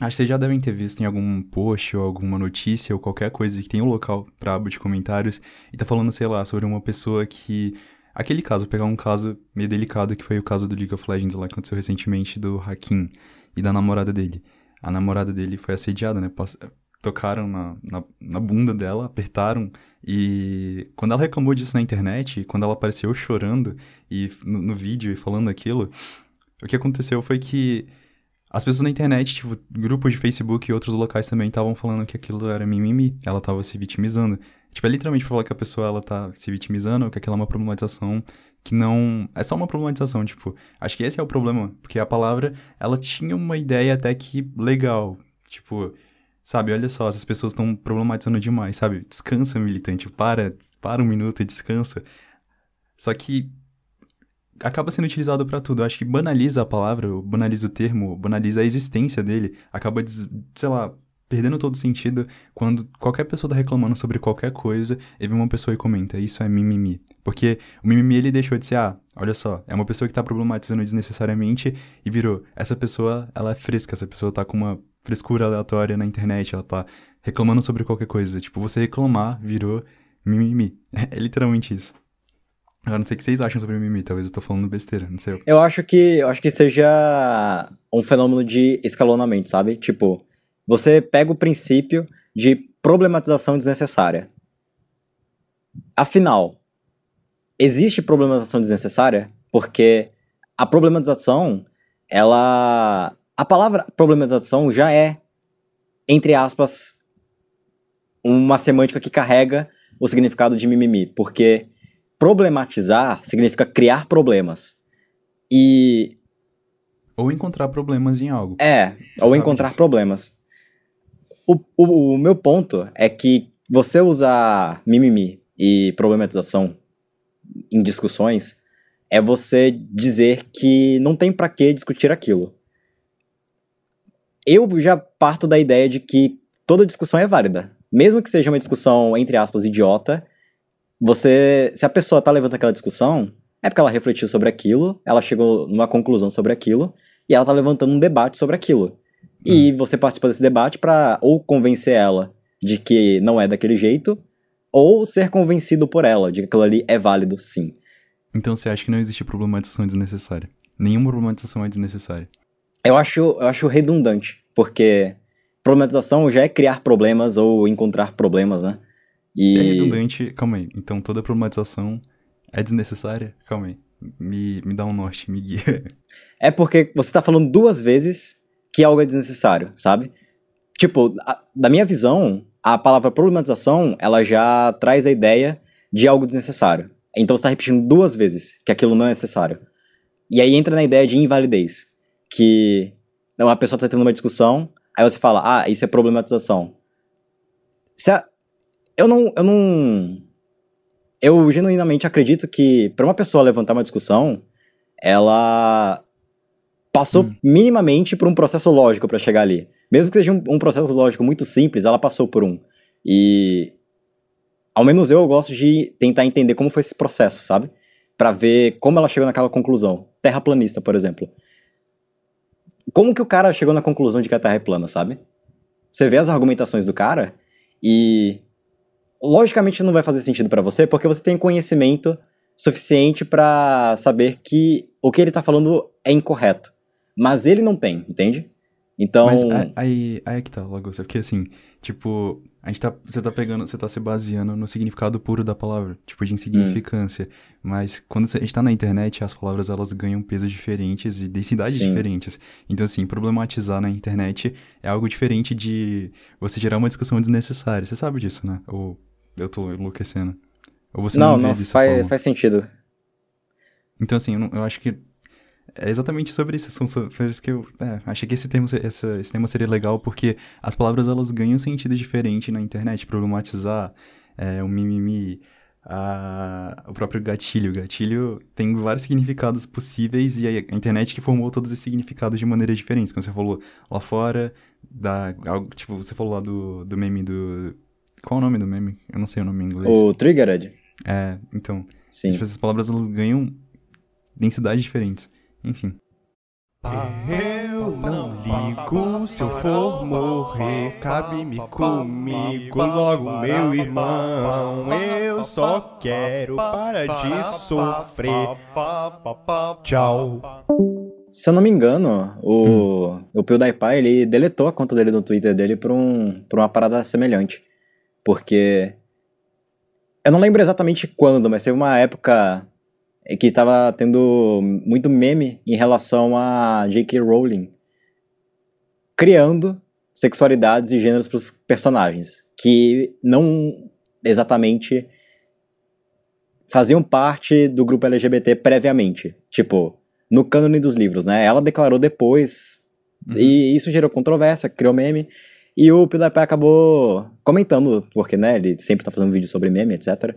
Acho 0.01 0.09
que 0.09 0.15
vocês 0.17 0.29
já 0.29 0.35
devem 0.35 0.59
ter 0.59 0.73
visto 0.73 0.99
em 0.99 1.05
algum 1.05 1.41
post 1.41 1.95
ou 1.95 2.03
alguma 2.03 2.37
notícia 2.37 2.93
ou 2.93 2.99
qualquer 2.99 3.31
coisa 3.31 3.61
que 3.61 3.69
tem 3.69 3.81
um 3.81 3.85
local 3.85 4.27
pra 4.37 4.55
aba 4.55 4.69
de 4.69 4.77
comentários 4.77 5.39
e 5.71 5.77
tá 5.77 5.85
falando, 5.85 6.11
sei 6.11 6.27
lá, 6.27 6.43
sobre 6.43 6.65
uma 6.65 6.81
pessoa 6.81 7.25
que. 7.25 7.73
Aquele 8.13 8.41
caso, 8.41 8.67
pegar 8.67 8.85
um 8.85 8.95
caso 8.95 9.37
meio 9.53 9.69
delicado 9.69 10.15
que 10.15 10.23
foi 10.23 10.37
o 10.37 10.43
caso 10.43 10.67
do 10.67 10.75
League 10.75 10.93
of 10.93 11.03
Legends 11.09 11.35
lá 11.35 11.47
que 11.47 11.53
aconteceu 11.53 11.75
recentemente 11.75 12.39
do 12.39 12.59
Hakim 12.59 13.09
e 13.55 13.61
da 13.61 13.71
namorada 13.73 14.11
dele. 14.11 14.43
A 14.81 14.91
namorada 14.91 15.33
dele 15.33 15.57
foi 15.57 15.73
assediada, 15.73 16.19
né? 16.21 16.29
Tocaram 17.05 17.47
na, 17.47 17.75
na, 17.83 18.03
na 18.19 18.39
bunda 18.39 18.73
dela, 18.73 19.05
apertaram 19.05 19.71
e 20.03 20.87
quando 20.95 21.11
ela 21.11 21.21
reclamou 21.21 21.53
disso 21.53 21.75
na 21.75 21.81
internet, 21.81 22.43
quando 22.45 22.63
ela 22.63 22.73
apareceu 22.73 23.13
chorando 23.13 23.75
e 24.09 24.31
no, 24.43 24.59
no 24.59 24.73
vídeo 24.73 25.13
e 25.13 25.15
falando 25.15 25.47
aquilo, 25.47 25.91
o 26.63 26.65
que 26.65 26.75
aconteceu 26.75 27.21
foi 27.21 27.37
que 27.37 27.87
as 28.49 28.65
pessoas 28.65 28.81
na 28.81 28.89
internet, 28.89 29.35
tipo, 29.35 29.55
grupos 29.69 30.13
de 30.13 30.17
Facebook 30.17 30.67
e 30.67 30.73
outros 30.73 30.95
locais 30.95 31.27
também 31.27 31.47
estavam 31.47 31.75
falando 31.75 32.07
que 32.07 32.17
aquilo 32.17 32.47
era 32.47 32.65
mimimi, 32.65 33.15
ela 33.23 33.39
tava 33.39 33.61
se 33.61 33.77
vitimizando. 33.77 34.39
Tipo, 34.71 34.87
é 34.87 34.89
literalmente 34.89 35.23
pra 35.23 35.29
falar 35.29 35.43
que 35.43 35.53
a 35.53 35.55
pessoa, 35.55 35.87
ela 35.87 36.01
tá 36.01 36.31
se 36.33 36.49
vitimizando, 36.49 37.09
que 37.11 37.19
aquilo 37.19 37.33
é 37.33 37.37
uma 37.37 37.47
problematização 37.47 38.23
que 38.63 38.73
não... 38.73 39.29
É 39.35 39.43
só 39.43 39.55
uma 39.55 39.67
problematização, 39.67 40.25
tipo, 40.25 40.55
acho 40.79 40.97
que 40.97 41.03
esse 41.03 41.19
é 41.19 41.23
o 41.23 41.27
problema, 41.27 41.71
porque 41.83 41.99
a 41.99 42.05
palavra, 42.05 42.53
ela 42.79 42.97
tinha 42.97 43.35
uma 43.35 43.57
ideia 43.57 43.93
até 43.93 44.13
que 44.15 44.49
legal, 44.57 45.17
tipo... 45.47 45.93
Sabe, 46.45 46.71
olha 46.71 46.87
só, 46.87 47.09
essas 47.09 47.25
pessoas 47.25 47.53
estão 47.53 47.75
problematizando 47.75 48.39
demais, 48.39 48.75
sabe? 48.75 49.03
Descansa, 49.09 49.59
militante, 49.59 50.07
para, 50.07 50.55
para 50.79 51.01
um 51.01 51.05
minuto 51.05 51.41
e 51.41 51.45
descansa. 51.45 52.03
Só 52.95 53.11
que 53.15 53.51
acaba 54.59 54.91
sendo 54.91 55.05
utilizado 55.05 55.43
para 55.43 55.59
tudo. 55.59 55.81
Eu 55.81 55.87
acho 55.87 55.97
que 55.97 56.05
banaliza 56.05 56.61
a 56.61 56.65
palavra, 56.65 57.09
banaliza 57.23 57.65
o 57.65 57.69
termo, 57.69 58.15
banaliza 58.15 58.61
a 58.61 58.63
existência 58.63 59.23
dele, 59.23 59.57
acaba, 59.73 60.03
sei 60.55 60.69
lá, 60.69 60.93
perdendo 61.27 61.57
todo 61.57 61.75
sentido 61.75 62.27
quando 62.53 62.87
qualquer 62.99 63.23
pessoa 63.23 63.49
tá 63.49 63.55
reclamando 63.55 63.95
sobre 63.95 64.19
qualquer 64.19 64.51
coisa 64.51 64.99
e 65.19 65.27
vem 65.27 65.35
uma 65.35 65.49
pessoa 65.49 65.73
e 65.73 65.77
comenta, 65.77 66.19
isso 66.19 66.43
é 66.43 66.47
mimimi. 66.47 67.01
Porque 67.23 67.57
o 67.83 67.87
mimimi 67.87 68.17
ele 68.17 68.31
deixou 68.31 68.55
de 68.55 68.67
ser, 68.67 68.75
ah, 68.75 68.99
olha 69.15 69.33
só, 69.33 69.63
é 69.65 69.73
uma 69.73 69.83
pessoa 69.83 70.07
que 70.07 70.13
tá 70.13 70.21
problematizando 70.21 70.83
desnecessariamente 70.83 71.75
e 72.05 72.09
virou, 72.11 72.43
essa 72.55 72.75
pessoa, 72.75 73.27
ela 73.33 73.53
é 73.53 73.55
fresca, 73.55 73.95
essa 73.95 74.05
pessoa 74.05 74.31
tá 74.31 74.45
com 74.45 74.57
uma 74.57 74.79
frescura 75.05 75.45
aleatória 75.45 75.95
na 75.95 76.05
internet, 76.05 76.53
ela 76.53 76.63
tá 76.63 76.85
reclamando 77.21 77.61
sobre 77.61 77.85
qualquer 77.85 78.07
coisa. 78.07 78.41
Tipo, 78.41 78.59
você 78.59 78.81
reclamar 78.81 79.39
virou 79.41 79.83
mimimi. 80.25 80.77
É 81.11 81.17
literalmente 81.17 81.73
isso. 81.73 81.93
Eu 82.85 82.99
não 82.99 83.05
sei 83.05 83.15
o 83.15 83.17
que 83.17 83.23
vocês 83.23 83.41
acham 83.41 83.59
sobre 83.59 83.77
mimimi, 83.77 84.03
talvez 84.03 84.27
eu 84.27 84.33
tô 84.33 84.41
falando 84.41 84.67
besteira, 84.67 85.07
não 85.09 85.17
sei. 85.17 85.41
Eu 85.45 85.59
acho 85.59 85.83
que 85.83 86.19
eu 86.19 86.27
acho 86.27 86.41
que 86.41 86.51
seja 86.51 87.67
um 87.91 88.03
fenômeno 88.03 88.43
de 88.43 88.79
escalonamento, 88.83 89.49
sabe? 89.49 89.75
Tipo, 89.75 90.21
você 90.67 91.01
pega 91.01 91.31
o 91.31 91.35
princípio 91.35 92.07
de 92.35 92.55
problematização 92.81 93.57
desnecessária. 93.57 94.29
Afinal, 95.95 96.53
existe 97.57 98.01
problematização 98.01 98.61
desnecessária? 98.61 99.31
Porque 99.51 100.11
a 100.57 100.65
problematização, 100.65 101.65
ela. 102.09 103.15
A 103.37 103.43
palavra 103.43 103.85
problematização 103.95 104.71
já 104.71 104.91
é, 104.91 105.21
entre 106.07 106.33
aspas, 106.33 106.95
uma 108.23 108.57
semântica 108.57 108.99
que 108.99 109.09
carrega 109.09 109.69
o 109.99 110.07
significado 110.07 110.57
de 110.57 110.67
mimimi. 110.67 111.05
Porque 111.05 111.67
problematizar 112.17 113.23
significa 113.23 113.65
criar 113.65 114.07
problemas. 114.07 114.77
E. 115.51 116.17
Ou 117.17 117.31
encontrar 117.31 117.67
problemas 117.69 118.19
em 118.21 118.29
algo. 118.29 118.57
É, 118.59 118.95
Você 119.17 119.25
ou 119.25 119.35
encontrar 119.35 119.67
disso. 119.67 119.77
problemas. 119.77 120.37
O, 121.47 121.55
o, 121.77 122.13
o, 122.13 122.17
meu 122.17 122.35
ponto 122.35 122.89
é 122.95 123.07
que 123.07 123.53
você 123.69 124.01
usar 124.01 124.81
mimimi 124.85 125.41
e 125.57 125.93
problematização 125.93 126.75
em 127.71 127.83
discussões 127.83 128.57
é 129.09 129.21
você 129.21 129.71
dizer 129.71 130.45
que 130.51 130.99
não 130.99 131.15
tem 131.15 131.31
para 131.31 131.47
que 131.47 131.71
discutir 131.71 132.11
aquilo. 132.11 132.54
Eu 134.45 134.79
já 134.79 134.95
parto 134.97 135.47
da 135.47 135.57
ideia 135.57 135.89
de 135.89 135.99
que 135.99 136.39
toda 136.65 136.85
discussão 136.85 137.19
é 137.19 137.27
válida. 137.27 137.71
Mesmo 137.91 138.21
que 138.21 138.29
seja 138.29 138.51
uma 138.51 138.59
discussão, 138.59 139.15
entre 139.17 139.37
aspas, 139.37 139.65
idiota, 139.65 140.25
você, 140.99 141.71
se 141.75 141.85
a 141.85 141.89
pessoa 141.89 142.21
tá 142.21 142.31
levando 142.31 142.53
aquela 142.53 142.71
discussão, 142.71 143.31
é 143.61 143.69
porque 143.69 143.81
ela 143.81 143.89
refletiu 143.89 144.27
sobre 144.27 144.49
aquilo, 144.49 145.01
ela 145.05 145.21
chegou 145.21 145.67
numa 145.67 145.87
conclusão 145.87 146.29
sobre 146.29 146.53
aquilo, 146.53 146.93
e 147.27 147.33
ela 147.33 147.45
tá 147.45 147.51
levantando 147.51 147.93
um 147.93 147.99
debate 147.99 148.37
sobre 148.37 148.55
aquilo. 148.55 148.99
E 149.43 149.71
hum. 149.71 149.77
você 149.77 149.97
participa 149.97 150.27
desse 150.27 150.41
debate 150.41 150.77
para 150.77 151.17
ou 151.21 151.43
convencer 151.43 151.95
ela 151.95 152.33
de 152.61 152.77
que 152.77 153.19
não 153.21 153.39
é 153.39 153.47
daquele 153.47 153.75
jeito, 153.75 154.17
ou 154.71 155.05
ser 155.05 155.29
convencido 155.29 155.87
por 155.87 156.03
ela 156.03 156.31
de 156.31 156.41
que 156.41 156.45
aquilo 156.47 156.63
ali 156.63 156.83
é 156.87 156.97
válido 156.97 157.37
sim. 157.37 157.73
Então 158.33 158.55
você 158.55 158.69
acha 158.69 158.83
que 158.83 158.91
não 158.91 158.99
existe 158.99 159.23
problematização 159.23 159.85
desnecessária? 159.85 160.49
Nenhuma 160.77 161.09
problematização 161.09 161.63
é 161.63 161.69
desnecessária? 161.69 162.27
Eu 162.85 162.95
acho, 162.95 163.19
eu 163.19 163.47
acho 163.47 163.67
redundante, 163.67 164.43
porque 164.53 165.15
problematização 165.63 166.29
já 166.29 166.43
é 166.43 166.49
criar 166.49 166.81
problemas 166.81 167.35
ou 167.35 167.67
encontrar 167.67 168.11
problemas, 168.11 168.61
né? 168.61 168.77
E... 169.35 169.51
Se 169.51 169.59
é 169.59 169.61
redundante, 169.63 170.31
calma 170.33 170.57
aí. 170.57 170.69
Então 170.77 171.01
toda 171.01 171.23
problematização 171.23 171.99
é 172.53 172.61
desnecessária? 172.61 173.35
Calma 173.47 173.67
aí. 173.67 173.77
Me, 174.19 174.61
me 174.63 174.73
dá 174.73 174.85
um 174.85 174.93
norte, 174.93 175.29
me 175.31 175.41
guia. 175.41 175.83
É 176.39 176.51
porque 176.51 176.91
você 176.95 177.11
tá 177.11 177.21
falando 177.21 177.49
duas 177.49 177.79
vezes 177.81 178.35
que 178.71 178.83
algo 178.83 179.01
é 179.01 179.05
desnecessário, 179.05 179.71
sabe? 179.75 180.11
Tipo, 180.77 181.15
a, 181.21 181.41
da 181.55 181.69
minha 181.69 181.85
visão, 181.85 182.45
a 182.61 182.77
palavra 182.77 183.09
problematização, 183.09 183.95
ela 183.99 184.23
já 184.23 184.73
traz 184.73 185.07
a 185.07 185.11
ideia 185.11 185.61
de 185.91 186.07
algo 186.07 186.25
desnecessário. 186.25 186.91
Então 187.17 187.35
você 187.35 187.43
tá 187.43 187.49
repetindo 187.49 187.87
duas 187.87 188.13
vezes 188.15 188.59
que 188.65 188.71
aquilo 188.71 188.93
não 188.93 189.05
é 189.05 189.09
necessário. 189.09 189.59
E 190.29 190.41
aí 190.41 190.53
entra 190.53 190.75
na 190.75 190.83
ideia 190.83 191.07
de 191.07 191.17
invalidez. 191.17 191.87
Que 192.35 192.93
uma 193.39 193.55
pessoa 193.55 193.79
tá 193.79 193.87
tendo 193.87 194.01
uma 194.01 194.11
discussão, 194.11 194.69
aí 194.97 195.03
você 195.09 195.17
fala, 195.17 195.41
ah, 195.43 195.69
isso 195.69 195.85
é 195.85 195.87
problematização. 195.87 196.75
A, 198.09 198.25
eu 198.97 199.07
não, 199.07 199.33
eu 199.35 199.43
não. 199.43 200.21
Eu 201.21 201.51
genuinamente 201.51 202.05
acredito 202.05 202.47
que 202.47 202.89
para 202.95 203.05
uma 203.05 203.13
pessoa 203.13 203.43
levantar 203.43 203.73
uma 203.73 203.83
discussão, 203.83 204.43
ela 205.01 206.03
passou 206.91 207.23
hum. 207.23 207.35
minimamente 207.43 208.15
por 208.15 208.27
um 208.27 208.35
processo 208.35 208.69
lógico 208.69 209.07
para 209.07 209.19
chegar 209.19 209.41
ali. 209.41 209.67
Mesmo 209.91 210.11
que 210.11 210.17
seja 210.17 210.31
um, 210.31 210.43
um, 210.49 210.59
processo 210.59 210.91
lógico 210.93 211.23
muito 211.23 211.45
simples, 211.45 211.85
ela 211.85 211.99
passou 211.99 212.27
por 212.27 212.43
um. 212.43 212.59
E 213.05 213.73
ao 214.73 214.83
menos 214.83 215.11
eu, 215.11 215.19
eu 215.19 215.27
gosto 215.27 215.53
de 215.53 215.93
tentar 215.99 216.25
entender 216.25 216.55
como 216.55 216.69
foi 216.69 216.81
esse 216.81 216.95
processo, 216.95 217.43
sabe? 217.43 217.69
Para 218.17 218.31
ver 218.31 218.77
como 218.79 218.99
ela 218.99 219.09
chegou 219.09 219.25
naquela 219.25 219.49
conclusão. 219.49 220.07
Terraplanista, 220.21 220.81
por 220.81 220.95
exemplo. 220.95 221.29
Como 222.95 223.13
que 223.13 223.21
o 223.21 223.25
cara 223.25 223.51
chegou 223.51 223.73
na 223.73 223.81
conclusão 223.81 224.21
de 224.21 224.29
que 224.29 224.35
a 224.35 224.39
Terra 224.39 224.55
é 224.55 224.59
plana, 224.59 224.87
sabe? 224.87 225.19
Você 225.91 226.09
vê 226.09 226.17
as 226.17 226.29
argumentações 226.29 226.85
do 226.85 226.93
cara 226.93 227.35
e 227.83 228.39
logicamente 229.21 229.83
não 229.83 229.91
vai 229.91 230.01
fazer 230.01 230.21
sentido 230.21 230.47
para 230.47 230.61
você, 230.61 230.87
porque 230.87 231.05
você 231.05 231.21
tem 231.21 231.37
conhecimento 231.37 232.17
suficiente 232.55 233.25
para 233.25 233.97
saber 233.97 234.37
que 234.41 234.87
o 235.01 235.11
que 235.11 235.21
ele 235.21 235.29
tá 235.29 235.43
falando 235.43 235.89
é 236.05 236.11
incorreto. 236.13 236.71
Mas 237.17 237.45
ele 237.45 237.61
não 237.61 237.75
tem, 237.75 238.05
entende? 238.07 238.49
Então, 238.97 239.25
Mas 239.25 239.43
aí, 239.75 240.21
aí 240.25 240.37
é 240.37 240.41
que 240.41 240.49
tá, 240.49 240.65
Lagosta. 240.65 241.03
Porque 241.03 241.17
assim, 241.17 241.47
tipo, 241.85 242.41
a 242.61 242.69
gente 242.69 242.81
tá. 242.81 242.93
Você 243.03 243.21
tá 243.21 243.31
pegando. 243.31 243.67
Você 243.67 243.77
tá 243.77 243.87
se 243.87 243.99
baseando 243.99 244.55
no 244.55 244.67
significado 244.67 245.19
puro 245.19 245.43
da 245.43 245.53
palavra, 245.53 245.97
tipo, 246.05 246.25
de 246.25 246.33
insignificância. 246.33 247.29
Mas 247.61 248.03
quando 248.09 248.25
a 248.25 248.39
gente 248.39 248.53
tá 248.53 248.63
na 248.63 248.71
internet, 248.71 249.23
as 249.23 249.33
palavras 249.33 249.69
elas 249.69 249.93
ganham 249.93 250.21
pesos 250.21 250.51
diferentes 250.51 251.21
e 251.21 251.27
densidades 251.27 251.77
Sim. 251.77 251.87
diferentes. 251.89 252.39
Então, 252.67 252.83
assim, 252.83 253.05
problematizar 253.05 253.79
na 253.79 253.89
internet 253.89 254.53
é 254.81 254.89
algo 254.89 255.07
diferente 255.07 255.53
de 255.53 256.11
você 256.39 256.59
gerar 256.59 256.77
uma 256.77 256.87
discussão 256.89 257.21
desnecessária. 257.21 257.85
Você 257.85 257.95
sabe 257.95 258.19
disso, 258.19 258.45
né? 258.47 258.61
Ou 258.67 258.99
eu 259.37 259.47
tô 259.47 259.71
enlouquecendo. 259.71 260.35
Ou 260.93 261.03
você 261.03 261.19
não, 261.19 261.37
não, 261.37 261.49
não, 261.49 261.55
faz, 261.55 261.91
forma. 261.91 262.07
faz 262.09 262.21
sentido. 262.23 262.67
Então, 264.01 264.17
assim, 264.17 264.33
eu, 264.33 264.39
não- 264.39 264.49
eu 264.51 264.63
acho 264.63 264.79
que 264.81 264.97
é 265.73 265.89
exatamente 265.89 266.31
sobre 266.31 266.55
isso. 266.55 266.69
São, 266.69 266.87
so- 266.87 267.09
foi 267.09 267.29
isso 267.29 267.41
que 267.41 267.51
eu 267.51 267.65
é, 267.79 267.99
achei 268.05 268.27
que 268.27 268.35
esse, 268.35 268.47
termo, 268.47 268.67
essa- 268.83 269.17
esse 269.19 269.31
tema 269.31 269.47
seria 269.47 269.67
legal, 269.67 269.99
porque 269.99 270.37
as 270.61 270.75
palavras 270.75 271.07
elas 271.07 271.31
ganham 271.31 271.57
sentido 271.57 271.95
diferente 271.95 272.51
na 272.51 272.61
internet. 272.61 273.05
Problematizar, 273.07 273.93
é, 274.37 274.61
o 274.63 274.67
mimimi, 274.67 275.41
a, 275.83 276.83
o 276.87 276.93
próprio 276.93 277.21
gatilho. 277.21 277.71
O 277.71 277.73
gatilho 277.75 278.41
tem 278.53 278.75
vários 278.75 279.03
significados 279.03 279.65
possíveis 279.65 280.37
e 280.39 280.47
a, 280.47 280.51
a 280.51 280.75
internet 280.75 281.13
que 281.15 281.21
formou 281.21 281.49
todos 281.51 281.71
esses 281.71 281.83
significados 281.83 282.39
de 282.39 282.45
maneiras 282.45 282.77
diferentes. 282.77 283.11
Como 283.11 283.23
você 283.23 283.31
falou 283.31 283.61
lá 283.91 283.99
fora, 283.99 284.53
da, 284.89 285.35
algo, 285.45 285.69
tipo, 285.75 285.95
você 285.97 286.13
falou 286.15 286.33
lá 286.33 286.39
do, 286.39 286.83
do 286.85 286.97
meme 286.97 287.23
do. 287.23 287.75
Qual 288.23 288.39
é 288.39 288.41
o 288.41 288.45
nome 288.45 288.57
do 288.57 288.65
meme? 288.65 288.97
Eu 289.11 289.19
não 289.19 289.25
sei 289.25 289.43
o 289.43 289.45
nome 289.45 289.63
em 289.63 289.67
inglês. 289.67 289.97
O 289.97 290.13
Triggered, 290.13 290.71
É, 291.05 291.37
então. 291.53 291.85
sim. 292.09 292.31
Tipo, 292.31 292.43
essas 292.43 292.57
palavras 292.57 292.89
elas 292.89 293.07
ganham 293.07 293.53
densidades 294.35 294.83
diferentes. 294.83 295.29
Enfim. 295.65 295.99
Eu 297.27 297.97
não 297.97 298.35
ligo 298.35 299.27
se 299.27 299.41
eu 299.41 299.49
for 299.59 300.05
morrer, 300.05 300.99
cabe-me 301.01 301.57
comigo 301.69 302.85
logo, 302.85 303.39
meu 303.39 303.73
irmão. 303.73 304.93
Eu 304.93 305.43
só 305.43 305.97
quero 305.99 306.55
parar 306.55 307.07
de 307.07 307.57
sofrer. 307.57 308.55
Tchau. 309.81 310.39
Se 311.27 311.49
eu 311.49 311.53
não 311.53 311.61
me 311.63 311.71
engano, 311.71 312.37
o, 312.43 313.19
o 313.33 313.43
PewDiePie, 313.43 313.95
ele 313.95 314.25
deletou 314.27 314.67
a 314.67 314.71
conta 314.71 314.93
dele 314.93 315.09
no 315.09 315.23
Twitter 315.23 315.55
dele 315.55 315.75
por, 315.75 315.91
um, 315.91 316.43
por 316.47 316.59
uma 316.59 316.69
parada 316.69 317.03
semelhante. 317.03 317.63
Porque... 318.23 318.93
Eu 320.23 320.31
não 320.31 320.39
lembro 320.39 320.61
exatamente 320.61 321.07
quando, 321.07 321.49
mas 321.49 321.63
teve 321.63 321.75
uma 321.75 321.97
época 321.97 322.67
que 323.39 323.47
estava 323.47 323.91
tendo 323.93 324.59
muito 324.85 325.09
meme 325.09 325.61
em 325.65 325.75
relação 325.75 326.37
a 326.37 326.87
J.K. 326.89 327.19
Rowling 327.19 327.73
criando 329.17 329.81
sexualidades 330.13 330.91
e 330.91 330.99
gêneros 330.99 331.27
para 331.27 331.37
os 331.37 331.51
personagens 331.51 332.43
que 332.59 333.13
não 333.23 333.89
exatamente 334.23 335.07
faziam 336.67 337.01
parte 337.01 337.67
do 337.67 337.85
grupo 337.85 338.05
LGBT 338.07 338.55
previamente. 338.55 339.35
Tipo, 339.49 339.97
no 340.29 340.43
cânone 340.43 340.79
dos 340.79 340.95
livros, 340.95 341.25
né? 341.25 341.45
Ela 341.45 341.61
declarou 341.61 341.99
depois, 341.99 342.83
Uhum. 343.27 343.37
e 343.37 343.75
isso 343.75 343.91
gerou 343.91 344.09
controvérsia, 344.09 344.69
criou 344.69 344.93
meme, 344.93 345.27
e 345.75 345.91
o 345.91 346.07
PewDiePie 346.07 346.39
acabou 346.39 347.25
comentando, 347.43 348.07
porque, 348.13 348.37
né, 348.37 348.55
ele 348.55 348.79
sempre 348.79 349.03
tá 349.03 349.11
fazendo 349.11 349.31
vídeo 349.31 349.47
sobre 349.47 349.69
meme, 349.69 349.95
etc. 349.95 350.35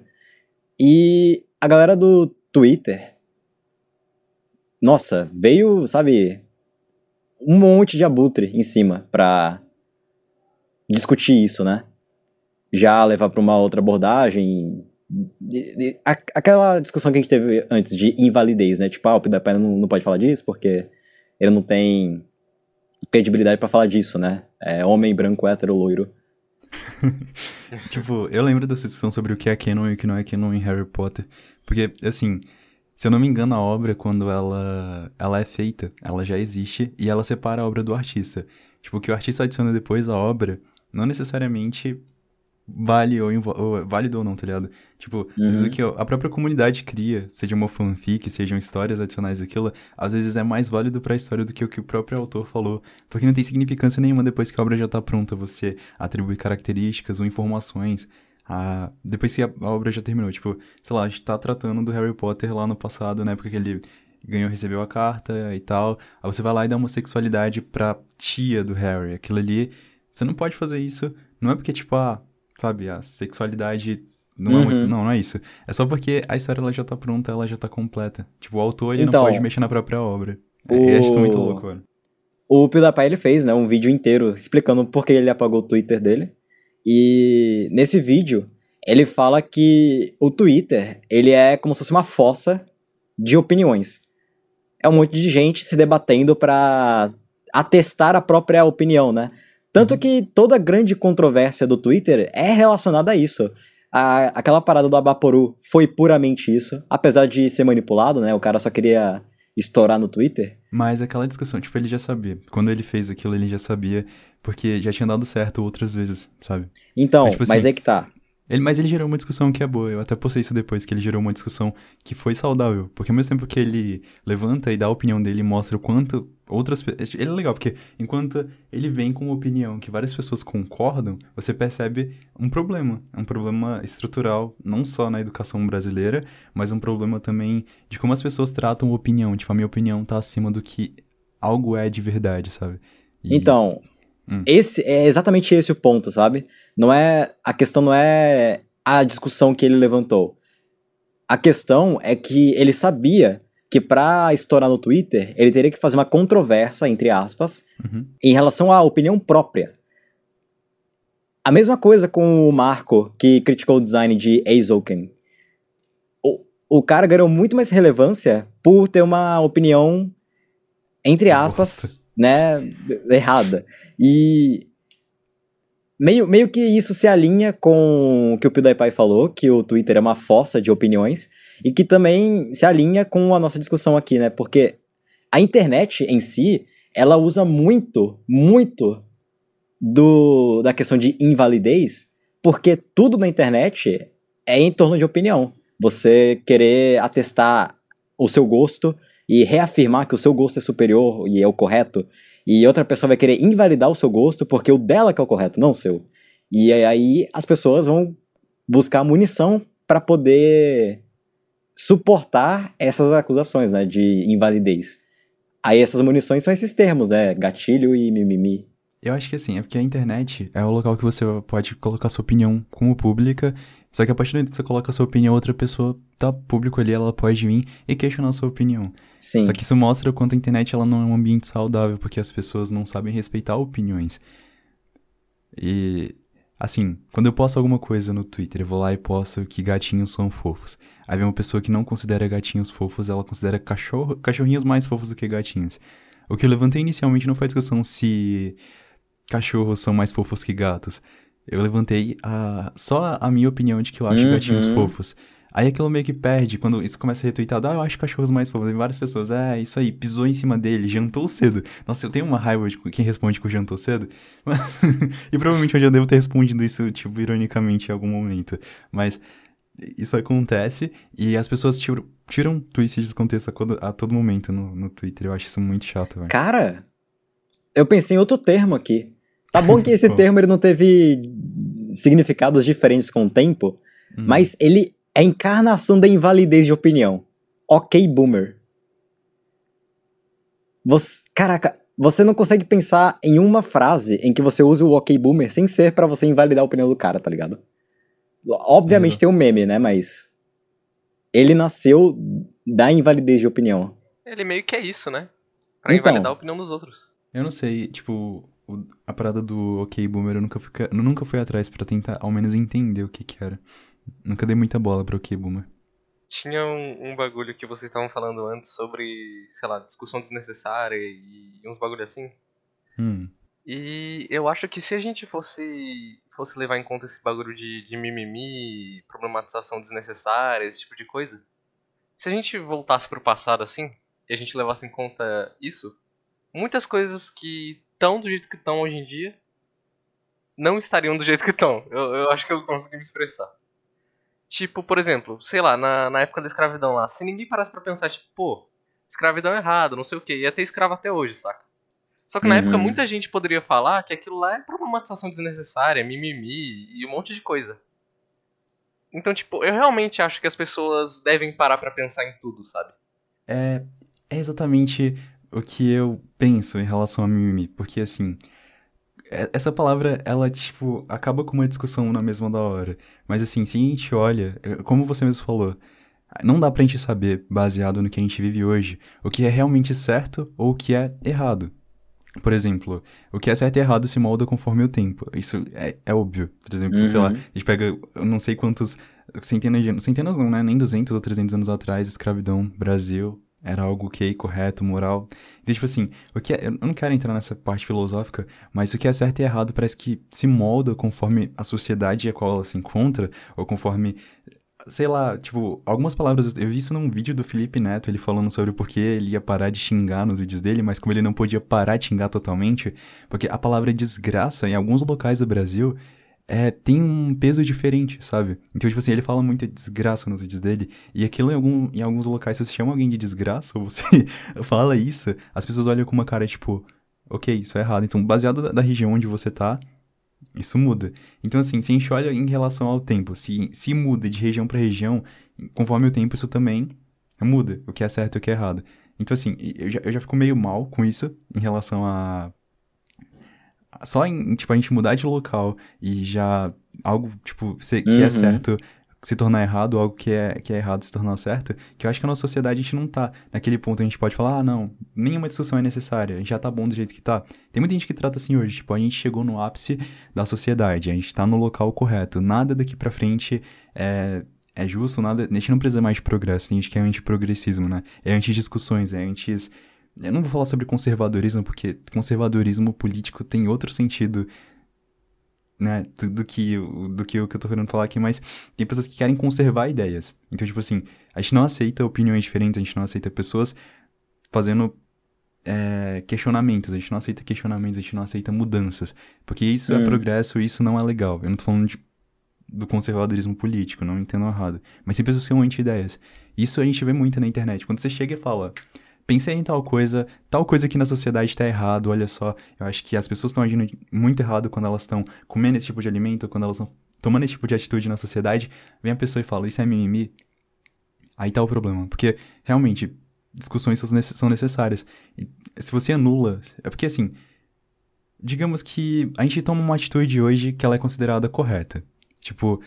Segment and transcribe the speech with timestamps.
[0.81, 3.17] E a galera do Twitter,
[4.81, 6.41] nossa, veio, sabe,
[7.41, 9.61] um monte de abutre em cima pra
[10.89, 11.85] discutir isso, né?
[12.73, 14.85] Já levar pra uma outra abordagem,
[16.05, 18.89] aquela discussão que a gente teve antes de invalidez, né?
[18.89, 20.89] Tipo, ah, o PewDiePie não, não pode falar disso porque
[21.41, 22.25] ele não tem
[23.11, 24.45] credibilidade pra falar disso, né?
[24.61, 26.13] É homem branco, hétero, loiro.
[27.91, 30.25] Tipo, eu lembro dessa discussão sobre o que é canon e o que não é
[30.25, 31.27] canon em Harry Potter.
[31.65, 32.41] Porque, assim,
[32.97, 36.93] se eu não me engano, a obra, quando ela, ela é feita, ela já existe
[36.99, 38.47] e ela separa a obra do artista.
[38.83, 40.61] Tipo, o que o artista adiciona depois à obra,
[40.93, 42.01] não necessariamente
[42.69, 44.71] vale ou, ou válido ou não, tá ligado?
[44.99, 45.67] Tipo, às vezes Uhum.
[45.69, 50.37] o que a própria comunidade cria, seja uma fanfic, sejam histórias adicionais daquilo, às vezes
[50.37, 52.83] é mais válido pra história do que o que o próprio autor falou.
[53.09, 57.21] Porque não tem significância nenhuma depois que a obra já tá pronta, você atribui características
[57.21, 58.09] ou informações.
[58.51, 61.85] a- depois que a, a obra já terminou, tipo, sei lá, a gente tá tratando
[61.85, 63.81] do Harry Potter lá no passado, na época que ele
[64.27, 65.99] ganhou, recebeu a carta e tal.
[66.23, 69.13] Aí você vai lá e dá uma sexualidade pra tia do Harry.
[69.15, 69.71] Aquilo ali,
[70.15, 71.15] você não pode fazer isso.
[71.41, 72.23] Não é porque, tipo, ah,
[72.59, 74.03] sabe, a sexualidade
[74.37, 74.65] não é Uhum.
[74.65, 74.81] muito.
[74.87, 75.41] Não, não é isso.
[75.67, 78.27] É só porque a história ela já tá pronta, ela já tá completa.
[78.41, 80.39] Tipo, o autor ele Então, não pode mexer na própria obra.
[80.71, 81.83] É, o- Eu acho isso muito louco, velho.
[82.49, 86.01] O PewDiePie ele fez, né, um vídeo inteiro explicando por que ele apagou o Twitter
[86.01, 86.33] dele.
[86.87, 88.49] E nesse vídeo
[88.87, 92.65] ele fala que o Twitter ele é como se fosse uma fossa
[93.19, 94.01] de opiniões.
[94.83, 97.13] É um monte de gente se debatendo pra
[97.53, 99.31] atestar a própria opinião, né?
[99.73, 99.99] Tanto Uhum.
[100.01, 103.51] que toda grande controvérsia do Twitter é relacionada a isso.
[103.93, 108.35] A- aquela parada do Abaporu foi puramente isso, apesar de ser manipulado, né?
[108.35, 109.23] O cara só queria
[109.57, 110.57] estourar no Twitter.
[110.71, 112.39] Mas aquela discussão, tipo, ele já sabia.
[112.51, 114.07] Quando ele fez aquilo, ele já sabia,
[114.43, 116.69] porque já tinha dado certo outras vezes, sabe?
[116.97, 118.09] Então, Então, tipo mas assim, é que tá.
[118.49, 119.91] Ele, mas ele gerou uma discussão que é boa.
[119.91, 122.91] Eu até postei isso depois, que ele gerou uma discussão que foi saudável.
[122.95, 125.81] Porque ao mesmo tempo que ele levanta e dá a opinião dele e mostra o
[125.81, 127.15] quanto outras pessoas.
[127.15, 131.53] Ele é legal, porque enquanto ele vem com uma opinião que várias pessoas concordam, você
[131.55, 133.03] percebe um problema.
[133.17, 138.23] Um problema estrutural, não só na educação brasileira, mas um problema também de como as
[138.23, 139.37] pessoas tratam opinião.
[139.37, 140.95] Tipo, a minha opinião tá acima do que
[141.41, 142.81] algo é de verdade, sabe?
[143.23, 143.81] E- Então,
[144.31, 144.43] Hum.
[144.47, 146.47] esse é exatamente esse o ponto, sabe?
[146.77, 150.37] Não é a questão não é a discussão que ele levantou.
[151.27, 155.97] A questão é que ele sabia que pra estourar no Twitter, ele teria que fazer
[155.97, 158.07] uma controvérsia entre aspas Uhum.
[158.23, 159.75] em relação à opinião própria.
[161.45, 165.11] A mesma coisa com o Marco, que criticou o design de Eizouken.
[166.23, 170.11] O, o cara ganhou muito mais relevância por ter uma opinião,
[171.05, 172.01] entre aspas, Bosta.
[172.17, 172.75] né,
[173.11, 173.65] errada.
[173.99, 174.67] E
[175.99, 179.97] meio, meio que isso se alinha com o que o PewDiePie falou, que o Twitter
[179.97, 181.31] é uma fossa de opiniões,
[181.65, 184.77] e que também se alinha com a nossa discussão aqui, né, porque
[185.31, 189.03] a internet em si, ela usa muito, muito
[189.81, 192.09] do da questão de invalidez,
[192.43, 194.09] porque tudo na internet
[194.47, 195.53] é em torno de opinião.
[195.81, 197.77] Você querer atestar
[198.17, 198.97] o seu gosto
[199.29, 202.07] e reafirmar que o seu gosto é superior e é o correto,
[202.47, 205.27] e outra pessoa vai querer invalidar o seu gosto porque o dela que é o
[205.27, 206.07] correto, não o seu.
[206.51, 208.17] E aí as pessoas vão
[208.67, 211.05] buscar munição para poder
[211.81, 214.99] suportar essas acusações, né, de invalidez.
[215.63, 218.67] Aí essas munições são esses termos, né, gatilho e mimimi.
[219.01, 222.09] Eu acho que assim, é porque a internet é o local que você pode colocar
[222.09, 223.55] sua opinião como pública,
[223.93, 226.81] só que a partir do momento que você coloca sua opinião, outra pessoa tá público
[226.81, 228.93] ali, ela pode vir e questionar a sua opinião.
[229.21, 229.45] Sim.
[229.45, 232.19] Só que isso mostra o quanto a internet ela não é um ambiente saudável, porque
[232.19, 234.21] as pessoas não sabem respeitar opiniões.
[235.57, 236.13] E
[236.59, 240.13] assim, quando eu posto alguma coisa no Twitter, eu vou lá e posto que gatinhos
[240.13, 240.77] são fofos.
[241.09, 245.09] Aí vem uma pessoa que não considera gatinhos fofos, ela considera cachorro, cachorrinhos mais fofos
[245.09, 245.81] do que gatinhos.
[246.29, 248.55] O que eu levantei inicialmente não foi discussão se
[249.31, 251.01] cachorros são mais fofos que gatos.
[251.47, 254.33] Eu levantei a, só a minha opinião de que eu acho Uhum.
[254.33, 255.17] gatinhos fofos.
[255.51, 258.31] Aí aquilo meio que perde, quando isso começa a ser retweetado, ah, eu acho cachorros
[258.31, 258.69] mais fofos.
[258.69, 261.65] E várias pessoas, é, isso aí, pisou em cima dele, jantou cedo.
[261.87, 264.09] Nossa, eu tenho uma raiva de quem responde com jantou cedo.
[265.33, 268.59] e provavelmente eu já devo ter respondido isso, tipo, ironicamente em algum momento.
[268.93, 269.19] Mas
[269.97, 274.91] isso acontece e as pessoas tiram, tiram tweets de descontexto a, todo- momento no, no
[274.91, 275.27] Twitter.
[275.29, 276.29] Eu acho isso muito chato, velho.
[276.29, 276.85] Cara,
[277.75, 279.13] eu pensei em outro termo aqui.
[279.53, 281.33] Tá bom que esse termo ele não teve
[281.93, 283.79] significados diferentes com o tempo,
[284.17, 284.25] Hum.
[284.27, 287.25] mas ele é a encarnação da invalidez de opinião.
[287.71, 288.57] Ok, boomer.
[290.85, 295.19] Você, caraca, você não consegue pensar em uma frase em que você use o ok
[295.19, 297.59] boomer sem ser pra você invalidar a opinião do cara, tá ligado?
[298.47, 299.19] Obviamente Uhum.
[299.19, 300.31] tem um meme, né, mas
[301.33, 302.17] ele nasceu
[302.67, 303.97] da invalidez de opinião.
[304.25, 305.29] Ele meio que é isso, né?
[305.83, 306.11] Pra Então.
[306.13, 307.11] invalidar a opinião dos outros.
[307.33, 311.39] Eu não sei, tipo, o- a parada do OK Boomer eu nunca fui, nunca fui
[311.39, 313.59] atrás pra tentar ao menos entender o que que era.
[314.25, 315.67] Nunca dei muita bola pro OK Boomer.
[316.29, 321.61] Tinha um, um bagulho que vocês estavam falando antes sobre, sei lá, discussão desnecessária e
[321.67, 322.31] uns bagulho assim.
[322.99, 323.29] Hum.
[323.67, 327.83] E eu acho que se a gente fosse fosse levar em conta esse bagulho de,
[327.83, 331.45] de mimimi, problematização desnecessária, esse tipo de coisa,
[332.17, 333.93] se a gente voltasse pro passado assim,
[334.29, 335.99] e a gente levasse em conta isso,
[336.55, 339.37] muitas coisas que estão do jeito que estão hoje em dia
[340.57, 341.85] não estariam do jeito que estão.
[341.91, 343.51] Eu, eu acho que eu consegui me expressar.
[344.49, 347.81] Tipo, por exemplo, sei lá, na, na época da escravidão lá, se ninguém parasse pra
[347.81, 348.69] pensar, tipo, pô,
[349.09, 351.68] escravidão é errado, não sei o que, ia ter escravo até hoje, saca?
[352.29, 352.61] Só que na Uhum.
[352.61, 357.35] época muita gente poderia falar que aquilo lá é problematização desnecessária, mimimi e um monte
[357.35, 357.81] de coisa.
[359.13, 362.93] Então, tipo, eu realmente acho que as pessoas devem parar pra pensar em tudo, sabe?
[363.47, 363.83] É,
[364.29, 365.17] é exatamente
[365.51, 368.37] o que eu penso em relação a mimimi, porque assim,
[369.31, 372.97] é- essa palavra, ela, tipo, acaba com uma discussão na mesma da hora.
[373.27, 375.77] Mas assim, se a gente olha, é, como você mesmo falou,
[376.45, 379.49] não dá pra gente saber, baseado no que a gente vive hoje, o que é
[379.49, 381.73] realmente certo ou o que é errado.
[382.43, 385.27] Por exemplo, o que é certo e errado se molda conforme o tempo.
[385.35, 386.51] Isso é, é óbvio.
[386.63, 387.35] Por exemplo, sei lá, Uhum.
[387.35, 388.97] a gente pega, eu não sei quantos,
[389.43, 390.63] centenas de anos, centenas não, né?
[390.63, 395.27] Nem 200 ou 300 anos atrás, escravidão, Brasil, era algo ok, correto, moral.
[395.63, 398.99] Então, tipo assim, o que é, eu não quero entrar nessa parte filosófica, mas o
[398.99, 402.65] que é certo e errado parece que se molda conforme a sociedade a qual ela
[402.65, 404.17] se encontra, ou conforme,
[404.89, 408.51] sei lá, tipo, algumas palavras, eu vi isso num vídeo do Felipe Neto, ele falando
[408.51, 411.33] sobre por que ele ia parar de xingar nos vídeos dele, mas como ele não
[411.33, 412.95] podia parar de xingar totalmente,
[413.29, 415.97] porque a palavra desgraça, em alguns locais do Brasil,
[416.47, 418.59] é, tem um peso diferente, sabe?
[418.75, 422.03] Então, tipo assim, ele fala muita desgraça nos vídeos dele, e aquilo em, algum, em
[422.03, 424.03] alguns locais, se você chama alguém de desgraça, ou você
[424.63, 426.85] fala isso, as pessoas olham com uma cara, tipo,
[427.29, 428.05] ok, isso é errado.
[428.05, 429.79] Então, baseado da região onde você tá,
[430.55, 431.13] isso muda.
[431.43, 434.67] Então, assim, se a gente olha em relação ao tempo, se, se muda de região
[434.67, 435.23] pra região,
[435.75, 436.89] conforme o tempo, isso também
[437.41, 438.85] muda, o que é certo e o que é errado.
[439.19, 442.53] Então, assim, eu já, eu já fico meio mal com isso, em relação a
[444.05, 446.73] só em, tipo, a gente mudar de local e já
[447.03, 448.31] algo, tipo, se- que é Uhum.
[448.31, 448.77] certo
[449.23, 452.21] se tornar errado, algo que é, que é errado se tornar certo, que eu acho
[452.21, 454.63] que a nossa sociedade a gente não tá naquele ponto, a gente pode falar, ah,
[454.63, 457.43] não, nenhuma discussão é necessária, a gente já tá bom do jeito que tá.
[457.73, 459.99] Tem muita gente que trata assim hoje, tipo, a gente chegou no ápice
[460.35, 463.61] da sociedade, a gente tá no local correto, nada daqui pra frente
[463.95, 467.03] é, é justo, nada, a gente não precisa mais de progresso, tem gente que é
[467.03, 468.05] anti-progressismo, né?
[468.25, 469.55] É anti-discussões, é anti...
[470.21, 474.47] Eu não vou falar sobre conservadorismo, porque conservadorismo político tem outro sentido,
[475.79, 476.77] né, do, que,
[477.15, 478.43] do que eu tô querendo falar aqui, mas
[478.77, 480.35] tem pessoas que querem conservar ideias.
[480.51, 481.03] Então, tipo assim,
[481.35, 483.75] a gente não aceita opiniões diferentes, a gente não aceita pessoas
[484.51, 484.95] fazendo
[485.65, 489.15] é, questionamentos, a gente não aceita questionamentos, a gente não aceita mudanças.
[489.45, 490.05] Porque isso é Hum.
[490.05, 491.41] progresso e isso não é legal.
[491.43, 491.99] Eu não tô falando de-
[492.71, 494.81] do conservadorismo político, não me entendam errado.
[495.05, 496.19] Mas sem pessoas que são anti-ideias.
[496.57, 497.87] Isso a gente vê muito na internet.
[497.87, 498.73] Quando você chega e fala,
[499.29, 502.57] pensei em tal coisa, tal coisa aqui na sociedade tá errado, olha só.
[502.81, 506.01] Eu acho que as pessoas estão agindo muito errado quando elas estão comendo esse tipo
[506.01, 508.71] de alimento, quando elas estão tomando esse tipo de atitude na sociedade.
[509.03, 510.33] Vem a pessoa e fala, isso é mimimi.
[511.37, 512.07] Aí tá o problema.
[512.07, 513.15] Porque, realmente,
[513.53, 515.05] discussões são necessárias.
[515.37, 516.63] E se você anula.
[516.83, 517.33] É porque assim.
[518.43, 522.03] Digamos que a gente toma uma atitude hoje que ela é considerada correta.
[522.41, 522.81] Tipo,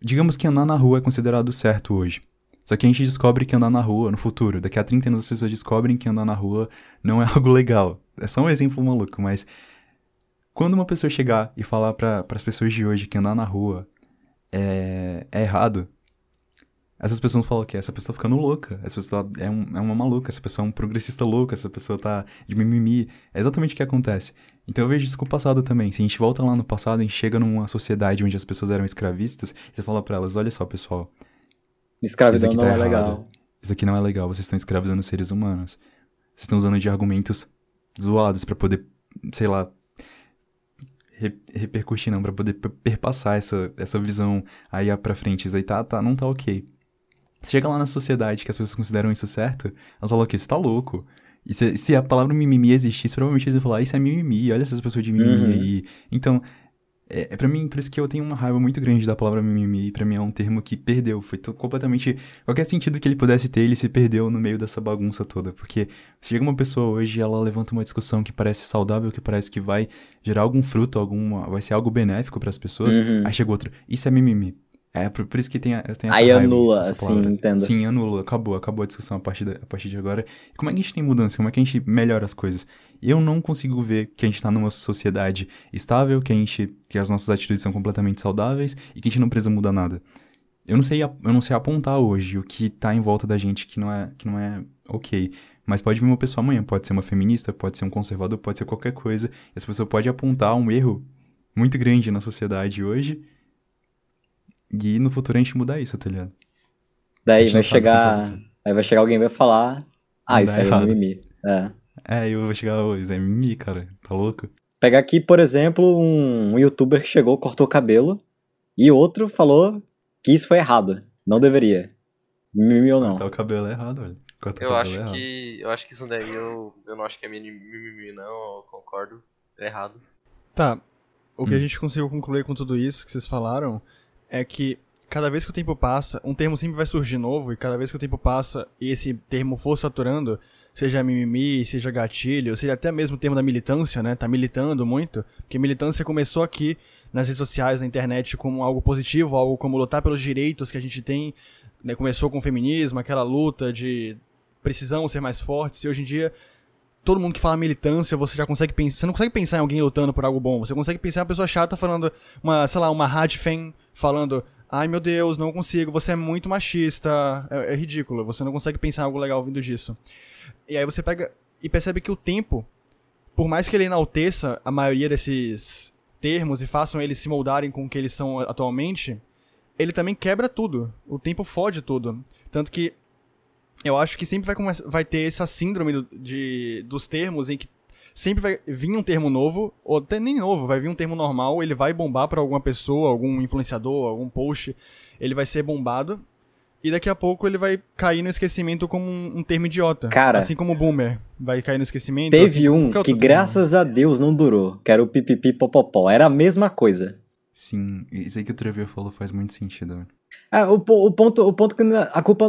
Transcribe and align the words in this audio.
digamos 0.00 0.36
que 0.38 0.46
andar 0.46 0.64
na 0.64 0.76
rua 0.76 0.98
é 0.98 1.00
considerado 1.02 1.52
certo 1.52 1.92
hoje. 1.92 2.22
Só 2.66 2.76
que 2.76 2.84
a 2.84 2.88
gente 2.88 3.02
descobre 3.04 3.46
que 3.46 3.54
andar 3.56 3.70
na 3.70 3.80
rua 3.80 4.10
no 4.10 4.16
futuro, 4.18 4.60
daqui 4.60 4.78
a 4.78 4.84
30 4.84 5.08
anos 5.08 5.20
as 5.20 5.28
pessoas 5.28 5.50
descobrem 5.50 5.96
que 5.96 6.08
andar 6.08 6.24
na 6.24 6.34
rua 6.34 6.68
não 7.02 7.22
é 7.22 7.26
algo 7.32 7.48
legal. 7.50 8.00
É 8.20 8.26
só 8.26 8.42
um 8.42 8.50
exemplo 8.50 8.82
maluco, 8.84 9.22
mas 9.22 9.46
quando 10.52 10.74
uma 10.74 10.84
pessoa 10.84 11.08
chegar 11.08 11.52
e 11.56 11.62
falar 11.62 11.94
para 11.94 12.24
as 12.30 12.42
pessoas 12.42 12.72
de 12.72 12.84
hoje 12.84 13.06
que 13.06 13.16
andar 13.16 13.34
na 13.34 13.44
rua 13.44 13.86
é, 14.50 15.26
é 15.30 15.42
errado, 15.42 15.86
essas 16.98 17.20
pessoas 17.20 17.44
falam 17.44 17.64
que 17.66 17.76
essa 17.76 17.92
pessoa 17.92 18.14
tá 18.14 18.18
ficando 18.18 18.36
louca, 18.36 18.80
essa 18.82 18.96
pessoa 18.96 19.30
é, 19.38 19.50
um- 19.50 19.76
é 19.76 19.80
uma 19.80 19.94
maluca, 19.94 20.30
essa 20.30 20.40
pessoa 20.40 20.64
é 20.64 20.68
um 20.68 20.72
progressista 20.72 21.24
louco, 21.26 21.52
essa 21.52 21.68
pessoa 21.68 21.98
tá 21.98 22.24
de 22.48 22.54
mimimi. 22.54 23.06
É 23.34 23.40
exatamente 23.40 23.74
o 23.74 23.76
que 23.76 23.82
acontece. 23.82 24.32
Então 24.66 24.82
eu 24.84 24.88
vejo 24.88 25.04
isso 25.04 25.18
com 25.18 25.26
o 25.26 25.28
passado 25.28 25.62
também. 25.62 25.92
Se 25.92 26.00
a 26.00 26.04
gente 26.04 26.18
volta 26.18 26.42
lá 26.42 26.56
no 26.56 26.64
passado, 26.64 27.02
gente 27.02 27.12
chega 27.12 27.38
numa 27.38 27.68
sociedade 27.68 28.24
onde 28.24 28.34
as 28.34 28.44
pessoas 28.46 28.70
eram 28.70 28.84
escravistas, 28.84 29.50
e 29.50 29.76
você 29.76 29.82
fala 29.82 30.02
pra 30.02 30.16
elas, 30.16 30.36
olha 30.36 30.50
só, 30.50 30.64
pessoal, 30.64 31.12
Escravidão 32.06 32.50
Isso 32.50 32.56
não 32.56 32.64
aqui 32.64 32.74
é 32.74 32.78
tá 32.78 32.84
legal. 32.84 33.04
errado. 33.06 33.26
isso 33.62 33.72
aqui 33.72 33.84
não 33.86 33.96
é 33.96 34.00
legal, 34.00 34.28
vocês 34.28 34.44
estão 34.46 34.56
escravizando 34.56 35.02
seres 35.02 35.30
humanos. 35.30 35.78
Vocês 36.34 36.44
estão 36.44 36.58
usando 36.58 36.78
de 36.78 36.88
argumentos 36.88 37.46
zoados 38.00 38.44
pra 38.44 38.54
poder, 38.54 38.84
sei 39.32 39.46
lá, 39.46 39.70
re- 41.18 41.36
repercutir 41.54 42.12
não, 42.12 42.22
pra 42.22 42.32
poder 42.32 42.54
per- 42.54 42.70
perpassar 42.82 43.36
essa, 43.36 43.72
essa 43.76 43.98
visão 43.98 44.44
aí 44.70 44.94
pra 44.96 45.14
frente. 45.14 45.46
Isso 45.46 45.56
aí 45.56 45.62
tá, 45.62 45.82
tá, 45.82 46.00
não 46.02 46.14
tá 46.14 46.26
ok. 46.26 46.66
Você 47.42 47.50
chega 47.52 47.68
lá 47.68 47.78
na 47.78 47.86
sociedade 47.86 48.44
que 48.44 48.50
as 48.50 48.56
pessoas 48.56 48.74
consideram 48.74 49.10
isso 49.12 49.26
certo, 49.26 49.72
elas 50.00 50.10
falam 50.10 50.26
que 50.26 50.36
isso 50.36 50.48
tá 50.48 50.56
louco. 50.56 51.06
E 51.44 51.54
se, 51.54 51.76
se 51.76 51.94
a 51.94 52.02
palavra 52.02 52.34
mimimi 52.34 52.72
existisse, 52.72 53.14
provavelmente 53.14 53.44
eles 53.44 53.54
iam 53.54 53.62
falar, 53.62 53.80
isso 53.80 53.94
é 53.94 53.98
mimimi, 54.00 54.50
olha 54.50 54.62
essas 54.62 54.80
pessoas 54.80 55.04
de 55.04 55.12
mimimi 55.12 55.42
Uhum. 55.44 55.52
aí. 55.52 55.84
Então, 56.10 56.42
é, 57.08 57.28
é 57.30 57.36
para 57.36 57.46
mim, 57.46 57.68
por 57.68 57.78
isso 57.78 57.90
que 57.90 58.00
eu 58.00 58.08
tenho 58.08 58.24
uma 58.24 58.34
raiva 58.34 58.58
muito 58.58 58.80
grande 58.80 59.06
da 59.06 59.14
palavra 59.14 59.40
mimimi. 59.40 59.92
Pra 59.92 60.04
mim 60.04 60.16
é 60.16 60.20
um 60.20 60.30
termo 60.30 60.60
que 60.60 60.76
perdeu. 60.76 61.22
Foi 61.22 61.38
completamente. 61.38 62.16
Qualquer 62.44 62.64
sentido 62.64 62.98
que 62.98 63.06
ele 63.06 63.16
pudesse 63.16 63.48
ter, 63.48 63.60
ele 63.60 63.76
se 63.76 63.88
perdeu 63.88 64.28
no 64.28 64.40
meio 64.40 64.58
dessa 64.58 64.80
bagunça 64.80 65.24
toda. 65.24 65.52
Porque 65.52 65.88
se 66.20 66.30
chega 66.30 66.42
uma 66.42 66.56
pessoa 66.56 66.88
hoje 66.88 67.18
e 67.18 67.22
ela 67.22 67.40
levanta 67.40 67.72
uma 67.72 67.84
discussão 67.84 68.22
que 68.22 68.32
parece 68.32 68.62
saudável, 68.62 69.12
que 69.12 69.20
parece 69.20 69.50
que 69.50 69.60
vai 69.60 69.88
gerar 70.22 70.42
algum 70.42 70.62
fruto, 70.62 70.98
alguma, 70.98 71.48
vai 71.48 71.62
ser 71.62 71.74
algo 71.74 71.90
benéfico 71.90 72.40
pras 72.40 72.58
pessoas. 72.58 72.96
Uhum. 72.96 73.22
Aí 73.24 73.32
chega 73.32 73.50
outra. 73.50 73.70
Isso 73.88 74.08
é 74.08 74.10
mimimi. 74.10 74.56
É 74.98 75.08
por, 75.08 75.26
por 75.26 75.38
isso 75.38 75.50
que 75.50 75.58
tem, 75.58 75.74
a- 75.74 75.84
eu 75.86 75.94
tenho 75.96 76.12
essa 76.12 76.20
Aí 76.22 76.30
anula, 76.30 76.80
assim, 76.80 77.06
palavra. 77.06 77.30
entendo. 77.30 77.60
Sim, 77.60 77.84
anula. 77.84 78.20
Acabou, 78.22 78.54
acabou 78.54 78.82
a 78.82 78.86
discussão 78.86 79.16
a 79.16 79.20
partir, 79.20 79.44
da- 79.44 79.52
a 79.62 79.66
partir 79.66 79.88
de 79.88 79.96
agora. 79.96 80.24
E 80.52 80.56
como 80.56 80.70
é 80.70 80.72
que 80.72 80.80
a 80.80 80.82
gente 80.82 80.94
tem 80.94 81.02
mudança? 81.02 81.36
Como 81.36 81.48
é 81.48 81.52
que 81.52 81.60
a 81.60 81.64
gente 81.64 81.82
melhora 81.88 82.24
as 82.24 82.34
coisas? 82.34 82.66
Eu 83.02 83.20
não 83.20 83.40
consigo 83.40 83.80
ver 83.82 84.12
que 84.16 84.24
a 84.24 84.28
gente 84.28 84.40
tá 84.42 84.50
numa 84.50 84.70
sociedade 84.70 85.48
estável, 85.72 86.20
que 86.22 86.32
a 86.32 86.36
gente. 86.36 86.74
que 86.88 86.98
as 86.98 87.08
nossas 87.10 87.28
atitudes 87.30 87.62
são 87.62 87.72
completamente 87.72 88.20
saudáveis 88.20 88.76
e 88.94 89.00
que 89.00 89.08
a 89.08 89.10
gente 89.10 89.20
não 89.20 89.28
precisa 89.28 89.50
mudar 89.50 89.72
nada. 89.72 90.00
Eu 90.66 90.76
não 90.76 90.82
sei, 90.82 91.02
eu 91.02 91.10
não 91.22 91.40
sei 91.40 91.54
apontar 91.54 91.98
hoje 91.98 92.38
o 92.38 92.42
que 92.42 92.68
tá 92.68 92.94
em 92.94 93.00
volta 93.00 93.26
da 93.26 93.38
gente 93.38 93.66
que 93.66 93.78
não 93.78 93.92
é, 93.92 94.10
que 94.18 94.26
não 94.26 94.38
é 94.38 94.62
ok. 94.88 95.32
Mas 95.64 95.80
pode 95.80 96.00
vir 96.00 96.06
uma 96.06 96.16
pessoa 96.16 96.42
amanhã, 96.42 96.62
pode 96.62 96.86
ser 96.86 96.92
uma 96.92 97.02
feminista, 97.02 97.52
pode 97.52 97.76
ser 97.78 97.84
um 97.84 97.90
conservador, 97.90 98.38
pode 98.38 98.58
ser 98.58 98.64
qualquer 98.64 98.92
coisa. 98.92 99.30
Essa 99.54 99.66
pessoa 99.66 99.86
pode 99.86 100.08
apontar 100.08 100.54
um 100.56 100.70
erro 100.70 101.04
muito 101.54 101.76
grande 101.78 102.10
na 102.10 102.20
sociedade 102.20 102.82
hoje. 102.84 103.20
E 104.72 104.98
no 104.98 105.10
futuro 105.10 105.38
a 105.38 105.40
gente 105.42 105.56
mudar 105.56 105.80
isso, 105.80 105.96
tá 105.98 106.08
ligado? 106.10 106.32
Daí 107.24 107.48
vai 107.48 107.62
chegar. 107.62 108.20
Aí 108.64 108.74
vai 108.74 108.82
chegar 108.82 109.00
alguém 109.00 109.16
e 109.16 109.20
vai 109.20 109.28
falar. 109.28 109.86
Ah, 110.26 110.42
isso 110.42 110.56
aí 110.56 110.68
é 110.68 110.80
mimimi. 110.80 111.22
É. 111.44 111.70
É, 112.08 112.28
eu 112.28 112.44
vou 112.44 112.54
chegar, 112.54 112.76
isso 112.98 113.12
é 113.12 113.18
mimimi, 113.18 113.56
cara, 113.56 113.88
tá 114.06 114.14
louco? 114.14 114.48
Pegar 114.78 114.98
aqui, 114.98 115.20
por 115.20 115.40
exemplo, 115.40 115.98
um 115.98 116.58
youtuber 116.58 117.00
que 117.00 117.08
chegou, 117.08 117.38
cortou 117.38 117.64
o 117.66 117.68
cabelo, 117.70 118.20
e 118.76 118.90
outro 118.90 119.28
falou 119.28 119.82
que 120.22 120.32
isso 120.32 120.46
foi 120.46 120.58
errado. 120.58 121.02
Não 121.26 121.40
deveria. 121.40 121.90
Mimimi 122.54 122.92
ou 122.92 123.00
não. 123.00 123.10
Cortar 123.12 123.26
o 123.26 123.30
cabelo 123.30 123.66
é 123.68 123.70
errado, 123.72 124.02
velho. 124.02 124.16
Cortar 124.40 124.64
Eu 124.64 124.70
o 124.70 124.72
cabelo 124.74 125.00
acho 125.02 125.10
é 125.10 125.12
que. 125.12 125.60
Eu 125.60 125.70
acho 125.70 125.86
que 125.86 125.92
isso 125.94 126.06
daí 126.06 126.28
eu. 126.28 126.74
Eu 126.86 126.96
não 126.96 127.04
acho 127.04 127.18
que 127.18 127.26
é 127.26 127.28
mimimi, 127.28 128.12
não, 128.12 128.22
eu 128.56 128.64
concordo. 128.70 129.22
É 129.58 129.66
errado. 129.66 129.94
Tá. 130.54 130.78
O 131.36 131.44
que 131.44 131.54
Hum. 131.54 131.56
a 131.56 131.60
gente 131.60 131.80
conseguiu 131.80 132.08
concluir 132.10 132.44
com 132.44 132.54
tudo 132.54 132.76
isso 132.76 133.04
que 133.06 133.12
vocês 133.12 133.26
falaram 133.26 133.80
é 134.30 134.44
que 134.44 134.78
cada 135.08 135.30
vez 135.30 135.44
que 135.44 135.50
o 135.50 135.54
tempo 135.54 135.74
passa, 135.76 136.20
um 136.24 136.34
termo 136.34 136.56
sempre 136.56 136.76
vai 136.76 136.86
surgir 136.86 137.18
novo, 137.18 137.52
e 137.52 137.56
cada 137.56 137.76
vez 137.78 137.90
que 137.90 137.96
o 137.96 138.00
tempo 138.00 138.18
passa 138.18 138.66
e 138.80 138.90
esse 138.90 139.14
termo 139.28 139.56
for 139.56 139.76
saturando, 139.76 140.38
seja 140.74 141.02
mimimi, 141.02 141.64
seja 141.64 141.90
gatilho, 141.90 142.56
seja 142.56 142.74
até 142.74 142.92
mesmo 142.92 143.16
o 143.16 143.18
termo 143.18 143.34
da 143.34 143.42
militância, 143.42 144.02
né? 144.02 144.14
Tá 144.14 144.28
militando 144.28 144.84
muito, 144.84 145.24
porque 145.38 145.58
militância 145.58 146.04
começou 146.04 146.42
aqui 146.42 146.76
nas 147.12 147.28
redes 147.28 147.38
sociais, 147.38 147.80
na 147.80 147.86
internet, 147.86 148.36
como 148.36 148.62
algo 148.62 148.82
positivo, 148.82 149.36
algo 149.36 149.56
como 149.56 149.78
lutar 149.78 150.02
pelos 150.02 150.20
direitos 150.20 150.70
que 150.70 150.76
a 150.76 150.82
gente 150.82 151.00
tem. 151.00 151.32
né? 151.82 151.94
Começou 151.94 152.28
com 152.28 152.38
o 152.38 152.42
feminismo, 152.42 152.98
aquela 152.98 153.22
luta 153.22 153.72
de 153.72 154.16
precisamos 154.62 155.12
ser 155.12 155.20
mais 155.20 155.40
fortes, 155.40 155.82
e 155.84 155.88
hoje 155.88 156.02
em 156.02 156.04
dia 156.04 156.32
todo 157.04 157.20
mundo 157.20 157.32
que 157.32 157.40
fala 157.40 157.56
militância, 157.56 158.16
você 158.16 158.36
já 158.36 158.44
consegue 158.44 158.72
pensar. 158.72 158.98
Você 158.98 159.06
não 159.06 159.12
consegue 159.12 159.32
pensar 159.32 159.58
em 159.58 159.60
alguém 159.60 159.80
lutando 159.80 160.12
por 160.12 160.24
algo 160.24 160.40
bom. 160.40 160.58
Você 160.58 160.74
consegue 160.74 160.98
pensar 160.98 161.20
em 161.20 161.22
uma 161.22 161.26
pessoa 161.26 161.46
chata 161.46 161.76
falando, 161.76 162.12
uma, 162.42 162.66
sei 162.66 162.80
lá, 162.80 162.90
uma 162.90 163.06
Radfem 163.06 163.72
falando. 163.96 164.44
Ai 164.70 164.86
meu 164.86 165.00
Deus, 165.00 165.38
não 165.38 165.52
consigo, 165.52 165.90
você 165.90 166.12
é 166.12 166.16
muito 166.16 166.48
machista. 166.48 167.46
É, 167.50 167.72
é 167.72 167.76
ridículo, 167.76 168.24
você 168.24 168.44
não 168.44 168.52
consegue 168.52 168.78
pensar 168.78 169.04
algo 169.04 169.18
legal 169.18 169.42
vindo 169.42 169.60
disso. 169.60 169.96
E 170.68 170.76
aí 170.76 170.84
você 170.84 171.02
pega 171.02 171.32
e 171.62 171.68
percebe 171.68 172.00
que 172.00 172.10
o 172.10 172.16
tempo, 172.16 172.64
por 173.34 173.48
mais 173.48 173.68
que 173.68 173.74
ele 173.76 173.84
enalteça 173.84 174.60
a 174.64 174.70
maioria 174.70 175.08
desses 175.08 175.92
termos 176.20 176.60
e 176.62 176.66
façam 176.66 177.00
eles 177.00 177.18
se 177.18 177.28
moldarem 177.28 177.70
com 177.70 177.84
o 177.84 177.88
que 177.88 177.96
eles 177.96 178.12
são 178.12 178.40
atualmente, 178.40 179.20
ele 179.78 179.92
também 179.92 180.14
quebra 180.14 180.48
tudo. 180.48 180.92
O 181.06 181.18
tempo 181.18 181.44
fode 181.44 181.80
tudo. 181.80 182.22
Tanto 182.50 182.70
que 182.70 182.92
eu 183.84 183.96
acho 183.96 184.18
que 184.18 184.26
sempre 184.26 184.52
vai, 184.52 184.74
vai 184.86 185.04
ter 185.04 185.26
essa 185.28 185.46
síndrome 185.46 185.92
do- 185.92 186.08
de, 186.12 186.82
dos 186.88 187.06
termos 187.06 187.48
em 187.48 187.56
que 187.56 187.68
sempre 188.16 188.40
vai 188.40 188.58
vir 188.66 188.96
um 188.96 189.02
termo 189.02 189.28
novo, 189.28 189.74
ou 189.84 189.98
até 189.98 190.18
nem 190.18 190.38
novo, 190.40 190.66
vai 190.66 190.80
vir 190.80 190.88
um 190.88 190.94
termo 190.94 191.14
normal, 191.14 191.62
ele 191.62 191.74
vai 191.74 191.92
bombar 191.92 192.26
pra 192.26 192.40
alguma 192.40 192.60
pessoa, 192.60 193.10
algum 193.10 193.42
influenciador, 193.42 194.08
algum 194.08 194.26
post, 194.26 194.74
ele 195.20 195.34
vai 195.34 195.44
ser 195.44 195.62
bombado, 195.62 196.18
e 196.82 196.90
daqui 196.90 197.10
a 197.10 197.14
pouco 197.14 197.46
ele 197.46 197.58
vai 197.58 197.78
cair 197.94 198.22
no 198.22 198.30
esquecimento 198.30 198.88
como 198.88 199.04
um, 199.04 199.38
um 199.38 199.42
termo 199.42 199.66
idiota. 199.66 200.08
Cara. 200.08 200.38
Assim 200.38 200.54
como 200.54 200.72
o 200.72 200.76
boomer 200.76 201.18
vai 201.38 201.60
cair 201.60 201.76
no 201.76 201.82
esquecimento. 201.82 202.34
assim 202.34 202.54
Teve 202.54 202.68
como 202.68 202.86
um 202.86 202.90
que, 202.90 203.02
termo. 203.02 203.20
graças 203.20 203.74
a 203.74 203.84
Deus, 203.84 204.18
não 204.18 204.34
durou. 204.34 204.78
Que 204.84 204.92
era 204.92 205.02
o 205.02 205.06
pipipi 205.06 205.52
popopó. 205.52 206.08
Era 206.08 206.26
a 206.26 206.30
mesma 206.30 206.70
coisa. 206.70 207.18
Sim, 207.52 208.06
isso 208.12 208.38
aí 208.38 208.44
que 208.44 208.52
o 208.52 208.54
Trevor 208.54 208.86
falou 208.86 209.10
faz 209.10 209.32
muito 209.32 209.52
sentido, 209.52 210.06
Ah, 210.50 210.70
o, 210.70 210.74
o 210.76 211.10
ponto, 211.10 211.46
o 211.46 211.52
ponto 211.52 211.74
que 211.74 211.82
a 211.82 212.22
culpa 212.22 212.48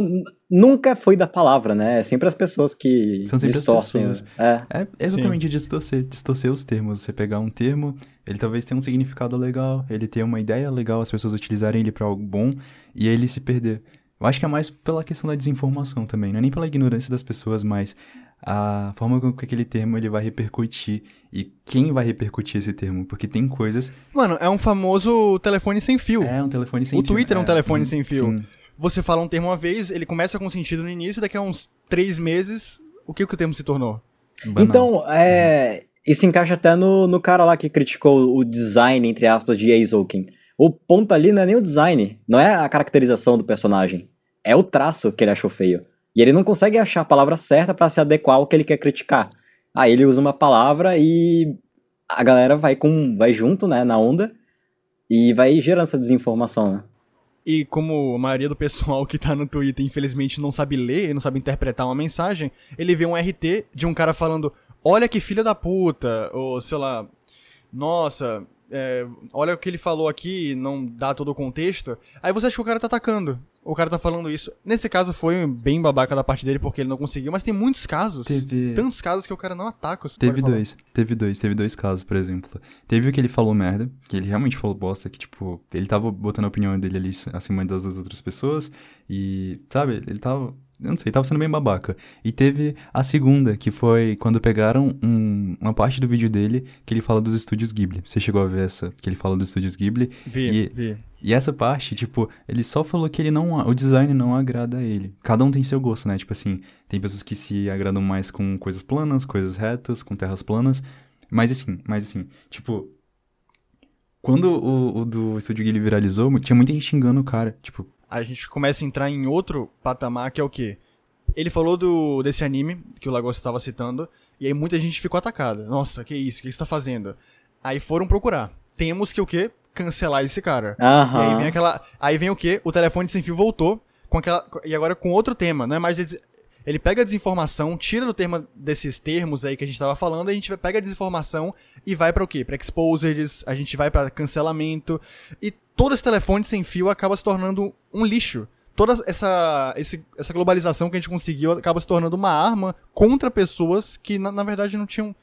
nunca 0.50 0.94
foi 0.94 1.16
da 1.16 1.26
palavra, 1.26 1.74
né? 1.74 2.00
É 2.00 2.02
sempre 2.02 2.28
as 2.28 2.34
pessoas 2.34 2.72
que 2.74 3.24
São 3.26 3.38
sempre 3.38 3.48
as 3.48 3.56
distorcem. 3.56 4.08
pessoas. 4.08 4.24
É. 4.38 4.62
É 4.70 4.86
exatamente 5.00 5.48
distorcer, 5.48 6.04
distorcer 6.04 6.50
os 6.50 6.64
termos. 6.64 7.02
Você 7.02 7.12
pegar 7.12 7.40
um 7.40 7.50
termo, 7.50 7.96
ele 8.26 8.38
talvez 8.38 8.64
tenha 8.64 8.78
um 8.78 8.82
significado 8.82 9.36
legal, 9.36 9.84
ele 9.90 10.06
tenha 10.06 10.24
uma 10.24 10.40
ideia 10.40 10.70
legal, 10.70 11.00
as 11.00 11.10
pessoas 11.10 11.34
utilizarem 11.34 11.80
ele 11.80 11.92
pra 11.92 12.06
algo 12.06 12.22
bom, 12.22 12.52
e 12.94 13.08
aí 13.08 13.14
ele 13.14 13.28
se 13.28 13.40
perder. 13.40 13.82
Eu 14.20 14.26
acho 14.26 14.38
que 14.40 14.44
é 14.44 14.48
mais 14.48 14.68
pela 14.70 15.04
questão 15.04 15.28
da 15.28 15.36
desinformação 15.36 16.04
também, 16.06 16.32
não 16.32 16.38
é 16.38 16.42
nem 16.42 16.50
pela 16.50 16.66
ignorância 16.66 17.10
das 17.10 17.22
pessoas, 17.22 17.62
mas 17.62 17.94
a 18.42 18.92
forma 18.96 19.20
com 19.20 19.32
que 19.32 19.44
aquele 19.44 19.64
termo 19.64 19.96
ele 19.96 20.08
vai 20.08 20.22
repercutir 20.22 21.02
e 21.32 21.52
quem 21.64 21.92
vai 21.92 22.04
repercutir 22.04 22.58
esse 22.58 22.72
termo, 22.72 23.04
porque 23.04 23.26
tem 23.26 23.46
coisas... 23.48 23.92
Mano, 24.14 24.36
é 24.40 24.48
um 24.48 24.58
famoso 24.58 25.38
telefone 25.40 25.80
sem 25.80 25.98
fio. 25.98 26.22
É 26.22 26.42
um 26.42 26.48
telefone 26.48 26.86
sem 26.86 26.98
O 26.98 27.02
fio. 27.02 27.14
Twitter 27.14 27.36
é 27.36 27.40
um 27.40 27.44
telefone 27.44 27.82
hum, 27.82 27.86
sem 27.86 28.02
fio. 28.02 28.26
Sim. 28.26 28.44
Você 28.78 29.02
fala 29.02 29.22
um 29.22 29.28
termo 29.28 29.48
uma 29.48 29.56
vez, 29.56 29.90
ele 29.90 30.06
começa 30.06 30.38
com 30.38 30.48
sentido 30.48 30.82
no 30.82 30.88
início, 30.90 31.20
e 31.20 31.22
daqui 31.22 31.36
a 31.36 31.40
uns 31.40 31.68
três 31.88 32.18
meses, 32.18 32.78
o 33.06 33.12
que, 33.12 33.26
que 33.26 33.34
o 33.34 33.36
termo 33.36 33.52
se 33.52 33.64
tornou? 33.64 34.00
Banal. 34.46 34.64
Então, 34.64 35.04
é, 35.08 35.84
isso 36.06 36.24
encaixa 36.24 36.54
até 36.54 36.76
no, 36.76 37.06
no 37.06 37.20
cara 37.20 37.44
lá 37.44 37.56
que 37.56 37.68
criticou 37.68 38.36
o 38.36 38.44
design, 38.44 39.08
entre 39.08 39.26
aspas, 39.26 39.58
de 39.58 39.70
Eizouken. 39.70 40.26
O 40.56 40.70
ponto 40.70 41.12
ali 41.12 41.32
não 41.32 41.42
é 41.42 41.46
nem 41.46 41.56
o 41.56 41.62
design, 41.62 42.18
não 42.26 42.38
é 42.38 42.54
a 42.54 42.68
caracterização 42.68 43.36
do 43.36 43.44
personagem. 43.44 44.08
É 44.42 44.56
o 44.56 44.62
traço 44.62 45.12
que 45.12 45.22
ele 45.22 45.30
achou 45.30 45.50
feio. 45.50 45.84
E 46.14 46.22
ele 46.22 46.32
não 46.32 46.44
consegue 46.44 46.78
achar 46.78 47.02
a 47.02 47.04
palavra 47.04 47.36
certa 47.36 47.72
pra 47.74 47.88
se 47.88 48.00
adequar 48.00 48.36
ao 48.36 48.46
que 48.46 48.56
ele 48.56 48.64
quer 48.64 48.78
criticar. 48.78 49.30
Aí 49.74 49.92
ele 49.92 50.04
usa 50.04 50.20
uma 50.20 50.32
palavra 50.32 50.96
e 50.98 51.56
a 52.08 52.22
galera 52.22 52.56
vai 52.56 52.74
com 52.74 53.16
vai 53.16 53.32
junto, 53.32 53.68
né, 53.68 53.84
na 53.84 53.98
onda 53.98 54.32
e 55.10 55.32
vai 55.32 55.60
gerando 55.60 55.84
essa 55.84 55.98
desinformação, 55.98 56.72
né? 56.72 56.84
E 57.46 57.64
como 57.64 58.14
a 58.14 58.18
maioria 58.18 58.48
do 58.48 58.56
pessoal 58.56 59.06
que 59.06 59.18
tá 59.18 59.34
no 59.34 59.46
Twitter, 59.46 59.84
infelizmente, 59.84 60.40
não 60.40 60.52
sabe 60.52 60.76
ler, 60.76 61.14
não 61.14 61.20
sabe 61.20 61.38
interpretar 61.38 61.86
uma 61.86 61.94
mensagem, 61.94 62.52
ele 62.76 62.94
vê 62.94 63.06
um 63.06 63.16
RT 63.16 63.66
de 63.74 63.86
um 63.86 63.94
cara 63.94 64.12
falando: 64.12 64.52
Olha 64.84 65.08
que 65.08 65.20
filha 65.20 65.42
da 65.42 65.54
puta, 65.54 66.30
ou 66.34 66.60
sei 66.60 66.76
lá, 66.76 67.06
nossa, 67.72 68.46
é, 68.70 69.06
olha 69.32 69.54
o 69.54 69.58
que 69.58 69.68
ele 69.68 69.78
falou 69.78 70.08
aqui, 70.08 70.54
não 70.54 70.84
dá 70.84 71.14
todo 71.14 71.30
o 71.30 71.34
contexto. 71.34 71.96
Aí 72.22 72.32
você 72.32 72.46
acha 72.46 72.56
que 72.56 72.60
o 72.60 72.64
cara 72.64 72.80
tá 72.80 72.86
atacando. 72.86 73.38
O 73.70 73.74
cara 73.74 73.90
tá 73.90 73.98
falando 73.98 74.30
isso. 74.30 74.50
Nesse 74.64 74.88
caso 74.88 75.12
foi 75.12 75.46
bem 75.46 75.82
babaca 75.82 76.16
da 76.16 76.24
parte 76.24 76.42
dele 76.46 76.58
porque 76.58 76.80
ele 76.80 76.88
não 76.88 76.96
conseguiu, 76.96 77.30
mas 77.30 77.42
tem 77.42 77.52
muitos 77.52 77.84
casos. 77.84 78.26
Teve- 78.26 78.72
Tantos 78.74 79.00
casos 79.02 79.26
que 79.26 79.32
o 79.32 79.36
cara 79.36 79.54
não 79.54 79.66
ataca. 79.66 80.08
você 80.08 80.18
Teve 80.18 80.40
dois, 80.40 80.76
teve 80.94 81.14
dois, 81.14 81.38
teve 81.38 81.54
dois 81.54 81.74
casos, 81.76 82.02
por 82.02 82.16
exemplo. 82.16 82.58
Teve 82.86 83.10
o 83.10 83.12
que 83.12 83.20
ele 83.20 83.28
falou 83.28 83.52
merda, 83.52 83.90
que 84.08 84.16
ele 84.16 84.26
realmente 84.26 84.56
falou 84.56 84.74
bosta, 84.74 85.10
que, 85.10 85.18
tipo, 85.18 85.60
ele 85.74 85.86
tava 85.86 86.10
botando 86.10 86.46
a 86.46 86.48
opinião 86.48 86.80
dele 86.80 86.96
ali 86.96 87.10
acima 87.32 87.62
das 87.64 87.84
outras 87.84 88.22
pessoas, 88.22 88.70
e, 89.08 89.60
sabe, 89.68 90.02
ele 90.06 90.18
tava, 90.18 90.54
eu 90.82 90.90
não 90.90 90.96
sei, 90.98 91.10
tava 91.10 91.24
sendo 91.24 91.38
bem 91.38 91.48
babaca. 91.50 91.96
E 92.24 92.30
teve 92.30 92.76
a 92.94 93.02
segunda, 93.02 93.56
que 93.56 93.70
foi 93.70 94.16
quando 94.16 94.40
pegaram 94.40 94.96
um- 95.02 95.56
uma 95.60 95.74
parte 95.74 96.00
do 96.00 96.06
vídeo 96.08 96.30
dele, 96.30 96.64
que 96.86 96.94
ele 96.94 97.00
fala 97.00 97.20
dos 97.20 97.34
estúdios 97.34 97.72
Ghibli. 97.72 98.00
Você 98.04 98.20
chegou 98.20 98.40
a 98.42 98.46
ver 98.46 98.66
essa, 98.66 98.92
que 99.00 99.08
ele 99.08 99.16
fala 99.16 99.36
dos 99.36 99.48
estúdios 99.48 99.74
Ghibli, 99.76 100.10
Vi, 100.26 100.40
E- 100.48 100.70
vi. 100.72 100.96
e 101.22 101.34
essa 101.34 101.52
parte, 101.52 101.94
tipo, 101.94 102.28
ele 102.48 102.62
só 102.62 102.84
falou 102.84 103.08
que 103.08 103.20
ele 103.20 103.30
não, 103.30 103.58
o 103.66 103.74
design 103.74 104.12
não 104.14 104.34
agrada 104.34 104.78
a 104.78 104.82
ele. 104.82 105.14
Cada 105.22 105.44
um 105.44 105.50
tem 105.50 105.62
seu 105.64 105.80
gosto, 105.80 106.06
né? 106.06 106.16
Tipo 106.16 106.32
assim, 106.32 106.60
tem 106.88 107.00
pessoas 107.00 107.22
que 107.22 107.34
se 107.34 107.68
agradam 107.68 108.02
mais 108.02 108.30
com 108.30 108.56
coisas 108.58 108.82
planas, 108.82 109.24
coisas 109.24 109.56
retas, 109.56 110.02
com 110.02 110.14
terras 110.14 110.42
planas. 110.42 110.82
Mas 111.30 111.50
assim, 111.50 111.78
mas 111.86 112.04
assim, 112.04 112.26
tipo, 112.48 112.88
quando 114.22 114.50
o, 114.50 114.98
o 115.00 115.04
do 115.04 115.38
Estúdio 115.38 115.64
Ghibli 115.64 115.80
viralizou, 115.80 116.38
tinha 116.40 116.56
muita 116.56 116.72
gente 116.72 116.84
xingando 116.84 117.20
o 117.20 117.24
cara, 117.24 117.56
tipo, 117.62 117.86
a 118.10 118.22
gente 118.22 118.48
começa 118.48 118.84
a 118.84 118.86
entrar 118.86 119.10
em 119.10 119.26
outro 119.26 119.70
patamar 119.82 120.30
que 120.30 120.40
é 120.40 120.44
o 120.44 120.48
quê? 120.50 120.78
Ele 121.36 121.50
falou 121.50 121.76
do 121.76 122.22
desse 122.22 122.42
anime 122.44 122.82
que 123.00 123.08
o 123.08 123.12
Lagos 123.12 123.36
estava 123.36 123.60
citando, 123.60 124.08
e 124.40 124.46
aí 124.46 124.54
muita 124.54 124.78
gente 124.78 125.00
ficou 125.00 125.18
atacada. 125.18 125.64
Nossa, 125.66 126.02
que 126.04 126.14
isso? 126.14 126.38
O 126.38 126.42
que 126.42 126.50
você 126.52 126.58
tá 126.58 126.64
fazendo? 126.66 127.16
Aí 127.62 127.78
foram 127.78 128.06
procurar. 128.06 128.50
Temos 128.76 129.12
que 129.12 129.20
o 129.20 129.26
quê? 129.26 129.50
Cancelar 129.74 130.24
esse 130.24 130.40
cara. 130.40 130.74
E 130.80 131.30
aí 131.32 131.36
vem 131.36 131.46
aquela. 131.48 131.80
Aí 132.00 132.16
vem 132.18 132.30
o 132.30 132.36
quê? 132.36 132.60
O 132.64 132.72
telefone 132.72 133.08
sem 133.08 133.22
fio 133.22 133.36
voltou 133.36 133.80
com 134.08 134.18
aquela. 134.18 134.44
E 134.64 134.74
agora 134.74 134.94
com 134.94 135.10
outro 135.10 135.34
tema, 135.34 135.66
não 135.66 135.76
é 135.76 135.78
mais. 135.78 135.96
des- 135.96 136.18
Ele 136.66 136.78
pega 136.78 137.02
a 137.02 137.04
desinformação, 137.04 137.76
tira 137.76 138.04
do 138.04 138.12
termo 138.14 138.46
desses 138.54 138.98
termos 138.98 139.44
aí 139.44 139.56
que 139.56 139.64
a 139.64 139.66
gente 139.66 139.78
tava 139.78 139.94
falando, 139.96 140.28
a 140.28 140.34
gente 140.34 140.54
pega 140.56 140.78
a 140.78 140.80
desinformação 140.82 141.54
e 141.90 141.94
vai 141.94 142.12
pra 142.12 142.22
o 142.22 142.28
quê? 142.28 142.44
Pra 142.44 142.54
exposeds, 142.56 143.42
a 143.46 143.54
gente 143.54 143.76
vai 143.76 143.90
pra 143.90 144.10
cancelamento. 144.10 145.00
E 145.40 145.50
todo 145.74 145.94
esse 145.94 146.02
telefone 146.02 146.44
sem 146.44 146.62
fio 146.62 146.90
acaba 146.90 147.16
se 147.16 147.24
tornando 147.24 147.72
um 147.92 148.04
lixo. 148.04 148.46
Toda 148.76 148.92
essa, 149.06 149.74
esse- 149.76 150.04
essa 150.16 150.32
globalização 150.32 150.88
que 150.90 150.96
a 150.96 151.00
gente 151.00 151.08
conseguiu 151.08 151.52
acaba 151.52 151.80
se 151.80 151.86
tornando 151.86 152.14
uma 152.14 152.30
arma 152.30 152.76
contra 152.92 153.30
pessoas 153.30 153.96
que, 153.96 154.18
na, 154.18 154.30
na 154.30 154.44
verdade, 154.44 154.76
não 154.76 154.86
tinham 154.86 155.14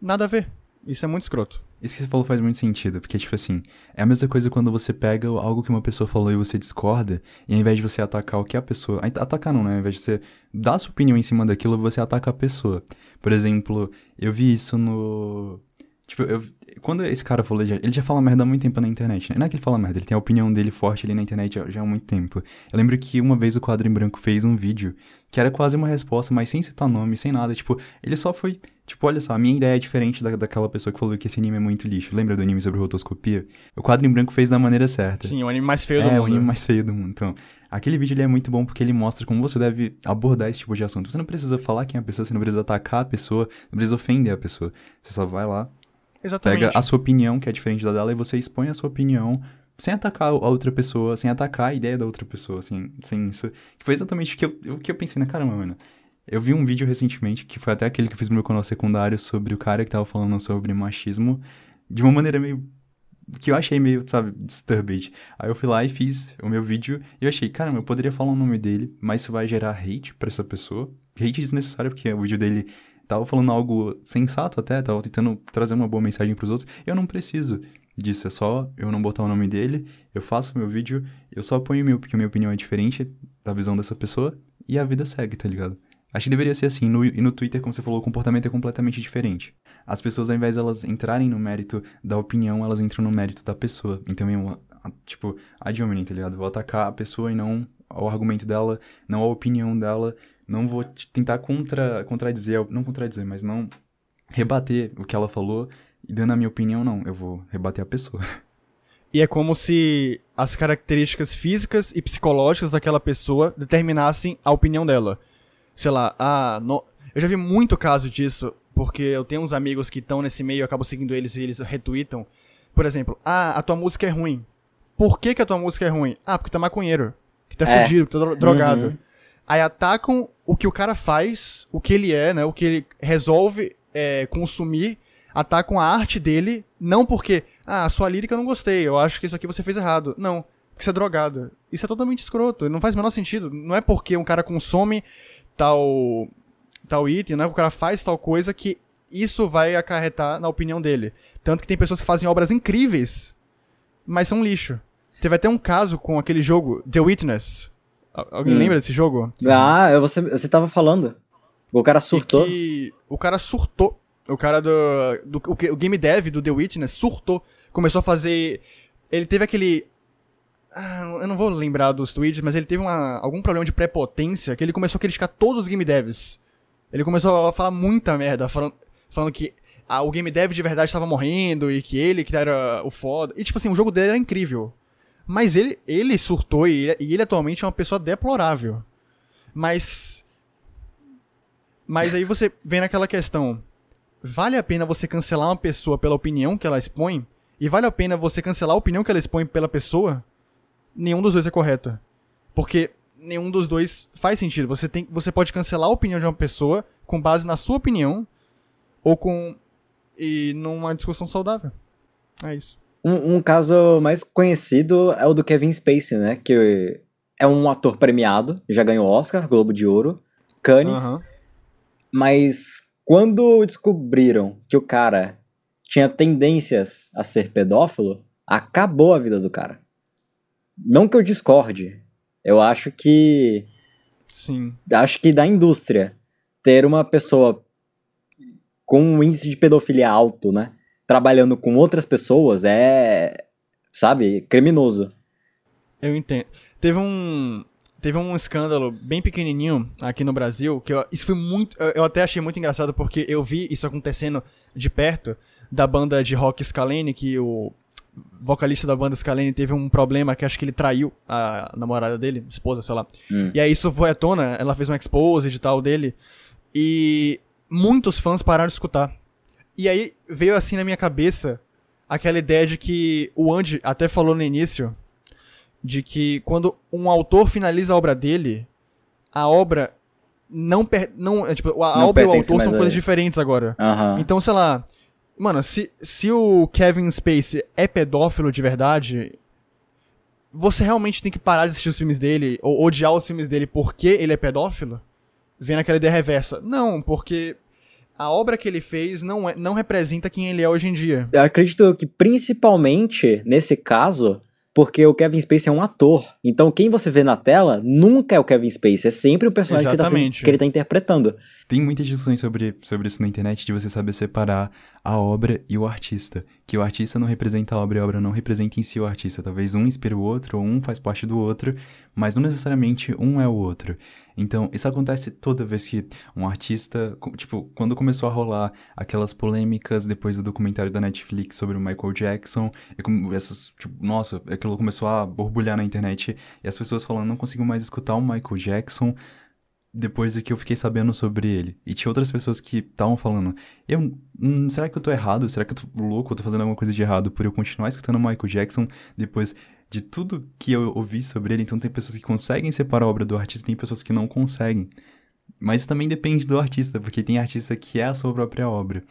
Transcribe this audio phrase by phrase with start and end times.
[0.00, 0.50] nada a ver.
[0.86, 1.62] Isso é muito escroto.
[1.80, 3.62] Isso que você falou faz muito sentido, porque, tipo assim,
[3.94, 7.22] é a mesma coisa quando você pega algo que uma pessoa falou e você discorda,
[7.46, 9.00] e ao invés de você atacar o que a pessoa.
[9.04, 9.74] Atacar não, né?
[9.74, 10.20] Ao invés de você
[10.52, 12.82] dar sua opinião em cima daquilo, você ataca a pessoa.
[13.22, 15.60] Por exemplo, eu vi isso no.
[16.08, 16.42] Tipo, eu,
[16.80, 19.30] quando esse cara falou, ele já, ele já fala merda há muito tempo na internet,
[19.30, 19.36] né?
[19.38, 21.54] Não é que ele fala merda, ele tem a opinião dele forte ali na internet
[21.56, 22.42] já, já há muito tempo.
[22.72, 24.94] Eu lembro que uma vez o Quadro em Branco fez um vídeo
[25.30, 27.54] que era quase uma resposta, mas sem citar nome, sem nada.
[27.54, 28.58] Tipo, ele só foi.
[28.86, 31.38] Tipo, olha só, a minha ideia é diferente da, daquela pessoa que falou que esse
[31.38, 32.16] anime é muito lixo.
[32.16, 33.46] Lembra do anime sobre rotoscopia?
[33.76, 35.28] O Quadro em Branco fez da maneira certa.
[35.28, 36.22] Sim, o anime mais feio do É, mundo.
[36.22, 37.10] o anime mais feio do mundo.
[37.10, 37.34] Então,
[37.70, 40.74] aquele vídeo ele é muito bom porque ele mostra como você deve abordar esse tipo
[40.74, 41.12] de assunto.
[41.12, 43.76] Você não precisa falar quem é a pessoa, você não precisa atacar a pessoa, não
[43.76, 44.72] precisa ofender a pessoa.
[45.02, 45.68] Você só vai lá,
[46.22, 46.60] Exatamente.
[46.60, 49.40] pega a sua opinião, que é diferente da dela, e você expõe a sua opinião
[49.78, 53.50] sem atacar a outra pessoa, sem atacar a ideia da outra pessoa, assim, sem isso.
[53.78, 55.76] Que foi exatamente o que eu, o que eu pensei na caramba, mano.
[56.26, 58.62] Eu vi um vídeo recentemente, que foi até aquele que eu fiz no meu canal
[58.62, 61.40] secundário, sobre o cara que tava falando sobre machismo,
[61.88, 62.62] de uma maneira meio.
[63.40, 65.12] que eu achei meio, sabe, disturbed.
[65.38, 68.10] Aí eu fui lá e fiz o meu vídeo, e eu achei, caramba, eu poderia
[68.10, 70.90] falar o nome dele, mas isso vai gerar hate pra essa pessoa.
[71.14, 72.66] Hate desnecessário, porque o vídeo dele
[73.08, 76.68] tava falando algo sensato até, tava tentando trazer uma boa mensagem pros outros.
[76.86, 77.60] Eu não preciso
[77.96, 81.58] disso, é só eu não botar o nome dele, eu faço meu vídeo, eu só
[81.58, 83.10] ponho meu, porque minha opinião é diferente
[83.44, 84.38] da visão dessa pessoa,
[84.68, 85.76] e a vida segue, tá ligado?
[86.12, 88.50] Acho que deveria ser assim, no, e no Twitter, como você falou, o comportamento é
[88.50, 89.54] completamente diferente.
[89.86, 93.44] As pessoas, ao invés de elas entrarem no mérito da opinião, elas entram no mérito
[93.44, 94.00] da pessoa.
[94.08, 94.58] Então,
[95.04, 96.36] tipo, a hominem, tá ligado?
[96.36, 98.78] Vou atacar a pessoa e não o argumento dela,
[99.08, 100.14] não a opinião dela,
[100.48, 100.82] não vou
[101.12, 103.68] tentar contra, contradizer, não contradizer, mas não
[104.28, 105.68] rebater o que ela falou,
[106.08, 108.22] e dando a minha opinião, não, eu vou rebater a pessoa.
[109.10, 115.18] E é como se as características físicas e psicológicas daquela pessoa determinassem a opinião dela.
[115.74, 116.84] Sei lá, ah, no...
[117.14, 120.60] eu já vi muito caso disso, porque eu tenho uns amigos que estão nesse meio,
[120.60, 122.26] eu acabo seguindo eles e eles retweetam.
[122.74, 124.44] Por exemplo, ah, a tua música é ruim.
[124.94, 126.14] Por que, que a tua música é ruim?
[126.26, 127.14] Ah, porque tá maconheiro,
[127.48, 127.84] que tá É.
[127.84, 128.86] fudido, que tá dro- drogado.
[128.88, 128.98] Uhum.
[129.48, 132.44] Aí atacam o que o cara faz, o que ele é, né?
[132.44, 134.98] O que ele resolve é, consumir,
[135.34, 139.18] atacam a arte dele, não porque, ah, a sua lírica eu não gostei, eu acho
[139.18, 140.14] que isso aqui você fez errado.
[140.18, 141.50] Não, porque você é drogado.
[141.72, 143.48] Isso é totalmente escroto, não faz o menor sentido.
[143.48, 145.02] Não é porque um cara consome
[145.56, 146.28] tal,
[146.86, 148.76] tal item, é que o cara faz tal coisa que
[149.10, 151.14] isso vai acarretar na opinião dele.
[151.42, 153.34] Tanto que tem pessoas que fazem obras incríveis,
[154.06, 154.78] mas são lixo.
[155.22, 157.70] Teve até um caso com aquele jogo, The Witness.
[158.20, 158.58] Al- Alguém Hum.
[158.58, 159.32] lembra desse jogo?
[159.48, 161.14] Ah, você, você tava falando.
[161.72, 162.44] O cara surtou.
[162.46, 164.00] Que o cara surtou.
[164.28, 164.70] O cara do,
[165.24, 167.42] do o, o game dev do The Witness surtou.
[167.72, 168.60] Começou a fazer.
[169.10, 169.86] Ele teve aquele.
[170.74, 174.54] Ah, eu não vou lembrar dos tweets, mas ele teve uma, algum problema de prepotência
[174.54, 176.38] que ele começou a criticar todos os game devs.
[176.92, 178.74] Ele começou a falar muita merda, falando,
[179.10, 179.52] falando que
[179.88, 183.32] ah, o game dev de verdade estava morrendo e que ele que era o foda.
[183.36, 184.72] E tipo assim, o jogo dele era incrível.
[185.28, 188.82] Mas ele, ele surtou e ele, e ele atualmente é uma pessoa deplorável.
[189.52, 190.24] Mas.
[191.86, 193.62] Mas aí você vem naquela questão.
[194.22, 197.26] vale a pena você cancelar uma pessoa pela opinião que ela expõe?
[197.60, 200.24] E vale a pena você cancelar a opinião que ela expõe pela pessoa?
[200.96, 201.98] Nenhum dos dois é correto.
[202.54, 204.66] Porque nenhum dos dois faz sentido.
[204.68, 208.26] Você, tem, você pode cancelar a opinião de uma pessoa com base na sua opinião
[209.04, 209.54] ou com.
[210.16, 211.70] e numa discussão saudável.
[212.42, 212.78] É isso.
[213.04, 216.36] Um, um caso mais conhecido é o do Kevin Spacey, né?
[216.36, 217.00] Que
[217.38, 220.22] é um ator premiado, já ganhou Oscar, Globo de Ouro,
[220.62, 220.98] Cannes.
[220.98, 221.22] Aham.
[222.12, 225.38] Mas quando descobriram que o cara
[225.84, 229.80] tinha tendências a ser pedófilo, acabou a vida do cara.
[230.76, 232.02] Não que eu discorde.
[232.44, 233.66] Eu acho que.
[234.32, 234.74] Sim.
[234.92, 236.14] Acho que da indústria
[236.62, 237.64] ter uma pessoa
[238.84, 240.72] com um índice de pedofilia alto, né?
[241.08, 243.34] Trabalhando com outras pessoas é.
[243.90, 244.42] Sabe?
[244.42, 245.10] Criminoso.
[246.00, 246.44] Eu entendo.
[246.80, 247.64] Teve um.
[248.00, 251.76] Teve um escândalo bem pequenininho aqui no Brasil, que eu, isso foi muito.
[251.82, 254.40] Eu, até achei muito engraçado porque eu vi isso acontecendo
[254.76, 255.36] de perto
[255.72, 257.72] da banda de rock Scalene, que o
[258.40, 262.44] vocalista da banda Scalene teve um problema que acho que ele traiu a namorada dele,
[262.48, 263.06] esposa, sei lá.
[263.30, 263.50] Hum.
[263.54, 266.14] E aí isso foi à tona, ela fez uma expose e tal dele.
[266.74, 269.12] E muitos fãs pararam de escutar.
[269.78, 271.60] E aí veio assim na minha cabeça
[272.08, 274.94] aquela ideia de que o Andy até falou no início
[275.82, 278.66] de que quando um autor finaliza a obra dele,
[279.32, 279.94] a obra
[280.50, 283.76] não per não, é, tipo, a, Não obra e o autor são coisas diferentes agora.
[284.18, 284.84] Então, sei lá,
[285.38, 289.38] mano, se, se o Kevin Spacey é pedófilo de verdade,
[290.52, 293.66] você realmente tem que parar de assistir os filmes dele, ou odiar os filmes dele
[293.66, 295.00] porque ele é pedófilo?
[295.60, 296.60] Vendo aquela ideia reversa.
[296.60, 297.56] Não, porque
[298.18, 301.28] a obra que ele fez não, é, não representa quem ele é hoje em dia.
[301.32, 304.42] Eu acredito que principalmente nesse caso,
[304.74, 306.26] porque o Kevin Spacey é um ator.
[306.42, 309.88] Então quem você vê na tela nunca é o Kevin Spacey, é sempre o personagem
[309.88, 311.36] que, tá que ele tá interpretando.
[311.68, 314.70] Tem muitas discussões sobre, sobre isso na internet, de você saber separar
[315.04, 316.42] a obra e o artista.
[316.66, 319.04] Que o artista não representa a obra e a obra não representa em si o
[319.04, 319.42] artista.
[319.42, 321.76] Talvez um inspire o outro, ou um faz parte do outro,
[322.14, 323.98] mas não necessariamente um é o outro.
[324.34, 327.18] Então, isso acontece toda vez que um artista.
[327.36, 332.14] Tipo, quando começou a rolar aquelas polêmicas depois do documentário da Netflix sobre o Michael
[332.14, 332.70] Jackson,
[333.34, 337.62] essas, tipo, nossa, aquilo começou a borbulhar na internet, e as pessoas falando, não consigo
[337.62, 339.14] mais escutar o Michael Jackson
[339.92, 341.76] depois do que eu fiquei sabendo sobre ele.
[341.86, 343.54] E tinha outras pessoas que estavam falando,
[343.86, 344.00] eu,
[344.40, 345.48] hum, será que eu tô errado?
[345.48, 346.32] Será que eu tô louco?
[346.32, 348.86] Eu tô fazendo alguma coisa de errado por eu continuar escutando Michael Jackson
[349.16, 349.54] depois
[349.90, 351.62] de tudo que eu ouvi sobre ele?
[351.62, 354.90] Então tem pessoas que conseguem separar a obra do artista, tem pessoas que não conseguem.
[355.58, 359.02] Mas também depende do artista, porque tem artista que é a sua própria obra.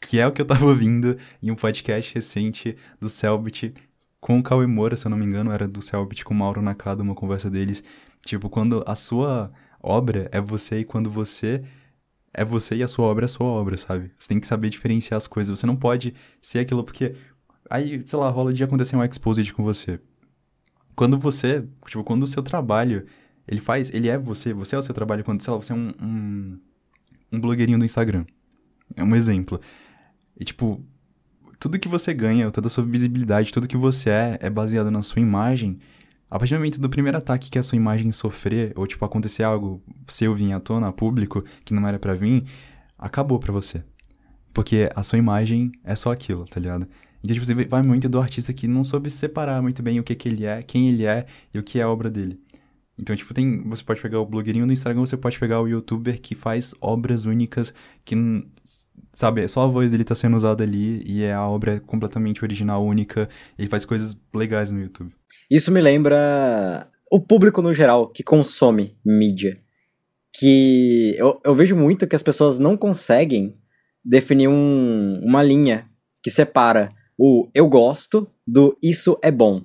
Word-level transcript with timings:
Que 0.00 0.18
é 0.20 0.26
o 0.26 0.32
que 0.32 0.42
eu 0.42 0.46
tava 0.46 0.66
ouvindo 0.66 1.16
em 1.42 1.50
um 1.50 1.56
podcast 1.56 2.14
recente 2.14 2.76
do 3.00 3.08
Selbit 3.08 3.72
com 4.20 4.38
o 4.38 4.42
Cauê 4.42 4.66
Moura, 4.66 4.96
se 4.96 5.06
eu 5.06 5.10
não 5.10 5.16
me 5.16 5.24
engano, 5.24 5.52
era 5.52 5.66
do 5.68 5.80
Selbit 5.80 6.24
com 6.24 6.34
o 6.34 6.36
Mauro 6.36 6.60
Nakada, 6.60 7.02
uma 7.02 7.14
conversa 7.14 7.50
deles. 7.50 7.82
Tipo, 8.26 8.50
quando 8.50 8.82
a 8.86 8.94
sua 8.94 9.52
obra 9.86 10.28
é 10.32 10.40
você 10.40 10.80
e 10.80 10.84
quando 10.84 11.10
você 11.10 11.62
é 12.32 12.44
você 12.44 12.76
e 12.76 12.82
a 12.82 12.88
sua 12.88 13.06
obra 13.06 13.24
é 13.24 13.26
a 13.26 13.28
sua 13.28 13.46
obra, 13.46 13.76
sabe? 13.76 14.10
Você 14.18 14.28
tem 14.28 14.40
que 14.40 14.46
saber 14.46 14.68
diferenciar 14.68 15.16
as 15.16 15.26
coisas. 15.26 15.58
Você 15.58 15.66
não 15.66 15.76
pode 15.76 16.14
ser 16.40 16.58
aquilo 16.58 16.84
porque 16.84 17.14
aí, 17.70 18.02
sei 18.06 18.18
lá, 18.18 18.28
rola 18.28 18.52
de 18.52 18.62
acontecer 18.62 18.96
um 18.96 19.02
exposed 19.02 19.52
com 19.52 19.62
você. 19.62 19.98
Quando 20.94 21.18
você, 21.18 21.66
tipo, 21.86 22.04
quando 22.04 22.22
o 22.22 22.26
seu 22.26 22.42
trabalho, 22.42 23.06
ele 23.46 23.60
faz, 23.60 23.92
ele 23.92 24.08
é 24.08 24.18
você, 24.18 24.52
você 24.52 24.76
é 24.76 24.78
o 24.78 24.82
seu 24.82 24.94
trabalho 24.94 25.24
quando, 25.24 25.40
sei 25.42 25.52
lá, 25.52 25.58
você 25.58 25.72
é 25.72 25.76
um, 25.76 25.92
um, 26.00 26.60
um 27.32 27.40
blogueirinho 27.40 27.78
do 27.78 27.84
Instagram. 27.84 28.24
É 28.96 29.04
um 29.04 29.14
exemplo. 29.14 29.60
E, 30.38 30.44
tipo, 30.44 30.82
tudo 31.58 31.78
que 31.78 31.88
você 31.88 32.12
ganha, 32.12 32.50
toda 32.50 32.66
a 32.68 32.70
sua 32.70 32.84
visibilidade, 32.84 33.52
tudo 33.52 33.68
que 33.68 33.76
você 33.76 34.10
é, 34.10 34.38
é 34.42 34.50
baseado 34.50 34.90
na 34.90 35.02
sua 35.02 35.20
imagem. 35.20 35.78
A 36.28 36.38
partir 36.38 36.54
do 36.54 36.58
momento 36.58 36.80
do 36.80 36.88
primeiro 36.90 37.18
ataque 37.18 37.50
que 37.50 37.58
a 37.58 37.62
sua 37.62 37.76
imagem 37.76 38.10
sofrer, 38.10 38.72
ou 38.74 38.86
tipo, 38.86 39.04
acontecer 39.04 39.44
algo 39.44 39.80
seu 40.08 40.34
vir 40.34 40.52
à 40.52 40.60
tona, 40.60 40.92
público, 40.92 41.44
que 41.64 41.72
não 41.72 41.86
era 41.86 41.98
pra 41.98 42.14
vir, 42.14 42.44
acabou 42.98 43.38
pra 43.38 43.52
você. 43.52 43.84
Porque 44.52 44.90
a 44.94 45.02
sua 45.02 45.18
imagem 45.18 45.70
é 45.84 45.94
só 45.94 46.10
aquilo, 46.10 46.44
tá 46.46 46.58
ligado? 46.58 46.88
Então, 47.22 47.34
tipo, 47.34 47.46
você 47.46 47.54
vai 47.66 47.82
muito 47.82 48.08
do 48.08 48.20
artista 48.20 48.52
que 48.52 48.66
não 48.66 48.82
soube 48.82 49.08
separar 49.10 49.62
muito 49.62 49.82
bem 49.82 50.00
o 50.00 50.02
que, 50.02 50.14
que 50.14 50.28
ele 50.28 50.44
é, 50.44 50.62
quem 50.62 50.88
ele 50.88 51.04
é 51.04 51.26
e 51.52 51.58
o 51.58 51.62
que 51.62 51.78
é 51.78 51.82
a 51.82 51.88
obra 51.88 52.10
dele. 52.10 52.40
Então, 52.98 53.14
tipo, 53.14 53.34
tem. 53.34 53.62
Você 53.68 53.84
pode 53.84 54.00
pegar 54.00 54.18
o 54.20 54.26
blogueirinho 54.26 54.66
do 54.66 54.72
Instagram, 54.72 55.00
você 55.00 55.16
pode 55.16 55.38
pegar 55.38 55.60
o 55.60 55.68
youtuber 55.68 56.20
que 56.20 56.34
faz 56.34 56.74
obras 56.80 57.24
únicas 57.26 57.72
que, 58.04 58.14
sabe, 59.12 59.46
só 59.48 59.62
a 59.62 59.66
voz 59.66 59.90
dele 59.90 60.04
tá 60.04 60.14
sendo 60.14 60.36
usada 60.36 60.64
ali 60.64 61.02
e 61.04 61.22
é 61.22 61.32
a 61.34 61.46
obra 61.46 61.78
completamente 61.80 62.42
original, 62.42 62.84
única. 62.84 63.28
Ele 63.58 63.68
faz 63.68 63.84
coisas 63.84 64.16
legais 64.34 64.70
no 64.70 64.80
YouTube. 64.80 65.12
Isso 65.50 65.70
me 65.70 65.80
lembra 65.80 66.88
o 67.12 67.20
público 67.20 67.60
no 67.60 67.74
geral 67.74 68.08
que 68.08 68.22
consome 68.22 68.96
mídia. 69.04 69.60
Que 70.38 71.14
eu, 71.18 71.40
eu 71.44 71.54
vejo 71.54 71.76
muito 71.76 72.06
que 72.06 72.16
as 72.16 72.22
pessoas 72.22 72.58
não 72.58 72.76
conseguem 72.76 73.56
definir 74.04 74.48
um- 74.48 75.20
uma 75.22 75.42
linha 75.42 75.88
que 76.22 76.30
separa 76.30 76.92
o 77.18 77.48
eu 77.54 77.68
gosto 77.68 78.28
do 78.46 78.76
isso 78.82 79.18
é 79.22 79.30
bom. 79.30 79.62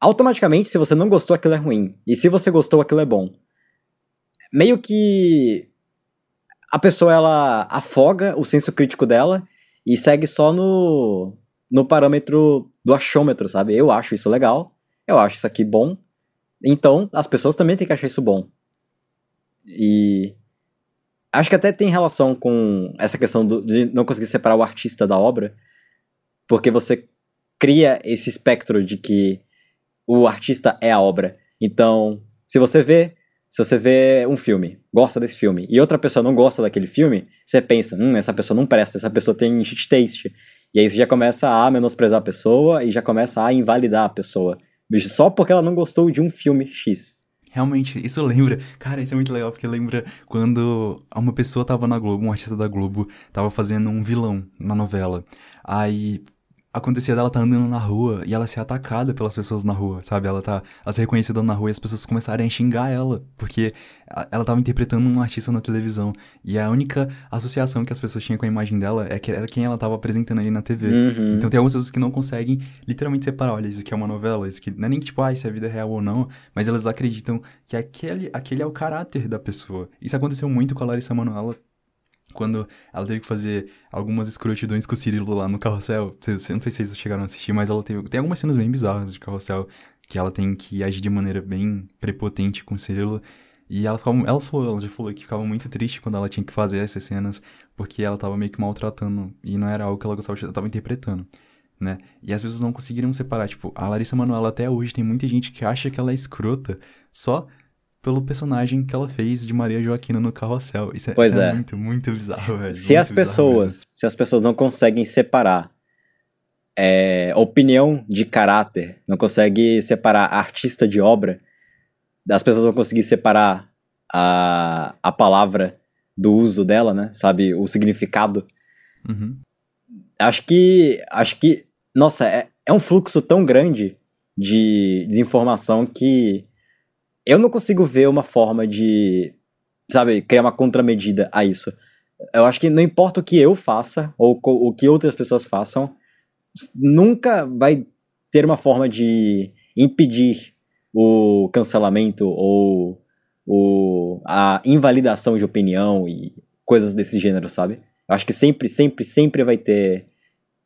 Automaticamente, 0.00 0.68
se 0.68 0.78
você 0.78 0.94
não 0.94 1.08
gostou, 1.08 1.34
aquilo 1.34 1.54
é 1.54 1.58
ruim. 1.58 1.96
E 2.06 2.14
se 2.14 2.28
você 2.28 2.50
gostou, 2.50 2.80
aquilo 2.80 3.00
é 3.00 3.04
bom. 3.04 3.32
Meio 4.52 4.78
que 4.78 5.68
a 6.72 6.78
pessoa 6.78 7.12
ela 7.12 7.66
afoga 7.70 8.38
o 8.38 8.44
senso 8.44 8.72
crítico 8.72 9.06
dela 9.06 9.46
e 9.86 9.96
segue 9.96 10.26
só 10.26 10.52
no, 10.52 11.36
no 11.70 11.84
parâmetro 11.84 12.70
do 12.84 12.94
achômetro, 12.94 13.48
sabe? 13.48 13.74
Eu 13.74 13.90
acho 13.90 14.14
isso 14.14 14.28
legal, 14.28 14.74
eu 15.06 15.18
acho 15.18 15.36
isso 15.36 15.46
aqui 15.46 15.64
bom, 15.64 15.96
então 16.64 17.08
as 17.12 17.26
pessoas 17.26 17.56
também 17.56 17.76
têm 17.76 17.86
que 17.86 17.92
achar 17.92 18.06
isso 18.06 18.22
bom. 18.22 18.48
E 19.66 20.34
acho 21.32 21.48
que 21.48 21.56
até 21.56 21.72
tem 21.72 21.88
relação 21.90 22.34
com 22.34 22.94
essa 22.98 23.18
questão 23.18 23.46
do- 23.46 23.64
de 23.64 23.86
não 23.86 24.04
conseguir 24.04 24.26
separar 24.26 24.56
o 24.56 24.62
artista 24.62 25.06
da 25.06 25.18
obra, 25.18 25.54
porque 26.46 26.70
você 26.70 27.08
cria 27.58 27.98
esse 28.04 28.28
espectro 28.30 28.84
de 28.84 28.96
que 28.96 29.40
o 30.08 30.26
artista 30.26 30.78
é 30.80 30.90
a 30.90 30.98
obra. 30.98 31.36
Então, 31.60 32.22
se 32.46 32.58
você 32.58 32.82
vê, 32.82 33.14
se 33.50 33.62
você 33.62 33.76
vê 33.76 34.26
um 34.26 34.36
filme, 34.36 34.78
gosta 34.92 35.20
desse 35.20 35.36
filme, 35.36 35.66
e 35.68 35.78
outra 35.78 35.98
pessoa 35.98 36.22
não 36.22 36.34
gosta 36.34 36.62
daquele 36.62 36.86
filme, 36.86 37.28
você 37.44 37.60
pensa, 37.60 37.94
hum, 37.94 38.16
essa 38.16 38.32
pessoa 38.32 38.56
não 38.56 38.66
presta, 38.66 38.96
essa 38.96 39.10
pessoa 39.10 39.36
tem 39.36 39.62
shit 39.62 39.86
taste. 39.86 40.32
E 40.74 40.80
aí 40.80 40.88
você 40.88 40.96
já 40.96 41.06
começa 41.06 41.48
a 41.48 41.70
menosprezar 41.70 42.18
a 42.18 42.22
pessoa 42.22 42.82
e 42.82 42.90
já 42.90 43.02
começa 43.02 43.44
a 43.44 43.52
invalidar 43.52 44.04
a 44.04 44.08
pessoa. 44.08 44.58
Só 45.00 45.28
porque 45.28 45.52
ela 45.52 45.62
não 45.62 45.74
gostou 45.74 46.10
de 46.10 46.20
um 46.20 46.30
filme 46.30 46.66
X. 46.72 47.14
Realmente, 47.50 48.04
isso 48.04 48.22
lembra. 48.22 48.58
Cara, 48.78 49.02
isso 49.02 49.12
é 49.12 49.16
muito 49.16 49.32
legal, 49.32 49.50
porque 49.50 49.66
lembra 49.66 50.04
quando 50.26 51.02
uma 51.14 51.32
pessoa 51.32 51.64
tava 51.64 51.86
na 51.86 51.98
Globo, 51.98 52.24
um 52.24 52.30
artista 52.30 52.56
da 52.56 52.68
Globo, 52.68 53.08
tava 53.32 53.50
fazendo 53.50 53.90
um 53.90 54.02
vilão 54.02 54.46
na 54.58 54.74
novela. 54.74 55.24
Aí 55.64 56.22
acontecia 56.72 57.14
dela 57.14 57.30
tá 57.30 57.40
andando 57.40 57.66
na 57.66 57.78
rua 57.78 58.22
e 58.26 58.34
ela 58.34 58.46
ser 58.46 58.60
atacada 58.60 59.14
pelas 59.14 59.34
pessoas 59.34 59.64
na 59.64 59.72
rua, 59.72 60.02
sabe? 60.02 60.28
Ela 60.28 60.42
tá 60.42 60.62
ela 60.84 60.92
ser 60.92 61.02
reconhecida 61.02 61.42
na 61.42 61.54
rua 61.54 61.70
e 61.70 61.72
as 61.72 61.78
pessoas 61.78 62.04
começarem 62.04 62.46
a 62.46 62.50
xingar 62.50 62.90
ela, 62.90 63.24
porque 63.36 63.72
ela 64.30 64.44
tava 64.44 64.60
interpretando 64.60 65.08
um 65.08 65.20
artista 65.20 65.50
na 65.50 65.60
televisão. 65.60 66.12
E 66.44 66.58
a 66.58 66.68
única 66.68 67.08
associação 67.30 67.84
que 67.84 67.92
as 67.92 68.00
pessoas 68.00 68.22
tinham 68.24 68.38
com 68.38 68.44
a 68.44 68.48
imagem 68.48 68.78
dela 68.78 69.06
é 69.10 69.18
que 69.18 69.32
era 69.32 69.46
quem 69.46 69.64
ela 69.64 69.78
tava 69.78 69.94
apresentando 69.94 70.40
ali 70.40 70.50
na 70.50 70.60
TV. 70.60 70.86
Uhum. 70.86 71.34
Então 71.34 71.48
tem 71.48 71.58
algumas 71.58 71.72
pessoas 71.72 71.90
que 71.90 71.98
não 71.98 72.10
conseguem 72.10 72.60
literalmente 72.86 73.24
separar, 73.24 73.54
olha, 73.54 73.66
isso 73.66 73.80
aqui 73.80 73.92
é 73.92 73.96
uma 73.96 74.06
novela, 74.06 74.46
isso 74.46 74.58
aqui 74.58 74.70
não 74.70 74.86
é 74.86 74.88
nem 74.88 75.00
tipo, 75.00 75.22
ah, 75.22 75.32
isso 75.32 75.46
é 75.46 75.50
vida 75.50 75.68
real 75.68 75.90
ou 75.90 76.02
não, 76.02 76.28
mas 76.54 76.68
elas 76.68 76.86
acreditam 76.86 77.40
que 77.66 77.76
aquele, 77.76 78.30
aquele 78.32 78.62
é 78.62 78.66
o 78.66 78.70
caráter 78.70 79.26
da 79.26 79.38
pessoa. 79.38 79.88
Isso 80.00 80.16
aconteceu 80.16 80.48
muito 80.48 80.74
com 80.74 80.84
a 80.84 80.86
Larissa 80.86 81.14
Manoela 81.14 81.56
quando 82.32 82.68
ela 82.92 83.06
teve 83.06 83.20
que 83.20 83.26
fazer 83.26 83.70
algumas 83.90 84.28
escrotidões 84.28 84.86
com 84.86 84.94
o 84.94 84.96
Cirilo 84.96 85.34
lá 85.34 85.48
no 85.48 85.58
carrossel. 85.58 86.16
Não 86.26 86.38
sei 86.60 86.72
se 86.72 86.84
vocês 86.84 86.96
chegaram 86.96 87.22
a 87.22 87.26
assistir, 87.26 87.52
mas 87.52 87.70
ela 87.70 87.82
teve. 87.82 88.02
Tem 88.04 88.18
algumas 88.18 88.38
cenas 88.38 88.56
bem 88.56 88.70
bizarras 88.70 89.12
de 89.12 89.18
carrossel 89.18 89.68
que 90.08 90.18
ela 90.18 90.30
tem 90.30 90.54
que 90.54 90.82
agir 90.82 91.00
de 91.00 91.10
maneira 91.10 91.40
bem 91.42 91.86
prepotente 92.00 92.64
com 92.64 92.74
o 92.74 92.78
Cirilo. 92.78 93.22
E 93.68 93.86
ela 93.86 93.98
ficava, 93.98 94.18
ela 94.26 94.40
falou, 94.40 94.66
ela 94.66 94.80
já 94.80 94.88
falou 94.88 95.12
que 95.12 95.22
ficava 95.22 95.44
muito 95.44 95.68
triste 95.68 96.00
quando 96.00 96.16
ela 96.16 96.28
tinha 96.28 96.42
que 96.42 96.52
fazer 96.52 96.78
essas 96.78 97.02
cenas, 97.02 97.42
porque 97.76 98.02
ela 98.02 98.16
tava 98.16 98.36
meio 98.36 98.50
que 98.50 98.58
maltratando 98.58 99.34
e 99.44 99.58
não 99.58 99.68
era 99.68 99.84
algo 99.84 99.98
que 99.98 100.06
ela 100.06 100.16
gostava, 100.16 100.38
ela 100.40 100.52
tava 100.52 100.66
interpretando, 100.66 101.26
né? 101.78 101.98
E 102.22 102.32
as 102.32 102.40
pessoas 102.40 102.60
não 102.62 102.72
conseguiram 102.72 103.12
separar, 103.12 103.46
tipo, 103.46 103.70
a 103.74 103.86
Larissa 103.86 104.16
Manoela 104.16 104.48
até 104.48 104.70
hoje 104.70 104.94
tem 104.94 105.04
muita 105.04 105.28
gente 105.28 105.52
que 105.52 105.66
acha 105.66 105.90
que 105.90 106.00
ela 106.00 106.12
é 106.12 106.14
escrota 106.14 106.80
só 107.12 107.46
pelo 108.02 108.22
personagem 108.22 108.84
que 108.84 108.94
ela 108.94 109.08
fez 109.08 109.46
de 109.46 109.52
Maria 109.52 109.82
Joaquina 109.82 110.20
no 110.20 110.32
Carrossel. 110.32 110.92
Isso 110.94 111.10
é, 111.10 111.14
Pois 111.14 111.30
isso 111.30 111.40
é 111.40 111.50
é. 111.50 111.52
muito, 111.52 111.76
muito 111.76 112.12
bizarro, 112.12 112.58
velho. 112.58 112.72
Se 112.72 112.92
muito 112.92 112.98
as 113.00 113.12
pessoas, 113.12 113.64
mesmo. 113.64 113.82
se 113.92 114.06
as 114.06 114.14
pessoas 114.14 114.42
não 114.42 114.54
conseguem 114.54 115.04
separar 115.04 115.70
é, 116.76 117.32
opinião 117.34 118.04
de 118.08 118.24
caráter, 118.24 119.02
não 119.06 119.16
conseguem 119.16 119.82
separar 119.82 120.32
artista 120.32 120.86
de 120.86 121.00
obra, 121.00 121.40
as 122.30 122.42
pessoas 122.42 122.64
vão 122.64 122.72
conseguir 122.72 123.02
separar 123.02 123.68
a, 124.12 124.94
a 125.02 125.10
palavra 125.10 125.80
do 126.16 126.32
uso 126.32 126.64
dela, 126.64 126.94
né? 126.94 127.10
Sabe, 127.14 127.54
o 127.54 127.66
significado. 127.66 128.46
Uhum. 129.08 129.38
Acho 130.18 130.44
que, 130.44 131.02
acho 131.10 131.38
que, 131.38 131.64
nossa, 131.94 132.28
é, 132.28 132.48
é 132.66 132.72
um 132.72 132.80
fluxo 132.80 133.20
tão 133.22 133.44
grande 133.44 133.96
de 134.36 135.04
desinformação 135.08 135.86
que 135.86 136.46
eu 137.28 137.38
não 137.38 137.50
consigo 137.50 137.84
ver 137.84 138.08
uma 138.08 138.22
forma 138.22 138.66
de, 138.66 139.34
sabe, 139.90 140.22
criar 140.22 140.40
uma 140.40 140.50
contramedida 140.50 141.28
a 141.30 141.44
isso. 141.44 141.70
Eu 142.34 142.46
acho 142.46 142.58
que 142.58 142.70
não 142.70 142.82
importa 142.82 143.20
o 143.20 143.22
que 143.22 143.38
eu 143.38 143.54
faça 143.54 144.14
ou 144.16 144.40
o 144.42 144.72
que 144.72 144.88
outras 144.88 145.14
pessoas 145.14 145.44
façam, 145.44 145.94
nunca 146.74 147.44
vai 147.44 147.86
ter 148.30 148.46
uma 148.46 148.56
forma 148.56 148.88
de 148.88 149.52
impedir 149.76 150.54
o 150.90 151.50
cancelamento 151.52 152.26
ou 152.26 153.04
o, 153.46 154.22
a 154.26 154.62
invalidação 154.64 155.36
de 155.36 155.44
opinião 155.44 156.08
e 156.08 156.34
coisas 156.64 156.94
desse 156.94 157.20
gênero, 157.20 157.46
sabe? 157.46 157.74
Eu 158.08 158.14
acho 158.14 158.24
que 158.24 158.32
sempre, 158.32 158.70
sempre, 158.70 159.04
sempre 159.04 159.44
vai 159.44 159.58
ter 159.58 160.06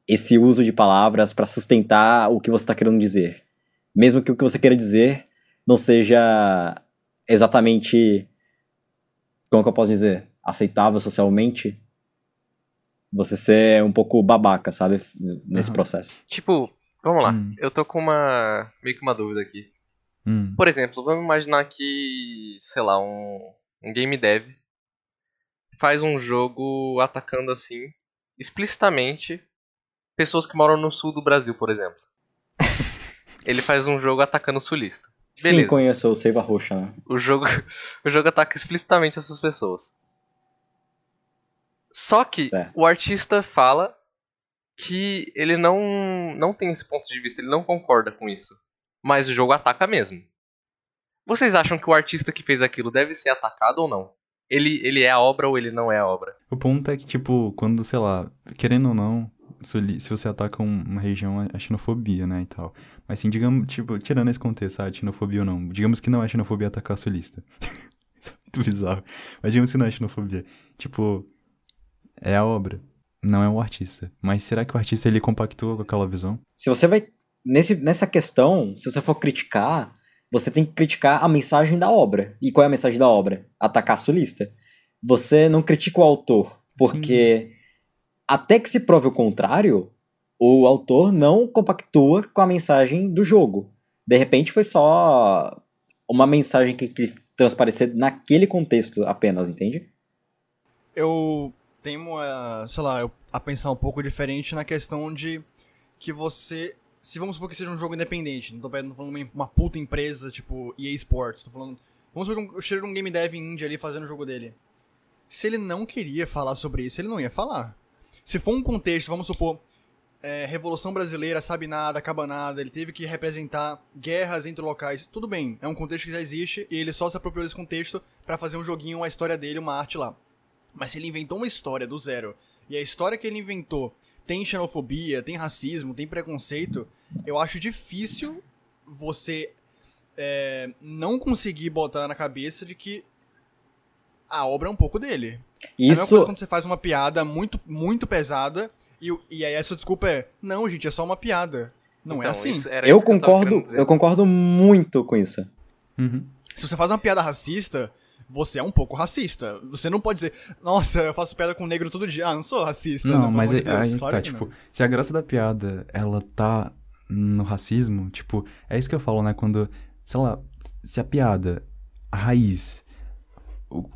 esse 0.07 0.39
uso 0.39 0.63
de 0.63 0.73
palavras 0.73 1.33
para 1.33 1.45
sustentar 1.45 2.31
o 2.31 2.41
que 2.41 2.53
você 2.53 2.63
está 2.63 2.75
querendo 2.75 3.01
dizer. 3.01 3.43
Mesmo 3.93 4.23
que 4.23 4.31
o 4.31 4.37
que 4.37 4.45
você 4.45 4.61
queira 4.61 4.77
dizer 4.77 5.27
não 5.67 5.77
seja 5.77 6.81
exatamente. 7.29 8.29
Como 9.51 9.63
que 9.63 9.69
eu 9.69 9.73
posso 9.73 9.93
dizer? 9.93 10.29
Aceitável 10.43 10.99
socialmente. 10.99 11.81
Você 13.13 13.37
ser 13.37 13.83
um 13.85 13.93
pouco 13.93 14.23
babaca, 14.23 14.73
sabe? 14.73 15.03
Nesse 15.45 15.69
Aham. 15.69 15.75
processo. 15.75 16.15
Tipo, 16.27 16.71
vamos 17.05 17.23
lá. 17.23 17.33
Hum. 17.33 17.55
Eu 17.59 17.71
tô 17.71 17.85
com 17.85 17.99
uma. 17.99 18.73
meio 18.83 18.97
que 18.97 19.03
uma 19.03 19.15
dúvida 19.15 19.43
aqui. 19.43 19.71
Hum. 20.27 20.55
Por 20.57 20.69
exemplo, 20.69 21.05
vamos 21.05 21.25
imaginar 21.25 21.65
que, 21.65 22.57
sei 22.61 22.83
lá, 22.83 22.99
um, 22.99 23.53
um 23.83 23.93
game 23.93 24.17
dev 24.17 24.49
faz 25.79 26.01
um 26.01 26.19
jogo 26.19 27.01
atacando 27.01 27.51
assim, 27.51 27.93
explicitamente, 28.39 29.43
pessoas 30.17 30.47
que 30.47 30.57
moram 30.57 30.77
no 30.77 30.93
sul 30.93 31.13
do 31.13 31.21
Brasil, 31.21 31.55
por 31.55 31.71
exemplo. 31.71 31.99
Ele 33.45 33.61
faz 33.61 33.89
um 33.89 33.99
jogo 33.99 34.23
atacando 34.23 34.59
o 34.59 34.61
sulista. 34.61 35.09
Sim, 35.37 35.49
Beleza. 35.51 35.68
conheço 35.68 36.09
o 36.11 36.16
Seiva 36.16 36.41
Roxa, 36.41 36.74
né? 36.74 36.95
O 37.07 37.18
jogo, 37.18 37.45
o 38.05 38.11
jogo 38.11 38.28
ataca 38.28 38.57
explicitamente 38.57 39.18
essas 39.18 39.39
pessoas. 39.41 39.93
Só 41.93 42.24
que 42.24 42.47
Certo. 42.47 42.72
o 42.74 42.87
artista 42.87 43.43
fala 43.43 43.95
que 44.76 45.30
ele 45.37 45.57
não, 45.57 46.35
não 46.37 46.53
tem 46.55 46.70
esse 46.70 46.85
ponto 46.85 47.07
de 47.07 47.20
vista, 47.20 47.41
ele 47.41 47.51
não 47.51 47.62
concorda 47.62 48.11
com 48.11 48.28
isso. 48.28 48.57
Mas 49.03 49.28
o 49.28 49.33
jogo 49.33 49.53
ataca 49.53 49.87
mesmo. 49.87 50.22
Vocês 51.26 51.55
acham 51.55 51.78
que 51.78 51.89
o 51.89 51.93
artista 51.95 52.33
que 52.33 52.43
fez 52.43 52.62
aquilo 52.62 52.91
deve 52.91 53.14
ser 53.14 53.28
atacado 53.30 53.78
ou 53.78 53.89
não? 53.89 54.12
Ele, 54.51 54.80
ele 54.87 55.03
é 55.03 55.11
a 55.11 55.18
obra 55.20 55.49
ou 55.49 55.57
ele 55.57 55.70
não 55.70 55.91
é 55.91 55.99
a 55.99 56.07
obra? 56.07 56.37
O 56.51 56.57
ponto 56.57 56.91
é 56.91 56.97
que, 56.97 57.07
tipo, 57.07 57.53
quando, 57.57 57.85
sei 57.85 57.99
lá, 57.99 58.30
querendo 58.59 58.89
ou 58.89 58.95
não, 58.95 59.30
se 59.65 60.09
você 60.11 60.29
ataca 60.29 60.63
um- 60.63 60.83
uma 60.83 61.01
região, 61.01 61.47
é 61.53 61.59
xenofobia, 61.59 62.27
né, 62.27 62.43
e 62.43 62.47
tal. 62.47 62.75
Mas, 63.09 63.21
assim, 63.21 63.31
digamos, 63.31 63.67
tipo, 63.73 63.99
tirando 63.99 64.29
esse 64.31 64.39
contexto, 64.39 64.77
sabe, 64.77 64.97
xenofobia 64.97 65.41
ou 65.41 65.47
não, 65.47 65.69
digamos 65.69 66.01
que 66.01 66.11
não 66.11 66.23
é 66.23 66.29
xenofobia 66.29 66.69
atacar 66.69 66.97
sulista. 66.99 67.43
Isso 68.21 68.31
é 68.31 68.35
muito 68.45 68.65
bizarro. 68.69 69.03
Mas 69.43 69.53
digamos 69.53 69.73
que 69.73 69.79
não 69.79 69.87
é 69.87 69.91
xenofobia. 69.91 70.45
Tipo, 70.79 71.27
é 72.21 72.37
a 72.37 72.45
obra, 72.45 72.81
não 73.23 73.43
é 73.43 73.49
o 73.49 73.61
artista. 73.61 74.13
Mas 74.21 74.43
será 74.43 74.65
que 74.65 74.75
o 74.75 74.79
artista, 74.79 75.09
ele 75.09 75.21
compactua 75.21 75.77
com 75.77 75.83
aquela 75.83 76.07
visão? 76.07 76.39
Se 76.57 76.71
você 76.71 76.87
vai. 76.87 77.07
Nesse, 77.45 77.75
nessa 77.75 78.07
questão, 78.07 78.77
se 78.77 78.89
você 78.91 79.01
for 79.01 79.17
criticar, 79.17 79.97
você 80.33 80.49
tem 80.51 80.65
que 80.65 80.73
criticar 80.73 81.25
a 81.25 81.29
mensagem 81.29 81.77
da 81.79 81.91
obra. 81.91 82.37
E 82.41 82.53
qual 82.53 82.63
é 82.63 82.67
a 82.67 82.71
mensagem 82.71 82.99
da 82.99 83.09
obra? 83.09 83.47
Atacar 83.59 83.95
a 83.95 83.99
sulista. 83.99 84.49
Você 85.03 85.49
não 85.49 85.61
critica 85.61 85.99
o 86.01 86.05
autor, 86.05 86.63
porque 86.79 87.51
até 88.27 88.59
que 88.59 88.68
se 88.68 88.81
prove 88.81 89.09
o 89.09 89.12
contrário, 89.12 89.91
o 90.39 90.66
autor 90.66 91.12
não 91.12 91.47
compactua 91.47 92.23
com 92.23 92.41
a 92.41 92.47
mensagem 92.47 93.09
do 93.09 93.25
jogo. 93.25 93.70
De 94.07 94.16
repente 94.16 94.53
foi 94.53 94.64
só 94.64 95.61
uma 96.09 96.27
mensagem 96.27 96.77
que 96.77 96.89
quis 96.89 97.23
transparecer 97.37 97.95
naquele 97.95 98.47
contexto 98.47 99.05
apenas, 99.05 99.49
entende? 99.49 99.93
eu 100.95 101.53
tenho 101.83 102.16
a, 102.18 102.66
sei 102.68 102.83
lá, 102.83 103.11
a 103.33 103.41
pensar 103.41 103.70
um 103.70 103.77
pouco 103.77 104.03
diferente 104.03 104.55
na 104.55 104.64
questão 104.64 105.12
de 105.12 105.43
que 105.99 106.12
você. 106.12 106.77
Se 107.01 107.18
vamos 107.18 107.37
supor 107.37 107.49
que 107.49 107.57
seja 107.57 107.70
um 107.70 107.77
jogo 107.77 107.95
independente, 107.95 108.55
não 108.55 108.61
tô 108.61 108.70
falando 108.70 108.95
uma, 109.35 109.49
puta 109.49 109.79
empresa 109.79 110.31
tipo 110.31 110.75
EA 110.79 110.93
Sports, 110.93 111.43
tô 111.43 111.51
falando. 111.51 111.79
Vamos 112.14 112.29
supor 112.29 112.55
que 112.55 112.62
cheiro 112.62 112.87
um 112.87 112.95
game 112.95 113.11
dev 113.11 113.35
indie 113.35 113.64
ali 113.64 113.77
fazendo 113.77 114.05
o 114.05 114.09
jogo 114.09 114.25
dele. 114.25 114.55
Se 115.29 115.47
ele 115.47 115.59
não 115.59 115.85
queria 115.85 116.27
falar 116.27 116.55
sobre 116.55 116.85
isso, 116.85 117.01
ele 117.01 117.09
não 117.09 117.18
ia 117.18 117.31
falar. 117.31 117.77
Se 118.25 118.39
for 118.39 118.55
um 118.55 118.62
contexto, 118.62 119.09
vamos 119.09 119.27
supor, 119.27 119.61
é, 120.23 120.47
Revolução 120.47 120.95
Brasileira, 120.95 121.41
sabe 121.41 121.66
nada, 121.66 121.99
acaba 121.99 122.27
nada, 122.27 122.61
ele 122.61 122.70
teve 122.70 122.93
que 122.93 123.05
representar 123.05 123.83
guerras 123.97 124.47
entre 124.47 124.64
locais, 124.64 125.07
tudo 125.07 125.27
bem, 125.27 125.59
é 125.61 125.66
um 125.66 125.75
contexto 125.75 126.05
que 126.05 126.12
já 126.12 126.20
existe 126.20 126.66
e 126.70 126.77
ele 126.77 126.93
só 126.93 127.09
se 127.11 127.16
apropriou 127.16 127.45
desse 127.45 127.57
contexto 127.57 128.01
pra 128.25 128.39
fazer 128.39 128.57
um 128.57 128.64
joguinho, 128.64 129.03
a 129.03 129.09
história 129.09 129.37
dele, 129.37 129.59
uma 129.59 129.75
arte 129.75 129.99
lá. 129.99 130.16
Mas 130.73 130.93
se 130.93 130.99
ele 130.99 131.09
inventou 131.09 131.39
uma 131.39 131.47
história 131.47 131.87
do 131.87 131.99
zero, 131.99 132.37
e 132.68 132.77
a 132.77 132.81
história 132.81 133.18
que 133.18 133.27
ele 133.27 133.39
inventou 133.39 133.95
tem 134.25 134.45
xenofobia, 134.45 135.23
tem 135.23 135.37
racismo, 135.37 135.93
tem 135.93 136.07
preconceito, 136.07 136.87
eu 137.27 137.39
acho 137.39 137.59
difícil 137.59 138.43
você 138.87 139.53
é, 140.16 140.73
não 140.81 141.18
conseguir 141.18 141.70
botar 141.70 142.07
na 142.07 142.14
cabeça 142.14 142.64
de 142.64 142.75
que 142.75 143.05
a 144.29 144.47
obra 144.47 144.68
é 144.68 144.70
um 144.70 144.77
pouco 144.77 144.99
dele. 144.99 145.41
É 145.65 145.69
a 145.69 145.89
mesma 145.89 145.97
coisa 145.97 146.03
Isso, 146.17 146.25
quando 146.25 146.39
você 146.39 146.47
faz 146.47 146.65
uma 146.65 146.77
piada 146.77 147.25
muito, 147.25 147.61
muito 147.67 148.07
pesada 148.07 148.71
e, 149.01 149.09
e 149.31 149.45
aí 149.45 149.55
essa 149.55 149.75
desculpa 149.77 150.09
é, 150.09 150.29
não, 150.41 150.69
gente, 150.69 150.87
é 150.87 150.91
só 150.91 151.05
uma 151.05 151.17
piada. 151.17 151.73
Não 152.05 152.17
é 152.17 152.19
Então, 152.21 152.31
assim. 152.33 152.51
isso- 152.51 152.69
era 152.69 152.87
eu 152.89 153.01
concordo, 153.01 153.63
dizer. 153.63 153.79
eu 153.79 153.87
concordo 153.87 154.27
muito 154.27 155.05
com 155.05 155.17
isso. 155.17 155.47
Uhum. 155.99 156.25
Se 156.55 156.67
você 156.69 156.77
faz 156.77 156.91
uma 156.91 156.99
piada 156.99 157.23
racista, 157.23 157.93
você 158.29 158.59
é 158.59 158.63
um 158.63 158.73
pouco 158.73 158.97
racista. 158.97 159.59
Você 159.71 159.89
não 159.89 160.01
pode 160.01 160.17
dizer, 160.19 160.33
nossa, 160.63 161.01
eu 161.01 161.15
faço 161.15 161.37
piada 161.37 161.55
com 161.55 161.67
negro 161.67 161.91
todo 161.91 162.07
dia. 162.09 162.27
Ah, 162.29 162.35
não 162.35 162.43
sou 162.43 162.65
racista. 162.65 163.09
Não, 163.09 163.21
pelo 163.21 163.33
mas 163.33 163.51
de 163.51 163.61
Deus, 163.61 163.77
aí 163.77 163.91
que 163.93 163.99
claro 163.99 164.17
tá, 164.17 164.23
tipo, 164.23 164.45
não. 164.47 164.53
se 164.73 164.83
a 164.83 164.87
graça 164.87 165.13
da 165.13 165.23
piada, 165.23 165.87
ela 165.93 166.21
tá 166.35 166.73
no 167.09 167.43
racismo, 167.45 168.09
tipo, 168.11 168.45
é 168.71 168.79
isso 168.79 168.89
que 168.89 168.95
eu 168.95 169.01
falo, 169.01 169.23
né, 169.23 169.35
quando, 169.35 169.69
sei 170.05 170.19
lá, 170.19 170.39
se 170.83 170.99
a 170.99 171.05
piada, 171.05 171.63
a 172.11 172.17
raiz, 172.17 172.83
o, 173.71 173.89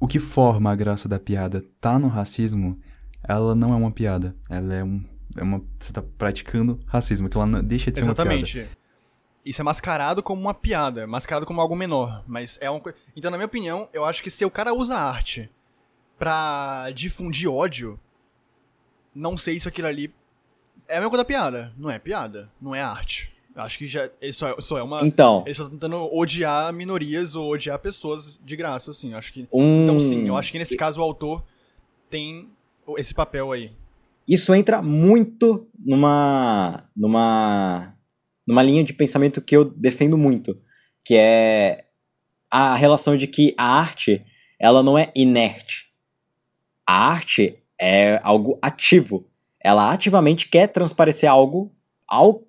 o 0.00 0.08
que 0.08 0.18
forma 0.18 0.72
a 0.72 0.74
graça 0.74 1.06
da 1.06 1.20
piada 1.20 1.62
tá 1.78 1.98
no 1.98 2.08
racismo, 2.08 2.74
ela 3.22 3.54
não 3.54 3.74
é 3.74 3.76
uma 3.76 3.90
piada, 3.90 4.34
ela 4.48 4.74
é 4.74 4.82
um, 4.82 5.04
é 5.36 5.42
uma, 5.42 5.62
você 5.78 5.92
tá 5.92 6.02
praticando 6.02 6.80
racismo, 6.86 7.28
que 7.28 7.36
ela 7.36 7.46
não, 7.46 7.62
deixa 7.62 7.90
de 7.92 7.98
ser 7.98 8.04
uma 8.04 8.14
piada. 8.14 8.34
Exatamente. 8.34 8.78
isso 9.44 9.60
é 9.60 9.64
mascarado 9.64 10.22
como 10.22 10.40
uma 10.40 10.54
piada, 10.54 11.06
mascarado 11.06 11.44
como 11.44 11.60
algo 11.60 11.76
menor. 11.76 12.24
Mas 12.26 12.58
é 12.62 12.70
uma 12.70 12.82
Então, 13.14 13.30
na 13.30 13.36
minha 13.36 13.46
opinião, 13.46 13.88
eu 13.92 14.06
acho 14.06 14.22
que 14.22 14.30
se 14.30 14.44
o 14.44 14.50
cara 14.50 14.72
usa 14.72 14.96
arte 14.96 15.50
pra 16.18 16.90
difundir 16.92 17.50
ódio, 17.50 18.00
não 19.14 19.36
sei 19.36 19.60
se 19.60 19.68
aquilo 19.68 19.86
ali. 19.86 20.12
É 20.88 20.94
a 20.94 20.96
mesma 20.96 21.10
coisa 21.10 21.22
da 21.22 21.28
piada. 21.28 21.72
Não 21.76 21.90
é 21.90 21.98
piada, 21.98 22.50
não 22.60 22.74
é 22.74 22.80
arte. 22.80 23.32
Acho 23.56 23.78
que 23.78 23.86
já. 23.86 24.08
Só, 24.32 24.48
é, 24.48 24.60
só 24.60 24.78
é 24.78 24.82
uma. 24.82 25.06
Então. 25.06 25.42
Ele 25.46 25.54
só 25.54 25.64
tá 25.64 25.70
tentando 25.70 25.96
odiar 26.14 26.72
minorias 26.72 27.34
ou 27.34 27.50
odiar 27.50 27.78
pessoas 27.78 28.38
de 28.44 28.56
graça, 28.56 28.90
assim. 28.90 29.12
Acho 29.14 29.32
que. 29.32 29.48
Um... 29.52 29.84
Então, 29.84 30.00
sim, 30.00 30.28
eu 30.28 30.36
acho 30.36 30.52
que 30.52 30.58
nesse 30.58 30.76
caso 30.76 31.00
o 31.00 31.04
autor 31.04 31.42
tem 32.08 32.48
esse 32.96 33.12
papel 33.12 33.52
aí. 33.52 33.70
Isso 34.28 34.54
entra 34.54 34.80
muito 34.80 35.66
numa. 35.78 36.84
numa. 36.96 37.94
numa 38.46 38.62
linha 38.62 38.84
de 38.84 38.92
pensamento 38.92 39.40
que 39.40 39.56
eu 39.56 39.64
defendo 39.64 40.16
muito. 40.16 40.58
Que 41.04 41.16
é 41.16 41.84
a 42.50 42.74
relação 42.76 43.16
de 43.16 43.26
que 43.26 43.54
a 43.56 43.64
arte, 43.64 44.24
ela 44.58 44.82
não 44.82 44.96
é 44.96 45.10
inerte. 45.14 45.90
A 46.86 47.08
arte 47.08 47.58
é 47.80 48.20
algo 48.22 48.58
ativo. 48.62 49.26
Ela 49.62 49.92
ativamente 49.92 50.48
quer 50.48 50.68
transparecer 50.68 51.28
algo 51.28 51.72
ao 52.06 52.44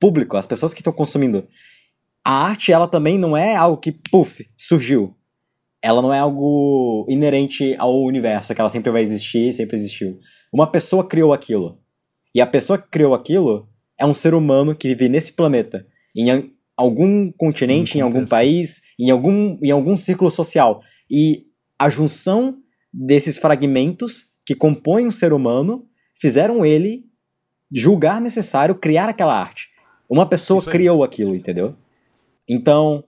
público, 0.00 0.36
às 0.36 0.46
pessoas 0.46 0.72
que 0.72 0.80
estão 0.80 0.92
consumindo. 0.92 1.46
A 2.24 2.32
arte, 2.32 2.72
ela 2.72 2.88
também 2.88 3.18
não 3.18 3.36
é 3.36 3.54
algo 3.54 3.78
que, 3.78 3.92
puf, 3.92 4.48
surgiu. 4.56 5.14
Ela 5.82 6.02
não 6.02 6.12
é 6.12 6.18
algo 6.18 7.06
inerente 7.08 7.76
ao 7.78 8.02
universo, 8.02 8.54
que 8.54 8.60
ela 8.60 8.70
sempre 8.70 8.90
vai 8.90 9.02
existir, 9.02 9.52
sempre 9.52 9.76
existiu. 9.76 10.18
Uma 10.52 10.66
pessoa 10.66 11.06
criou 11.06 11.32
aquilo. 11.32 11.78
E 12.34 12.40
a 12.40 12.46
pessoa 12.46 12.78
que 12.78 12.88
criou 12.88 13.14
aquilo 13.14 13.68
é 13.98 14.04
um 14.04 14.14
ser 14.14 14.34
humano 14.34 14.74
que 14.74 14.88
vive 14.88 15.08
nesse 15.08 15.32
planeta, 15.32 15.86
em 16.14 16.52
algum 16.76 17.32
continente, 17.32 17.96
em 17.96 18.00
algum 18.00 18.26
país, 18.26 18.82
em 18.98 19.10
algum, 19.10 19.58
em 19.62 19.70
algum 19.70 19.96
círculo 19.96 20.30
social. 20.30 20.82
E 21.10 21.46
a 21.78 21.88
junção 21.88 22.58
desses 22.92 23.38
fragmentos 23.38 24.26
que 24.44 24.54
compõem 24.54 25.06
o 25.06 25.12
ser 25.12 25.32
humano 25.32 25.86
fizeram 26.14 26.64
ele 26.64 27.04
julgar 27.74 28.20
necessário 28.20 28.74
criar 28.74 29.08
aquela 29.08 29.38
arte. 29.38 29.68
Uma 30.08 30.26
pessoa 30.26 30.62
criou 30.62 31.02
aquilo, 31.02 31.34
entendeu? 31.34 31.74
Então, 32.48 33.04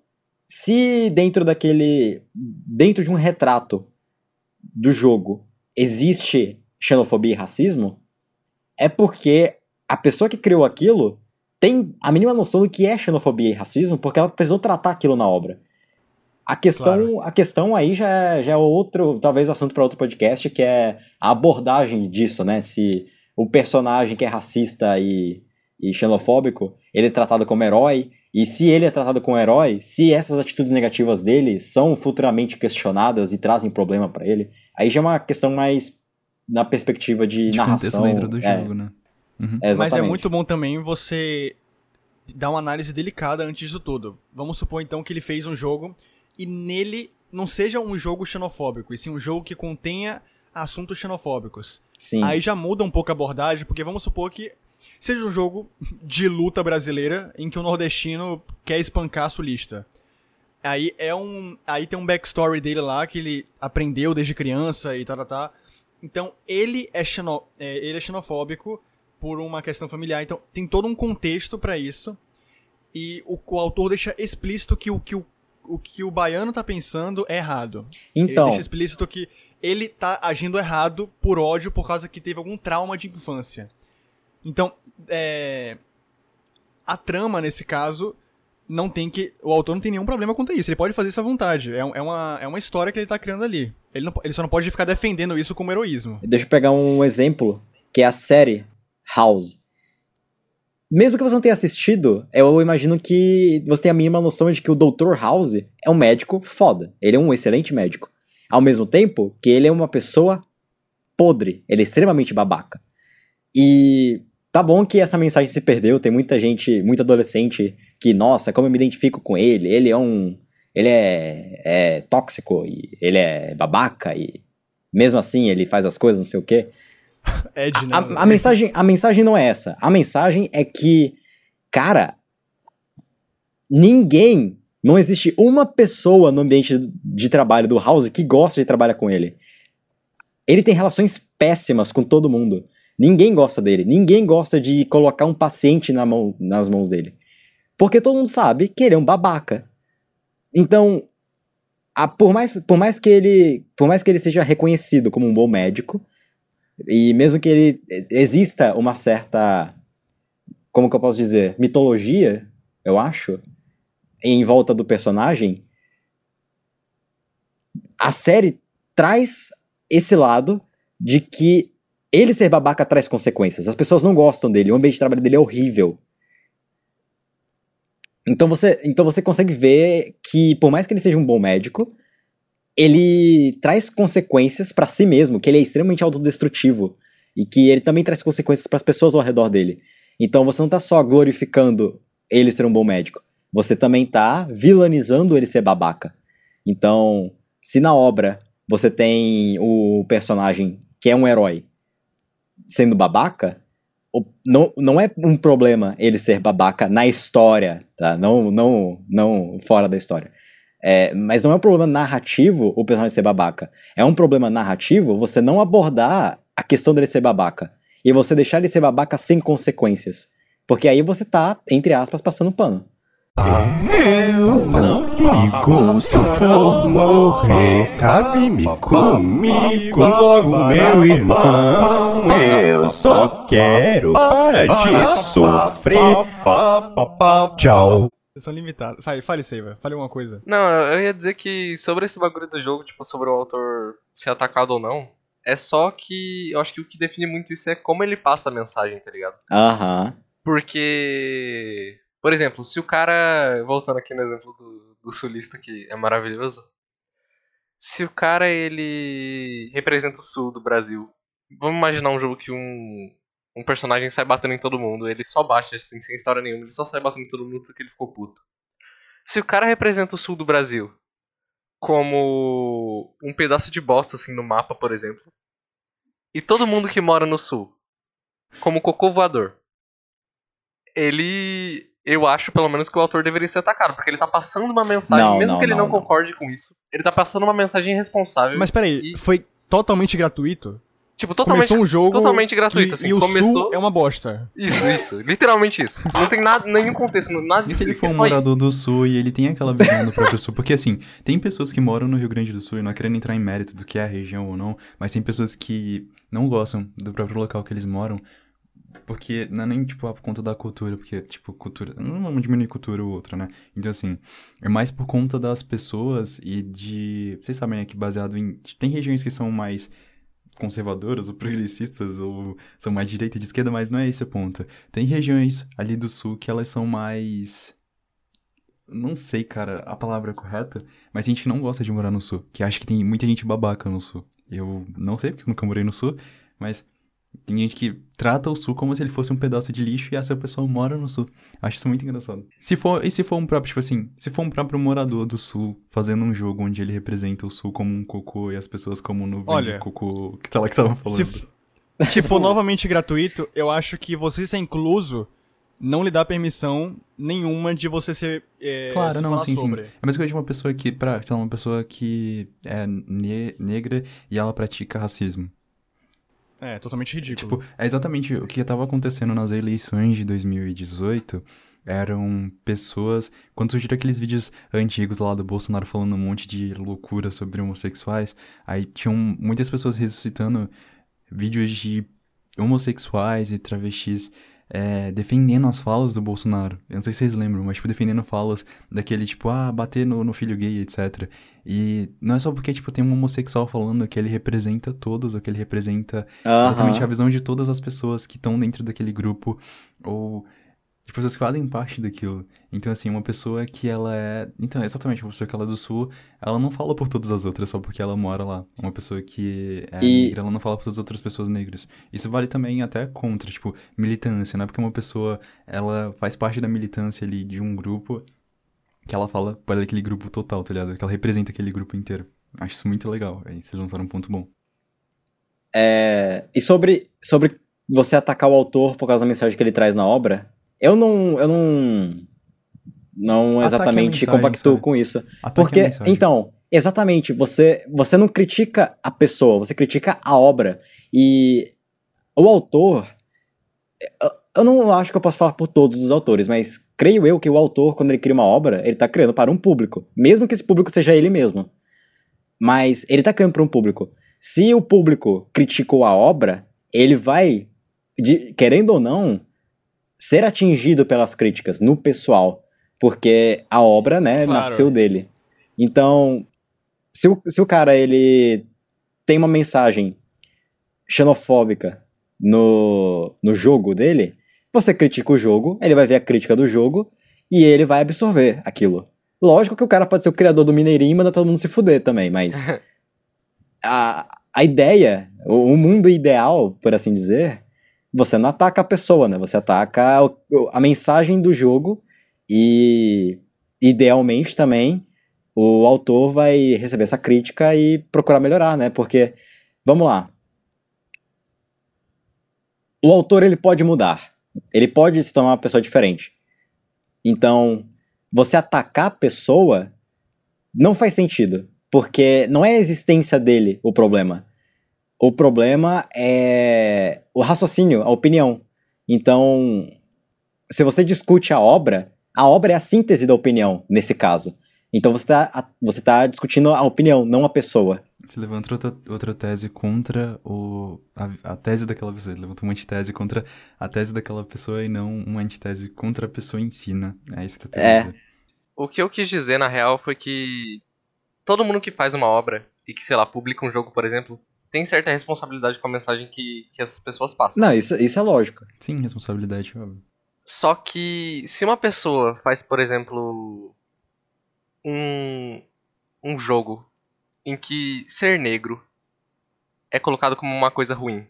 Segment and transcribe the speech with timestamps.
[0.49, 2.23] se dentro daquele.
[2.35, 3.87] dentro de um retrato
[4.61, 5.47] do jogo
[5.77, 8.01] existe xenofobia e racismo,
[8.79, 9.57] é porque
[9.89, 11.21] a pessoa que criou aquilo
[11.61, 15.17] tem a mínima noção do que é xenofobia e racismo, porque ela precisou tratar aquilo
[15.17, 15.61] na obra.
[16.47, 17.21] A questão, claro.
[17.21, 20.99] a questão aí já é, já é outro, talvez assunto para outro podcast, que é
[21.21, 22.61] a abordagem disso, né?
[22.61, 25.43] Se o personagem que é racista e,
[25.81, 30.13] e xenofóbico, ele é tratado como herói, e se ele é tratado como herói, se
[30.13, 35.03] essas atitudes negativas dele são futuramente questionadas e trazem problema para ele, aí já é
[35.03, 35.99] uma questão mais
[36.49, 38.03] na perspectiva de, de narração.
[38.03, 38.59] dentro do é.
[38.59, 38.91] jogo, né?
[39.41, 39.59] Uhum.
[39.63, 41.55] É, Mas é muito bom também você
[42.35, 44.19] dar uma análise delicada antes disso tudo.
[44.33, 45.95] Vamos supor então que ele fez um jogo
[46.39, 50.23] e nele não seja um jogo xenofóbico, e sim um jogo que contenha
[50.55, 51.81] assuntos xenofóbicos.
[51.99, 52.23] Sim.
[52.23, 54.53] Aí já muda um pouco a abordagem, porque vamos supor que
[55.01, 55.71] seja um jogo
[56.03, 59.87] de luta brasileira em que o nordestino quer espancar a sulista.
[60.63, 65.05] Aí é um, aí tem um backstory dele lá que ele aprendeu desde criança e
[65.05, 65.55] tal, tá, tá, tá.
[66.03, 68.83] Então ele é, xeno, é, ele é xenofóbico
[69.21, 70.23] por uma questão familiar.
[70.23, 72.17] Então tem todo um contexto para isso.
[72.95, 75.25] E o, o autor deixa explícito que o que o
[75.69, 77.87] o que o baiano tá pensando é errado.
[78.17, 78.45] Então.
[78.45, 79.29] Ele deixa explícito que
[79.63, 83.69] ele tá agindo errado por ódio por causa que teve algum trauma de infância.
[84.45, 84.73] Então,
[85.09, 85.77] é.
[86.87, 88.17] A trama, nesse caso,
[88.69, 89.35] não tem que.
[89.43, 90.71] O autor não tem nenhum problema quanto a isso.
[90.71, 91.73] Ele pode fazer isso à vontade.
[91.73, 93.73] É, é, uma, é uma história que ele tá criando ali.
[93.95, 96.19] Ele, não, ele só não pode ficar defendendo isso como heroísmo.
[96.23, 97.63] Deixa eu pegar um exemplo,
[97.93, 98.65] que é a série
[99.15, 99.59] House
[100.91, 104.63] mesmo que você não tenha assistido, eu imagino que você tem a mínima noção de
[104.63, 105.15] que o Dr.
[105.21, 106.95] House é um médico foda.
[107.01, 108.11] Ele é um excelente médico.
[108.49, 110.43] Ao mesmo tempo que ele é uma pessoa
[111.15, 111.63] podre.
[111.69, 112.81] Ele é extremamente babaca.
[113.55, 114.23] E
[114.59, 116.01] tá bom que essa mensagem se perdeu.
[116.01, 119.69] Tem muita gente, muito adolescente que, nossa, como eu me identifico com ele.
[119.69, 120.37] Ele é um.
[120.75, 124.41] Ele é, é tóxico e ele é babaca e
[124.93, 126.67] mesmo assim ele faz as coisas, não sei o quê.
[127.55, 127.95] Ed, né?
[127.95, 129.77] A, a, mensagem, a mensagem não é essa.
[129.81, 131.15] A mensagem é que,
[131.71, 132.15] cara,
[133.71, 138.95] ninguém, não existe uma pessoa no ambiente de trabalho do House que gosta de trabalhar
[138.95, 139.37] com ele.
[140.47, 142.65] Ele tem relações péssimas com todo mundo.
[142.99, 143.85] Ninguém gosta dele.
[143.85, 147.15] Ninguém gosta de colocar um paciente na mão, nas mãos dele.
[147.77, 149.71] Porque todo mundo sabe que ele é um babaca.
[150.53, 151.09] Então,
[151.95, 155.35] a, por, mais, por, mais que ele, por mais que ele seja reconhecido como um
[155.35, 156.05] bom médico,
[156.89, 159.75] e mesmo que ele exista uma certa,
[160.73, 162.49] como que eu posso dizer, mitologia,
[162.85, 163.41] eu acho,
[164.23, 165.65] em volta do personagem,
[167.99, 168.61] a série
[168.95, 169.51] traz
[169.91, 170.61] esse lado
[171.01, 171.73] de que
[172.13, 173.69] ele ser babaca traz consequências.
[173.69, 175.99] As pessoas não gostam dele, o ambiente de trabalho dele é horrível.
[178.27, 181.95] Então você, então você consegue ver que, por mais que ele seja um bom médico,
[182.77, 186.97] ele traz consequências para si mesmo, que ele é extremamente autodestrutivo
[187.37, 189.81] e que ele também traz consequências para as pessoas ao redor dele.
[190.21, 192.01] Então você não tá só glorificando
[192.31, 196.15] ele ser um bom médico, você também tá vilanizando ele ser babaca.
[196.67, 197.33] Então,
[197.63, 198.39] se na obra
[198.69, 201.65] você tem o personagem que é um herói
[202.67, 203.61] sendo babaca,
[204.47, 208.17] não, não é um problema ele ser babaca na história, tá?
[208.17, 210.31] Não, não, não fora da história.
[210.83, 213.71] É, mas não é um problema narrativo o personagem ser babaca.
[213.97, 217.73] É um problema narrativo você não abordar a questão dele ser babaca.
[218.05, 220.29] E você deixar ele ser babaca sem consequências.
[220.67, 222.85] Porque aí você tá, entre aspas, passando pano.
[223.39, 227.97] Eu não ligo se eu for morrer.
[227.99, 232.31] Cabe-me comigo logo, meu irmão.
[232.33, 235.99] Eu só quero parar de sofrer.
[237.57, 238.11] Tchau.
[238.33, 239.05] Vocês são limitados.
[239.05, 239.77] Fale, fale Seiva.
[239.81, 240.43] Fale uma coisa.
[240.47, 244.31] Não, eu ia dizer que sobre esse bagulho do jogo, tipo, sobre o autor ser
[244.31, 245.09] atacado ou não,
[245.45, 248.49] é só que eu acho que o que define muito isso é como ele passa
[248.49, 249.35] a mensagem, tá ligado?
[249.51, 250.15] Aham.
[250.45, 251.99] Porque,
[252.29, 256.63] por exemplo, se o cara, voltando aqui no exemplo do, do sulista que é maravilhoso,
[257.79, 261.11] se o cara ele representa o sul do Brasil,
[261.59, 263.17] vamos imaginar um jogo que um,
[263.57, 266.71] um personagem sai batendo em todo mundo, ele só bate assim, sem história nenhuma, ele
[266.71, 268.43] só sai batendo em todo mundo porque ele ficou puto.
[269.25, 270.95] Se o cara representa o sul do Brasil
[271.81, 275.33] como um pedaço de bosta assim no mapa, por exemplo,
[276.35, 277.75] e todo mundo que mora no sul
[278.61, 279.59] como cocô voador,
[280.95, 281.88] ele.
[282.11, 284.85] Eu acho, pelo menos, que o autor deveria ser atacado, porque ele tá passando uma
[284.85, 286.01] mensagem, Não, mesmo não, que ele não, não, não.
[286.01, 288.59] concorde com isso, ele tá passando uma mensagem irresponsável.
[288.59, 290.81] Mas peraí, E- foi totalmente gratuito?
[291.17, 293.65] tipo, totalmente, Começou um jogo totalmente gratuito, que- assim, e o começou...
[293.65, 294.49] Sul é uma bosta.
[294.57, 296.01] Isso, isso, literalmente isso.
[296.15, 298.55] Não tem nada, nenhum contexto, nada E se ele for um morador isso.
[298.57, 300.55] do sul e ele tem aquela visão do próprio sul?
[300.55, 303.35] Porque assim, tem pessoas que moram no Rio Grande do Sul e não querendo entrar
[303.35, 306.89] em mérito do que é a região ou não, mas tem pessoas que não gostam
[306.97, 308.21] do próprio local que eles moram,
[309.05, 311.95] porque não é nem, tipo, por conta da cultura, porque, tipo, cultura.
[312.01, 313.49] Não vamos diminuir cultura ou outra, né?
[313.77, 314.19] Então, assim,
[314.63, 317.39] é mais por conta das pessoas e de.
[317.43, 318.55] Vocês sabem, né, que baseado em.
[318.79, 319.91] Tem regiões que são mais
[320.59, 324.27] conservadoras ou progressistas ou são mais direita e de esquerda, mas não é esse o
[324.27, 324.67] ponto.
[324.91, 327.75] Tem regiões ali do sul que elas são mais.
[328.87, 330.83] Não sei, cara, a palavra correta,
[331.13, 333.27] mas tem gente que não gosta de morar no sul, que acha que tem muita
[333.27, 334.27] gente babaca no sul.
[334.51, 336.17] Eu não sei, porque eu nunca morei no sul,
[336.59, 336.87] mas
[337.47, 340.17] tem gente que trata o sul como se ele fosse um pedaço de lixo e
[340.17, 341.27] essa pessoa mora no sul.
[341.63, 342.47] Acho isso muito engraçado.
[342.61, 345.39] Se for, e se for um próprio, tipo assim, se for um próprio morador do
[345.39, 349.01] sul fazendo um jogo onde ele representa o sul como um cocô e as pessoas
[349.01, 351.17] como nuvem Olha, de cocô, que sei lá que tava falando.
[351.17, 351.47] Se, f-
[352.05, 355.27] se for novamente gratuito, eu acho que você ser incluso
[355.81, 358.43] não lhe dá permissão nenhuma de você ser.
[358.61, 359.83] É, Claro, se não, sim, sobre.
[359.85, 359.89] sim.
[359.89, 362.85] É a mesma coisa de uma pessoa que, pra, sei lá, uma pessoa que é
[362.87, 365.49] ne- negra e ela pratica racismo.
[366.61, 367.59] É, totalmente ridículo.
[367.59, 371.43] Tipo, é exatamente o que estava acontecendo nas eleições de 2018.
[371.87, 373.31] Eram pessoas.
[373.55, 378.37] Quando surgiram aqueles vídeos antigos lá do Bolsonaro falando um monte de loucura sobre homossexuais,
[378.67, 380.69] aí tinham muitas pessoas ressuscitando
[381.31, 382.05] vídeos de
[382.59, 384.31] homossexuais e travestis
[384.71, 386.79] é, defendendo as falas do Bolsonaro.
[386.89, 390.23] Eu não sei se vocês lembram, mas, tipo, defendendo falas daquele, tipo, ah, bater no,
[390.23, 391.29] no filho gay, etc.
[391.65, 395.41] E não é só porque, tipo, tem um homossexual falando que ele representa todos, ou
[395.41, 399.59] que ele representa exatamente a visão de todas as pessoas que estão dentro daquele grupo,
[400.05, 400.45] ou
[401.09, 402.47] de pessoas que fazem parte daquilo.
[402.71, 404.47] Então, assim, uma pessoa que ela é.
[404.61, 407.47] Então, exatamente, uma pessoa que ela é do sul, ela não fala por todas as
[407.47, 408.67] outras só porque ela mora lá.
[408.79, 411.89] Uma pessoa que é E- negra, ela não fala por todas as outras pessoas negras.
[412.13, 416.61] Isso vale também até contra, tipo, militância, não é porque uma pessoa, ela faz parte
[416.61, 418.23] da militância ali de um grupo
[419.07, 420.95] que ela fala para aquele grupo total, tá ligado?
[420.95, 422.27] Que ela representa aquele grupo inteiro.
[422.61, 423.41] Acho isso muito legal.
[423.47, 424.47] Aí vocês lançaram um ponto bom.
[425.75, 429.95] É, e sobre, sobre você atacar o autor por causa da mensagem que ele traz
[429.95, 431.39] na obra, eu não.
[431.39, 432.15] Eu não.
[433.21, 434.83] Não exatamente mensagem, compactuo sabe?
[434.83, 435.19] com isso.
[435.43, 440.81] Ataque Porque, então, exatamente, você, você não critica a pessoa, você critica a obra.
[441.13, 441.73] E
[442.37, 443.07] o autor.
[444.23, 447.39] eu- Eu não acho que eu posso falar por todos os autores, mas creio eu
[447.39, 450.09] que o autor, quando ele cria uma obra, ele tá criando para um público.
[450.17, 451.71] Mesmo que esse público seja ele mesmo.
[452.61, 454.11] Mas ele tá criando para um público.
[454.41, 457.69] Se o público criticou a obra, ele vai,
[458.19, 459.41] de- querendo ou não,
[460.19, 462.65] ser atingido pelas críticas no pessoal.
[463.01, 464.51] Porque a obra, né, Claro.
[464.53, 465.29] nasceu dele.
[465.79, 466.45] Então,
[467.13, 468.67] se o, se o cara, ele
[469.25, 470.17] tem uma mensagem
[471.09, 472.03] xenofóbica
[472.41, 474.35] no, no jogo dele,
[474.73, 477.11] você critica o jogo, ele vai ver a crítica do jogo
[477.51, 479.09] e ele vai absorver aquilo.
[479.41, 481.69] Lógico que o cara pode ser o criador do Mineirinho e mandar todo mundo se
[481.69, 482.67] fuder também, mas
[483.85, 487.63] a, a ideia, o, o mundo ideal, por assim dizer,
[488.19, 489.39] você não ataca a pessoa, né?
[489.39, 490.19] Você ataca
[490.73, 492.03] a mensagem do jogo
[492.51, 493.39] e,
[493.81, 495.07] idealmente também,
[495.55, 498.91] o autor vai receber essa crítica e procurar melhorar, né?
[498.91, 499.35] Porque,
[499.87, 500.31] vamos lá,
[503.05, 504.33] o autor ele pode mudar,
[504.75, 506.33] ele pode se tornar uma pessoa diferente.
[507.25, 507.89] Então,
[508.33, 509.93] você atacar a pessoa
[510.75, 514.48] não faz sentido, porque não é a existência dele o problema.
[515.21, 518.61] O problema é o raciocínio, a opinião.
[519.09, 519.91] Então,
[520.71, 524.57] se você discute a obra, A obra é a síntese da opinião, nesse caso.
[524.93, 528.01] Então você tá, você tá discutindo a opinião, não a pessoa.
[528.25, 532.35] Você levanta outra, outra tese contra o, a, a tese daquela pessoa.
[532.35, 533.45] Você levanta uma antitese contra
[533.81, 537.13] a tese daquela pessoa e não uma antitese contra a pessoa em si, né?
[537.37, 538.05] É isso que tu É.
[538.05, 538.15] dizer.
[538.77, 540.81] O que eu quis dizer, na real, foi que
[541.45, 544.39] todo mundo que faz uma obra e que, sei lá, publica um jogo, por exemplo,
[544.71, 547.61] tem certa responsabilidade com a mensagem que, que essas pessoas passam.
[547.61, 548.67] Não, isso, isso é lógico.
[548.81, 550.03] Sim, responsabilidade, óbvio.
[550.45, 553.75] Só que se uma pessoa faz, por exemplo,
[554.85, 555.63] um,
[556.23, 556.89] um jogo
[557.45, 558.83] em que ser negro
[559.91, 561.27] é colocado como uma coisa ruim.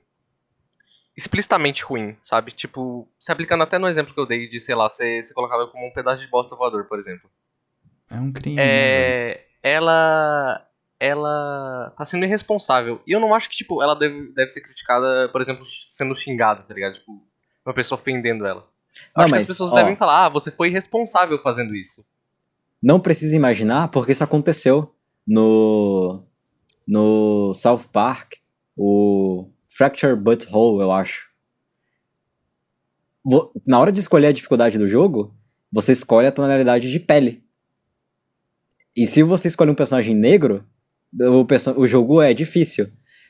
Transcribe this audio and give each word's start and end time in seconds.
Explicitamente 1.17 1.83
ruim, 1.83 2.17
sabe? 2.23 2.53
Tipo, 2.53 3.09
se 3.19 3.33
aplicando 3.33 3.63
até 3.65 3.77
no 3.79 3.89
exemplo 3.89 4.15
que 4.15 4.21
eu 4.21 4.27
dei 4.27 4.49
de, 4.49 4.61
sei 4.61 4.75
lá, 4.75 4.89
ser, 4.89 5.23
ser 5.23 5.35
colocado 5.35 5.69
como 5.71 5.87
um 5.87 5.93
pedaço 5.93 6.23
de 6.23 6.29
bosta 6.29 6.55
voador, 6.55 6.85
por 6.85 6.99
exemplo. 6.99 7.29
É 8.09 8.21
um 8.21 8.33
crime. 8.33 8.57
né? 8.57 8.63
É. 8.65 9.47
Ela. 9.63 10.65
Ela 11.01 11.93
tá 11.97 12.05
sendo 12.05 12.25
irresponsável. 12.25 13.01
E 13.07 13.13
eu 13.13 13.21
não 13.21 13.35
acho 13.35 13.49
que, 13.49 13.57
tipo, 13.57 13.83
ela 13.83 13.95
deve, 13.95 14.33
deve 14.33 14.51
ser 14.51 14.61
criticada, 14.61 15.29
por 15.31 15.41
exemplo, 15.41 15.65
sendo 15.87 16.17
xingada, 16.17 16.63
tá 16.63 16.75
ligado? 16.75 16.95
Tipo, 16.95 17.23
uma 17.65 17.75
pessoa 17.75 18.01
ofendendo 18.01 18.47
ela. 18.47 18.67
Não, 19.17 19.25
acho 19.25 19.31
mas, 19.31 19.45
que 19.45 19.45
as 19.45 19.57
pessoas 19.57 19.73
ó. 19.73 19.77
devem 19.77 19.95
falar, 19.95 20.27
ah, 20.27 20.29
você 20.29 20.51
foi 20.51 20.69
irresponsável 20.69 21.41
fazendo 21.41 21.75
isso. 21.75 22.05
Não 22.83 22.99
precisa 22.99 23.37
imaginar, 23.37 23.89
porque 23.89 24.13
isso 24.13 24.25
aconteceu 24.25 24.95
no, 25.27 26.23
no 26.87 27.53
South 27.55 27.89
Park, 27.93 28.35
o 28.77 29.51
Fracture 29.69 30.17
Butthole, 30.17 30.81
eu 30.81 30.91
acho. 30.91 31.29
Na 33.67 33.79
hora 33.79 33.93
de 33.93 34.01
escolher 34.01 34.29
a 34.29 34.33
dificuldade 34.33 34.79
do 34.79 34.89
jogo, 34.89 35.35
você 35.71 35.93
escolhe 35.93 36.27
a 36.27 36.33
tonalidade 36.33 36.91
de 36.91 36.99
pele. 36.99 37.45
E 38.97 39.07
se 39.07 39.23
você 39.23 39.49
escolhe 39.49 39.71
um 39.71 39.75
personagem 39.75 40.15
negro, 40.15 40.65
o, 41.21 41.47
o 41.81 41.87
jogo 41.87 42.21
é 42.23 42.33
difícil. 42.35 42.89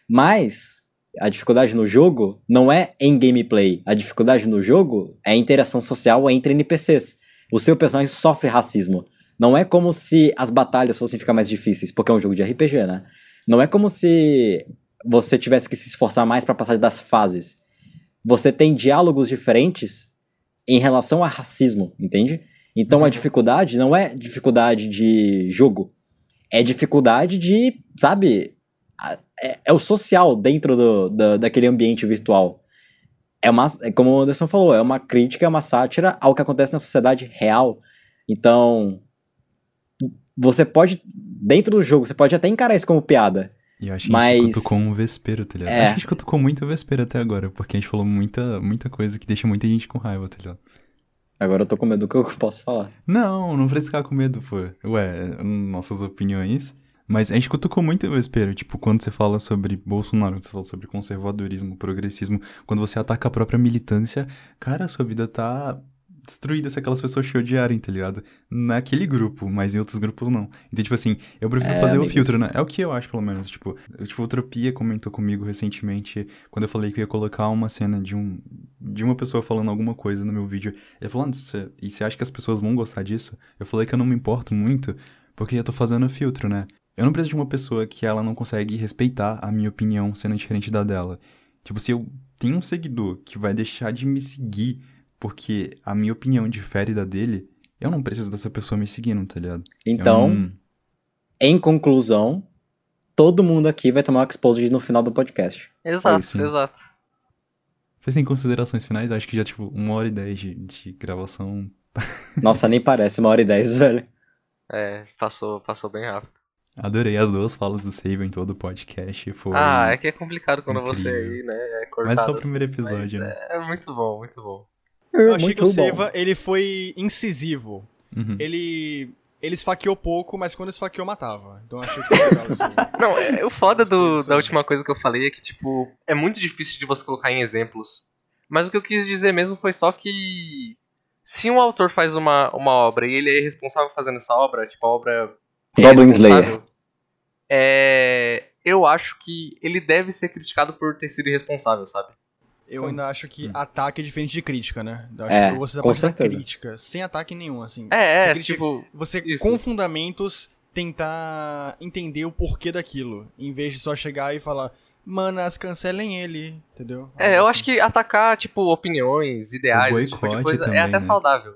Mas 0.08 0.82
a 1.20 1.28
dificuldade 1.28 1.74
no 1.74 1.86
jogo 1.86 2.42
não 2.48 2.70
é 2.72 2.94
em 3.00 3.18
gameplay. 3.18 3.82
A 3.84 3.94
dificuldade 3.94 4.46
no 4.46 4.62
jogo 4.62 5.18
é 5.24 5.32
a 5.32 5.36
interação 5.36 5.82
social 5.82 6.30
entre 6.30 6.52
NPCs. 6.52 7.16
O 7.52 7.58
seu 7.58 7.76
personagem 7.76 8.12
sofre 8.12 8.48
racismo. 8.48 9.04
Não 9.38 9.56
é 9.56 9.64
como 9.64 9.92
se 9.92 10.32
as 10.36 10.50
batalhas 10.50 10.98
fossem 10.98 11.18
ficar 11.18 11.32
mais 11.32 11.48
difíceis, 11.48 11.92
porque 11.92 12.10
é 12.10 12.14
um 12.14 12.20
jogo 12.20 12.34
de 12.34 12.42
RPG, 12.42 12.86
né? 12.86 13.04
Não 13.46 13.62
é 13.62 13.66
como 13.66 13.88
se 13.88 14.66
você 15.04 15.38
tivesse 15.38 15.68
que 15.68 15.76
se 15.76 15.88
esforçar 15.88 16.26
mais 16.26 16.44
pra 16.44 16.54
passar 16.54 16.76
das 16.76 16.98
fases. 16.98 17.56
Você 18.24 18.50
tem 18.52 18.74
diálogos 18.74 19.28
diferentes 19.28 20.08
em 20.68 20.78
relação 20.78 21.22
a 21.22 21.28
racismo, 21.28 21.94
entende? 21.98 22.40
Então 22.76 23.00
a 23.00 23.04
Uhum. 23.04 23.10
dificuldade 23.10 23.78
não 23.78 23.94
é 23.96 24.14
dificuldade 24.14 24.88
de 24.88 25.48
jogo, 25.50 25.94
é 26.50 26.62
dificuldade 26.62 27.36
de, 27.38 27.74
sabe, 27.98 28.54
a- 29.00 29.18
é, 29.42 29.58
é 29.66 29.72
o 29.72 29.78
social 29.78 30.34
dentro 30.36 30.76
do, 30.76 31.08
da- 31.10 31.36
daquele 31.36 31.66
ambiente 31.66 32.04
virtual. 32.06 32.62
É 33.40 33.50
uma, 33.50 33.66
é 33.82 33.92
como 33.92 34.10
o 34.10 34.20
Anderson 34.20 34.48
falou, 34.48 34.74
é 34.74 34.80
uma 34.80 34.98
crítica, 34.98 35.44
é 35.44 35.48
uma 35.48 35.62
sátira 35.62 36.16
ao 36.20 36.34
que 36.34 36.42
acontece 36.42 36.72
na 36.72 36.78
sociedade 36.78 37.30
real. 37.32 37.80
Então, 38.28 39.00
você 40.36 40.64
pode, 40.64 41.00
dentro 41.04 41.70
do 41.72 41.82
jogo, 41.82 42.06
você 42.06 42.14
pode 42.14 42.34
até 42.34 42.48
encarar 42.48 42.74
isso 42.74 42.86
como 42.86 43.02
piada. 43.02 43.52
E 43.80 43.88
eu 43.88 43.94
acho 43.94 44.06
que 44.06 44.12
a 44.12 44.18
Mas- 44.18 44.36
gente 44.40 44.54
cutucou 44.54 44.78
um 44.78 44.92
vespeiro, 44.92 45.46
tá 45.46 45.56
ligado? 45.58 45.72
É. 45.72 45.76
Acho 45.76 45.84
que 45.86 45.90
a 45.90 45.94
gente 45.98 46.06
cutucou 46.08 46.38
muito 46.38 46.64
o 46.64 46.68
vespeiro 46.68 47.04
até 47.04 47.18
agora, 47.20 47.48
porque 47.48 47.76
a 47.76 47.80
gente 47.80 47.88
falou 47.88 48.04
muita, 48.04 48.60
muita 48.60 48.90
coisa 48.90 49.18
que 49.20 49.26
deixa 49.26 49.46
muita 49.46 49.68
gente 49.68 49.86
com 49.86 49.98
raiva, 49.98 50.28
tá 50.28 50.36
ligado? 50.38 50.58
Agora 51.38 51.62
eu 51.62 51.66
tô 51.66 51.76
com 51.76 51.86
medo 51.86 52.00
do 52.00 52.08
que 52.08 52.16
eu 52.16 52.24
posso 52.38 52.64
falar. 52.64 52.90
Não, 53.06 53.56
não 53.56 53.68
precisa 53.68 53.86
ficar 53.86 54.02
com 54.02 54.14
medo, 54.14 54.40
pô. 54.42 54.56
Ué, 54.84 55.42
nossas 55.42 56.02
opiniões. 56.02 56.74
Mas 57.06 57.32
a 57.32 57.34
gente 57.34 57.48
cutucou 57.48 57.82
muito 57.82 58.06
o 58.06 58.10
vespeiro, 58.10 58.54
tipo, 58.54 58.76
quando 58.76 59.02
você 59.02 59.10
fala 59.10 59.38
sobre 59.38 59.80
Bolsonaro, 59.84 60.34
quando 60.34 60.44
você 60.44 60.50
fala 60.50 60.64
sobre 60.64 60.86
conservadorismo, 60.86 61.74
progressismo, 61.74 62.38
quando 62.66 62.80
você 62.80 62.98
ataca 62.98 63.28
a 63.28 63.30
própria 63.30 63.58
militância, 63.58 64.28
cara, 64.60 64.84
a 64.84 64.88
sua 64.88 65.06
vida 65.06 65.26
tá 65.26 65.80
destruída 66.28 66.70
se 66.70 66.78
aquelas 66.78 67.00
pessoas 67.00 67.26
te 67.26 67.36
odiarem, 67.36 67.78
tá 67.78 67.90
ligado? 67.90 68.22
Naquele 68.50 69.06
grupo, 69.06 69.48
mas 69.50 69.74
em 69.74 69.78
outros 69.78 69.98
grupos 69.98 70.28
não. 70.28 70.48
Então, 70.72 70.82
tipo 70.82 70.94
assim, 70.94 71.16
eu 71.40 71.48
prefiro 71.50 71.72
É, 71.72 71.80
fazer 71.80 71.96
o 71.96 72.02
amigos. 72.02 72.12
filtro, 72.14 72.38
né? 72.38 72.50
É 72.54 72.60
o 72.60 72.66
que 72.66 72.80
eu 72.80 72.92
acho, 72.92 73.08
pelo 73.10 73.22
menos. 73.22 73.48
Tipo, 73.48 73.76
tipo, 74.04 74.22
o 74.22 74.28
Tropia 74.28 74.72
comentou 74.72 75.10
comigo 75.10 75.44
recentemente, 75.44 76.26
quando 76.50 76.64
eu 76.64 76.68
falei 76.68 76.92
que 76.92 77.00
eu 77.00 77.02
ia 77.02 77.06
colocar 77.06 77.48
uma 77.48 77.68
cena 77.68 78.00
de 78.00 78.14
um 78.14 78.38
de 78.80 79.02
uma 79.04 79.14
pessoa 79.16 79.42
falando 79.42 79.70
alguma 79.70 79.94
coisa 79.94 80.24
no 80.24 80.32
meu 80.32 80.46
vídeo. 80.46 80.72
Ele 81.00 81.10
falou, 81.10 81.26
"Ah, 81.26 81.32
você- 81.32 81.68
e 81.82 81.90
você 81.90 82.04
acha 82.04 82.16
que 82.16 82.22
as 82.22 82.30
pessoas 82.30 82.60
vão 82.60 82.74
gostar 82.76 83.02
disso? 83.02 83.36
Eu 83.58 83.66
falei 83.66 83.84
que 83.86 83.92
eu 83.94 83.98
não 83.98 84.06
me 84.06 84.14
importo 84.14 84.54
muito, 84.54 84.94
porque 85.34 85.56
eu 85.56 85.64
tô 85.64 85.72
fazendo 85.72 86.08
filtro, 86.08 86.48
né? 86.48 86.66
Eu 86.96 87.04
não 87.04 87.12
preciso 87.12 87.30
de 87.30 87.34
uma 87.36 87.46
pessoa 87.46 87.86
que 87.86 88.04
ela 88.06 88.22
não 88.22 88.34
consegue 88.34 88.76
respeitar 88.76 89.38
a 89.42 89.50
minha 89.52 89.68
opinião 89.68 90.14
sendo 90.14 90.34
diferente 90.36 90.70
da 90.70 90.82
dela. 90.84 91.18
Tipo, 91.64 91.78
se 91.80 91.92
eu 91.92 92.06
tenho 92.38 92.56
um 92.56 92.62
seguidor 92.62 93.18
que 93.24 93.36
vai 93.38 93.52
deixar 93.52 93.92
de 93.92 94.06
me 94.06 94.20
seguir 94.20 94.78
porque 95.18 95.76
a 95.84 95.94
minha 95.94 96.12
opinião 96.12 96.48
difere 96.48 96.94
da 96.94 97.04
dele, 97.04 97.48
eu 97.80 97.90
não 97.90 98.02
preciso 98.02 98.30
dessa 98.30 98.50
pessoa 98.50 98.78
me 98.78 98.86
seguindo, 98.86 99.24
tá 99.26 99.40
ligado? 99.40 99.64
Então, 99.86 100.28
não- 100.28 100.52
em 101.40 101.58
conclusão, 101.58 102.46
todo 103.14 103.42
mundo 103.42 103.66
aqui 103.66 103.92
vai 103.92 104.02
tomar 104.02 104.20
um 104.20 104.26
exposed 104.28 104.70
no 104.70 104.80
final 104.80 105.02
do 105.02 105.12
podcast. 105.12 105.70
Exato, 105.84 106.20
isso. 106.20 106.40
exato. 106.40 106.78
Vocês 108.00 108.14
têm 108.14 108.24
considerações 108.24 108.86
finais? 108.86 109.10
Eu 109.10 109.16
acho 109.16 109.28
que 109.28 109.36
já, 109.36 109.44
tipo, 109.44 109.68
uma 109.68 109.94
hora 109.94 110.08
e 110.08 110.10
dez 110.10 110.38
de, 110.38 110.54
de 110.54 110.92
gravação. 110.92 111.70
Nossa, 112.42 112.68
nem 112.68 112.80
parece 112.80 113.20
uma 113.20 113.28
hora 113.28 113.42
e 113.42 113.44
dez, 113.44 113.76
velho. 113.76 114.06
É, 114.70 115.04
passou, 115.18 115.60
passou 115.60 115.90
bem 115.90 116.04
rápido. 116.04 116.32
Adorei 116.76 117.16
as 117.16 117.32
duas 117.32 117.56
falas 117.56 117.84
do 117.84 117.90
Save 117.90 118.24
em 118.24 118.30
todo 118.30 118.50
o 118.50 118.54
podcast. 118.54 119.32
Foi... 119.32 119.52
Ah, 119.56 119.88
é 119.90 119.96
que 119.96 120.06
é 120.06 120.12
complicado 120.12 120.62
quando 120.62 120.80
você 120.82 121.08
incrível. 121.08 121.32
aí, 121.32 121.42
né, 121.42 121.82
é 121.82 121.86
cortado. 121.86 122.16
Mas 122.16 122.24
só 122.24 122.30
o 122.30 122.34
assim, 122.34 122.40
primeiro 122.42 122.64
episódio, 122.66 123.18
né? 123.20 123.34
É 123.50 123.58
muito 123.58 123.92
bom, 123.92 124.18
muito 124.18 124.40
bom. 124.40 124.64
Eu 125.20 125.34
achei 125.34 125.54
que 125.54 125.62
o. 125.62 125.66
Seiva, 125.66 126.10
ele 126.14 126.34
foi 126.34 126.94
incisivo. 126.96 127.86
Uhum. 128.16 128.36
Ele. 128.38 129.10
Ele 129.40 129.54
esfaqueou 129.54 129.94
pouco, 129.94 130.36
mas 130.36 130.56
quando 130.56 130.70
esfaqueou, 130.70 131.06
matava. 131.06 131.62
Então 131.64 131.78
eu 131.78 131.84
achei 131.84 132.02
que 132.02 132.10
legal 132.12 132.46
isso. 132.50 132.62
Não, 132.98 133.16
é, 133.16 133.44
o 133.44 133.50
foda 133.50 133.84
do, 133.84 134.24
da 134.24 134.34
última 134.34 134.64
coisa 134.64 134.82
que 134.82 134.90
eu 134.90 134.96
falei 134.96 135.28
é 135.28 135.30
que, 135.30 135.40
tipo, 135.40 135.88
é 136.08 136.14
muito 136.14 136.40
difícil 136.40 136.76
de 136.76 136.84
você 136.84 137.04
colocar 137.04 137.30
em 137.30 137.40
exemplos. 137.40 138.02
Mas 138.48 138.66
o 138.66 138.70
que 138.70 138.76
eu 138.76 138.82
quis 138.82 139.06
dizer 139.06 139.32
mesmo 139.32 139.54
foi 139.54 139.72
só 139.72 139.92
que 139.92 140.76
se 141.22 141.50
um 141.50 141.60
autor 141.60 141.90
faz 141.90 142.16
uma, 142.16 142.50
uma 142.56 142.72
obra 142.72 143.06
e 143.06 143.12
ele 143.12 143.38
é 143.38 143.40
responsável 143.42 143.90
fazendo 143.94 144.16
essa 144.16 144.34
obra, 144.34 144.66
tipo, 144.66 144.84
a 144.86 144.88
obra. 144.88 145.36
é 145.76 145.82
Goblin 145.82 146.08
Slayer. 146.08 146.36
responsável, 146.36 146.66
É, 147.50 148.44
eu 148.64 148.86
acho 148.86 149.18
que 149.20 149.58
ele 149.62 149.78
deve 149.78 150.10
ser 150.10 150.30
criticado 150.30 150.72
por 150.72 150.96
ter 150.96 151.10
sido 151.10 151.28
irresponsável, 151.28 151.86
sabe? 151.86 152.08
Eu 152.70 152.86
ainda 152.86 153.08
acho 153.08 153.26
que 153.28 153.46
Hum. 153.48 153.52
ataque 153.54 154.00
é 154.00 154.04
diferente 154.04 154.32
de 154.32 154.42
crítica, 154.42 154.82
né? 154.84 155.08
Eu 155.16 155.24
acho 155.24 155.34
É, 155.34 155.50
que 155.52 155.58
você 155.58 155.76
tá 155.78 155.82
com 155.82 155.94
certeza. 155.94 156.34
crítica, 156.34 156.76
sem 156.78 157.02
ataque 157.02 157.34
nenhum, 157.34 157.62
assim. 157.62 157.88
É, 157.90 157.96
é, 157.96 158.26
Você 158.26 158.34
critica- 158.34 158.52
tipo. 158.54 158.84
Você, 158.92 159.22
Isso. 159.24 159.42
com 159.42 159.58
fundamentos, 159.58 160.50
tentar 160.74 161.76
entender 161.80 162.24
o 162.24 162.30
porquê 162.32 162.70
daquilo, 162.70 163.26
em 163.38 163.52
vez 163.52 163.72
de 163.72 163.78
só 163.78 163.96
chegar 163.96 164.34
e 164.34 164.40
falar, 164.40 164.70
manas, 165.04 165.56
cancelem 165.56 166.20
ele, 166.20 166.62
entendeu? 166.74 167.10
É, 167.18 167.38
eu 167.38 167.46
acho 167.46 167.64
que 167.64 167.80
atacar, 167.80 168.36
tipo, 168.36 168.70
opiniões, 168.70 169.52
ideais, 169.52 169.96
esse 169.96 170.10
tipo 170.10 170.28
de 170.28 170.42
coisa, 170.42 170.64
também, 170.64 170.78
é 170.78 170.82
até 170.82 170.92
né? 170.92 170.98
saudável. 171.00 171.54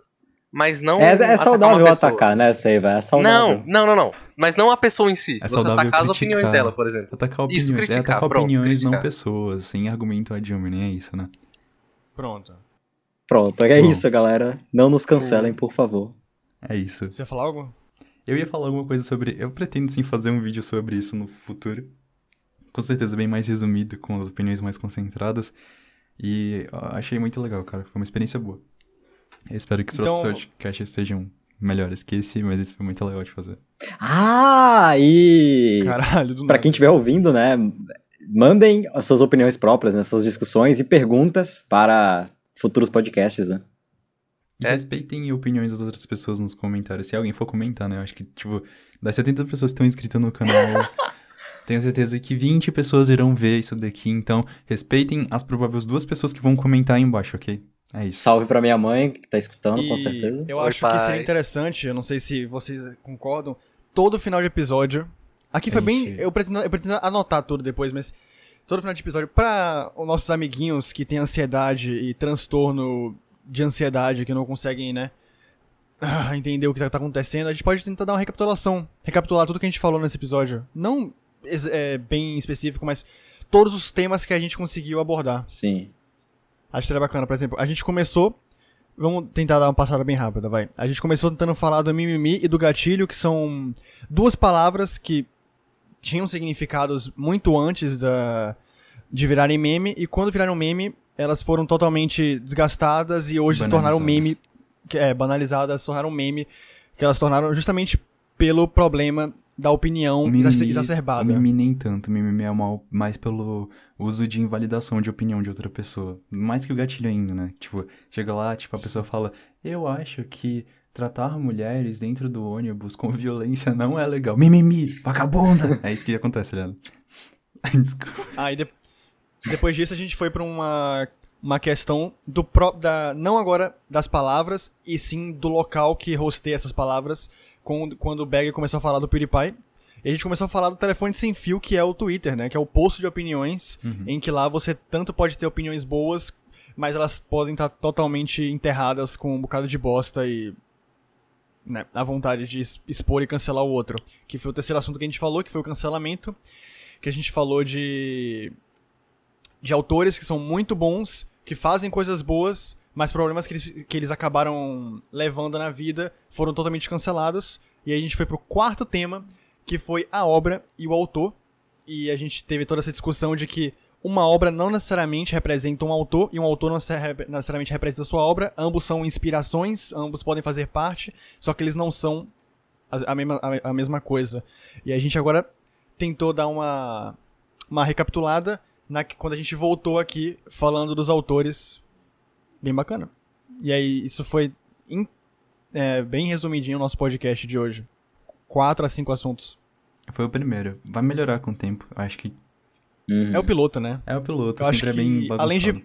Mas 0.53 0.83
não. 0.83 1.01
É, 1.01 1.05
é 1.05 1.13
atacar 1.15 1.39
saudável 1.39 1.87
atacar, 1.87 2.37
né, 2.37 2.53
Seiva? 2.53 2.91
É 2.91 3.01
saudável. 3.01 3.63
Não, 3.67 3.87
não, 3.87 3.87
não, 3.87 3.97
não. 3.97 4.13
Mas 4.37 4.55
não 4.55 4.71
a 4.71 4.77
pessoa 4.77 5.11
em 5.11 5.15
si. 5.15 5.39
É 5.43 5.49
você 5.49 5.67
atacar 5.67 6.03
as 6.03 6.09
criticar. 6.09 6.11
opiniões 6.11 6.53
dela, 6.53 6.71
por 6.71 6.87
exemplo. 6.87 7.09
Atacar 7.13 7.47
opiniões. 7.47 7.65
Isso, 7.65 7.73
é 7.73 7.77
criticar, 7.77 8.01
atacar 8.01 8.29
pronto, 8.29 8.45
opiniões, 8.45 8.83
não 8.83 8.91
criticar. 8.91 9.03
pessoas. 9.03 9.65
Sem 9.65 9.89
argumento 9.89 10.35
ad 10.35 10.55
hominem, 10.55 10.85
é 10.85 10.91
isso, 10.91 11.17
né? 11.17 11.31
Pronto. 12.15 12.55
Pronto, 13.27 13.65
é 13.65 13.81
Bom. 13.81 13.91
isso, 13.91 14.11
galera. 14.11 14.61
Não 14.71 14.91
nos 14.91 15.07
cancelem, 15.07 15.55
por 15.55 15.73
favor. 15.73 16.13
É 16.69 16.77
isso. 16.77 17.11
Você 17.11 17.23
ia 17.23 17.27
falar 17.27 17.45
algo? 17.45 17.75
Eu 18.27 18.37
ia 18.37 18.47
falar 18.47 18.67
alguma 18.67 18.85
coisa 18.85 19.03
sobre. 19.03 19.35
Eu 19.39 19.51
pretendo 19.51 19.91
sim 19.91 20.03
fazer 20.03 20.31
um 20.31 20.41
vídeo 20.41 20.63
sobre 20.63 20.97
isso 20.97 21.17
no 21.17 21.27
futuro. 21.27 21.89
Com 22.71 22.83
certeza 22.83 23.17
bem 23.17 23.27
mais 23.27 23.49
resumido, 23.49 23.99
com 23.99 24.19
as 24.19 24.29
opiniões 24.29 24.61
mais 24.61 24.77
concentradas. 24.77 25.53
E 26.23 26.67
achei 26.73 27.19
muito 27.19 27.41
legal, 27.41 27.65
cara. 27.65 27.85
Foi 27.85 27.99
uma 27.99 28.05
experiência 28.05 28.39
boa. 28.39 28.61
Eu 29.51 29.57
espero 29.57 29.84
que 29.84 29.93
os 29.93 29.99
Então- 29.99 30.20
próximos 30.20 30.45
podcasts 30.47 30.90
sejam 30.90 31.30
melhores 31.61 32.03
que 32.03 32.16
esse, 32.16 32.43
mas 32.43 32.59
isso 32.61 32.74
foi 32.74 32.84
muito 32.84 33.05
legal 33.05 33.22
de 33.22 33.30
fazer. 33.30 33.57
Ah, 34.01 34.95
e 34.99 35.82
Caralho, 35.84 36.34
do 36.34 36.47
pra 36.47 36.55
nada. 36.55 36.59
quem 36.59 36.70
estiver 36.70 36.90
ouvindo, 36.90 37.32
né, 37.32 37.57
mandem 38.28 38.88
as 38.95 39.07
suas 39.07 39.20
opiniões 39.20 39.57
próprias 39.57 39.95
nessas 39.95 40.24
discussões 40.24 40.80
e 40.80 40.84
perguntas 40.84 41.64
para 41.68 42.30
futuros 42.55 42.90
podcasts, 42.90 43.49
né? 43.49 43.61
E 44.61 44.66
É. 44.66 44.70
respeitem 44.72 45.32
opiniões 45.32 45.70
das 45.72 45.80
outras 45.80 46.07
pessoas 46.07 46.38
nos 46.38 46.55
comentários. 46.55 47.09
Se 47.09 47.16
alguém 47.16 47.32
for 47.32 47.47
comentar, 47.47 47.88
né? 47.88 47.97
Eu 47.97 48.01
acho 48.01 48.14
que, 48.14 48.22
tipo, 48.24 48.62
das 49.01 49.16
70 49.16 49.45
pessoas 49.45 49.70
que 49.70 49.74
estão 49.74 49.86
inscritas 49.86 50.20
no 50.20 50.30
canal, 50.30 50.53
tenho 51.66 51.82
certeza 51.82 52.18
que 52.20 52.34
20 52.36 52.70
pessoas 52.70 53.09
irão 53.11 53.34
ver 53.34 53.59
isso 53.59 53.74
daqui. 53.74 54.11
Então, 54.11 54.47
respeitem 54.66 55.26
as 55.30 55.43
prováveis 55.43 55.84
duas 55.84 56.05
pessoas 56.05 56.32
que 56.32 56.40
vão 56.40 56.55
comentar 56.55 56.97
aí 56.97 57.03
embaixo, 57.03 57.36
ok? 57.36 57.61
É 57.93 58.07
isso. 58.07 58.20
Salve 58.20 58.47
pra 58.47 58.61
minha 58.61 58.78
mãe, 58.78 59.11
que 59.11 59.28
tá 59.28 59.38
escutando, 59.38 59.86
com 59.86 59.95
E 59.95 59.99
certeza. 59.99 60.45
Eu 60.49 60.57
Oi, 60.59 60.68
acho 60.68 60.80
que 60.80 60.90
seria 60.90 61.07
pai. 61.07 61.20
interessante, 61.22 61.86
eu 61.86 61.95
não 61.95 62.03
sei 62.03 62.20
se 62.20 62.47
vocês 62.47 62.80
concordam, 63.03 63.57
todo 63.95 64.18
final 64.18 64.40
de 64.40 64.47
episódio. 64.47 65.07
Aqui 65.53 65.70
foi 65.70 65.82
bem. 65.82 66.14
Eu 66.18 66.32
pretendo, 66.32 66.61
eu 66.61 66.70
pretendo 66.70 66.95
anotar 67.03 67.43
tudo 67.43 67.62
depois, 67.62 67.93
mas. 67.93 68.12
Todo 68.66 68.80
final 68.80 68.95
de 68.95 69.03
episódio, 69.03 69.26
pra 69.28 69.90
os 69.97 70.07
nossos 70.07 70.30
amiguinhos 70.30 70.93
que 70.93 71.05
têm 71.05 71.18
ansiedade 71.18 71.90
e 71.90 72.14
transtorno 72.14 73.18
de 73.45 73.62
ansiedade, 73.64 74.24
que 74.24 74.32
não 74.32 74.47
conseguem, 74.47 74.93
né? 74.93 75.11
ah, 76.01 76.34
Entender 76.36 76.68
o 76.68 76.72
que 76.72 76.78
tá, 76.80 76.88
tá 76.88 76.97
acontecendo, 76.99 77.49
a 77.49 77.53
gente 77.53 77.64
pode 77.64 77.84
tentar 77.84 78.05
dar 78.05 78.12
uma 78.12 78.18
recapitulação. 78.20 78.88
Recapitular 79.03 79.47
tudo 79.47 79.59
que 79.59 79.66
a 79.66 79.68
gente 79.68 79.80
falou 79.80 80.01
nesse 80.01 80.16
episódio. 80.16 80.66
Não 80.72 81.12
é, 81.45 81.99
bem 81.99 82.38
específico, 82.38 82.86
mas 82.86 83.05
todos 83.51 83.74
os 83.74 83.90
temas 83.90 84.24
que 84.24 84.32
a 84.32 84.38
gente 84.40 84.57
conseguiu 84.57 85.01
abordar. 85.01 85.45
Sim. 85.49 85.90
Acho 86.73 86.83
que 86.83 86.87
seria 86.89 87.01
bacana, 87.01 87.27
por 87.27 87.35
exemplo, 87.35 87.59
a 87.61 87.66
gente 87.66 87.85
começou. 87.85 88.37
Vamos 88.97 89.29
tentar 89.33 89.59
dar 89.59 89.66
uma 89.66 89.75
passada 89.75 90.05
bem 90.05 90.16
rápida, 90.16 90.49
vai. 90.49 90.68
A 90.77 90.87
gente 90.87 91.01
começou 91.01 91.31
tentando 91.31 91.55
falar 91.55 91.83
do 91.83 91.93
mimimi 91.95 92.41
e 92.43 92.49
do 92.49 92.59
gatilho, 92.59 93.07
que 93.07 93.16
são 93.16 93.75
duas 94.09 94.35
palavras 94.35 94.99
que 94.99 95.27
tinham 96.01 96.27
significados 96.29 97.11
muito 97.16 97.59
antes 97.59 97.97
da, 97.97 98.55
de 99.11 99.27
virarem 99.27 99.57
meme, 99.57 99.95
e 99.97 100.07
quando 100.07 100.33
viraram 100.33 100.55
meme, 100.55 100.95
elas 101.16 101.43
foram 101.43 101.64
totalmente 101.64 102.39
desgastadas 102.41 103.31
e 103.31 103.39
hoje 103.39 103.62
se 103.62 103.68
tornaram 103.68 104.01
meme. 104.01 104.37
É, 104.95 105.14
banalizadas, 105.14 105.81
se 105.81 105.87
tornaram 105.87 106.11
meme, 106.11 106.47
que 106.97 107.05
elas 107.05 107.16
se 107.16 107.20
tornaram 107.20 107.55
justamente 107.55 107.99
pelo 108.37 108.66
problema 108.66 109.33
da 109.63 109.71
opinião 109.71 110.27
mimimi, 110.27 110.69
exacerbada. 110.69 111.25
mimimi 111.25 111.53
nem 111.53 111.73
tanto. 111.75 112.11
Mimimi 112.11 112.43
é 112.43 112.51
mal, 112.51 112.85
mais 112.91 113.17
pelo 113.17 113.71
uso 113.99 114.27
de 114.27 114.43
invalidação 114.43 115.01
de 115.01 115.09
opinião 115.09 115.41
de 115.41 115.49
outra 115.49 115.71
pessoa. 115.71 116.21
Mais 116.31 116.67
que 116.67 116.73
o 116.73 116.77
gatilho 116.77 117.09
ainda, 117.09 117.33
né? 117.35 117.55
Tipo, 117.61 117.87
chega 118.11 118.35
lá, 118.35 118.55
tipo, 118.57 118.75
a 118.75 118.79
pessoa 118.79 119.05
fala, 119.05 119.33
eu 119.65 119.87
acho 119.87 120.25
que 120.25 120.67
tratar 120.93 121.39
mulheres 121.39 121.99
dentro 122.01 122.29
do 122.29 122.45
ônibus 122.45 122.97
com 122.97 123.09
violência 123.13 123.73
não 123.73 123.99
é 123.99 124.07
legal. 124.07 124.37
Mimimi, 124.37 124.87
vagabunda! 125.03 125.79
é 125.85 125.93
isso 125.93 126.05
que 126.05 126.15
acontece, 126.15 126.55
Leandro. 126.57 126.77
Desculpa. 127.81 128.27
Aí 128.37 128.57
de- 128.57 128.69
depois 129.47 129.77
disso 129.77 129.95
a 129.95 129.97
gente 129.97 130.17
foi 130.17 130.29
pra 130.31 130.43
uma, 130.43 131.07
uma 131.43 131.59
questão 131.61 132.13
do 132.27 132.43
pró 132.43 132.73
da 132.73 133.15
não 133.15 133.39
agora 133.39 133.75
das 133.89 134.07
palavras 134.07 134.73
e 134.87 134.99
sim 134.99 135.33
do 135.33 135.49
local 135.49 135.95
que 135.97 136.19
hosteia 136.19 136.57
essas 136.57 136.73
palavras 136.73 137.31
quando 137.63 138.21
o 138.21 138.27
Bag 138.27 138.51
começou 138.53 138.79
a 138.79 138.81
falar 138.81 138.99
do 138.99 139.09
PewDiePie. 139.09 139.55
E 140.05 140.09
a 140.09 140.11
gente 140.11 140.23
começou 140.23 140.47
a 140.47 140.49
falar 140.49 140.71
do 140.71 140.77
telefone 140.77 141.15
sem 141.15 141.33
fio, 141.33 141.61
que 141.61 141.77
é 141.77 141.85
o 141.85 141.95
Twitter, 141.95 142.37
né? 142.37 142.49
Que 142.49 142.57
é 142.57 142.61
o 142.61 142.67
posto 142.67 142.99
de 142.99 143.07
opiniões, 143.07 143.79
em 144.07 144.19
que 144.19 144.31
lá 144.31 144.49
você 144.49 144.75
tanto 144.75 145.13
pode 145.13 145.39
ter 145.39 145.47
opiniões 145.47 145.85
boas, 145.85 146.33
mas 146.77 146.97
elas 146.97 147.21
podem 147.21 147.55
estar 147.55 147.69
totalmente 147.69 148.43
enterradas 148.43 149.15
com 149.15 149.37
um 149.37 149.41
bocado 149.41 149.69
de 149.69 149.79
bosta 149.79 150.27
e 150.27 150.53
né, 151.65 151.87
a 151.95 152.03
vontade 152.03 152.47
de 152.47 152.61
expor 152.89 153.23
e 153.23 153.27
cancelar 153.27 153.65
o 153.65 153.71
outro. 153.71 153.97
Que 154.27 154.39
foi 154.39 154.51
o 154.51 154.55
terceiro 154.55 154.79
assunto 154.79 154.99
que 154.99 155.05
a 155.05 155.09
gente 155.09 155.21
falou, 155.21 155.43
que 155.43 155.51
foi 155.51 155.61
o 155.61 155.65
cancelamento. 155.65 156.35
Que 157.01 157.09
a 157.09 157.13
gente 157.13 157.31
falou 157.31 157.63
de. 157.63 158.53
de 159.61 159.73
autores 159.73 160.19
que 160.19 160.25
são 160.25 160.39
muito 160.39 160.75
bons, 160.75 161.29
que 161.45 161.55
fazem 161.55 161.91
coisas 161.91 162.23
boas, 162.23 162.77
mas 162.95 163.12
problemas 163.12 163.47
que 163.47 163.55
eles, 163.55 163.84
que 163.88 163.97
eles 163.97 164.11
acabaram 164.11 165.03
levando 165.11 165.59
na 165.59 165.70
vida 165.70 166.12
foram 166.30 166.53
totalmente 166.53 166.88
cancelados. 166.88 167.61
E 167.84 167.93
aí 167.93 167.99
a 167.99 168.03
gente 168.03 168.16
foi 168.16 168.26
pro 168.26 168.38
quarto 168.38 168.84
tema, 168.84 169.24
que 169.64 169.78
foi 169.78 170.07
a 170.11 170.24
obra 170.26 170.64
e 170.78 170.86
o 170.86 170.93
autor. 170.93 171.32
E 171.86 172.11
a 172.11 172.16
gente 172.16 172.45
teve 172.45 172.64
toda 172.64 172.80
essa 172.80 172.93
discussão 172.93 173.34
de 173.34 173.47
que 173.47 173.74
uma 174.05 174.26
obra 174.26 174.51
não 174.51 174.70
necessariamente 174.70 175.32
representa 175.32 175.84
um 175.84 175.93
autor 175.93 176.28
e 176.32 176.38
um 176.38 176.43
autor 176.43 176.68
não 176.68 176.76
necessari- 176.76 177.26
necessariamente 177.28 177.72
representa 177.72 178.05
sua 178.05 178.22
obra. 178.22 178.53
Ambos 178.57 178.84
são 178.84 179.05
inspirações, 179.05 179.93
ambos 179.93 180.22
podem 180.22 180.43
fazer 180.43 180.66
parte, 180.68 181.14
só 181.40 181.53
que 181.55 181.62
eles 181.62 181.74
não 181.74 181.90
são 181.90 182.26
a, 182.90 183.14
mesma, 183.14 183.40
a 183.64 183.72
mesma 183.72 184.01
coisa. 184.01 184.45
E 184.84 184.93
a 184.93 184.99
gente 184.99 185.18
agora 185.18 185.49
tentou 185.97 186.32
dar 186.32 186.47
uma, 186.47 187.16
uma 187.70 187.84
recapitulada 187.84 188.61
na, 188.88 189.03
quando 189.03 189.32
a 189.32 189.36
gente 189.36 189.55
voltou 189.55 189.99
aqui 189.99 190.38
falando 190.51 190.95
dos 190.95 191.09
autores. 191.09 191.82
Bem 192.63 192.75
bacana. 192.75 193.09
E 193.61 193.73
aí, 193.73 194.05
isso 194.05 194.25
foi 194.25 194.53
em- 194.89 195.07
é, 195.75 196.03
bem 196.03 196.27
resumidinho 196.27 196.77
o 196.77 196.81
nosso 196.81 196.97
podcast 196.97 197.47
de 197.47 197.59
hoje. 197.59 197.87
Quatro 198.49 198.85
a 198.85 198.89
cinco 198.89 199.13
assuntos. 199.13 199.59
Foi 200.13 200.25
o 200.25 200.29
primeiro. 200.29 200.79
Vai 200.85 201.03
melhorar 201.03 201.39
com 201.41 201.51
o 201.51 201.55
tempo. 201.55 201.87
Eu 201.97 202.03
acho 202.03 202.19
que 202.19 202.33
Uhum. 203.11 203.35
É 203.35 203.39
o 203.39 203.43
piloto, 203.45 203.81
né? 203.81 204.01
é 204.07 204.17
o 204.17 204.23
piloto, 204.23 204.63
Eu 204.63 204.69
acho 204.69 204.79
sempre 204.79 204.95
que, 204.95 205.01
é 205.01 205.03
bem 205.03 205.15
bagunçado. 205.27 205.43
além 205.43 205.59
de. 205.59 205.85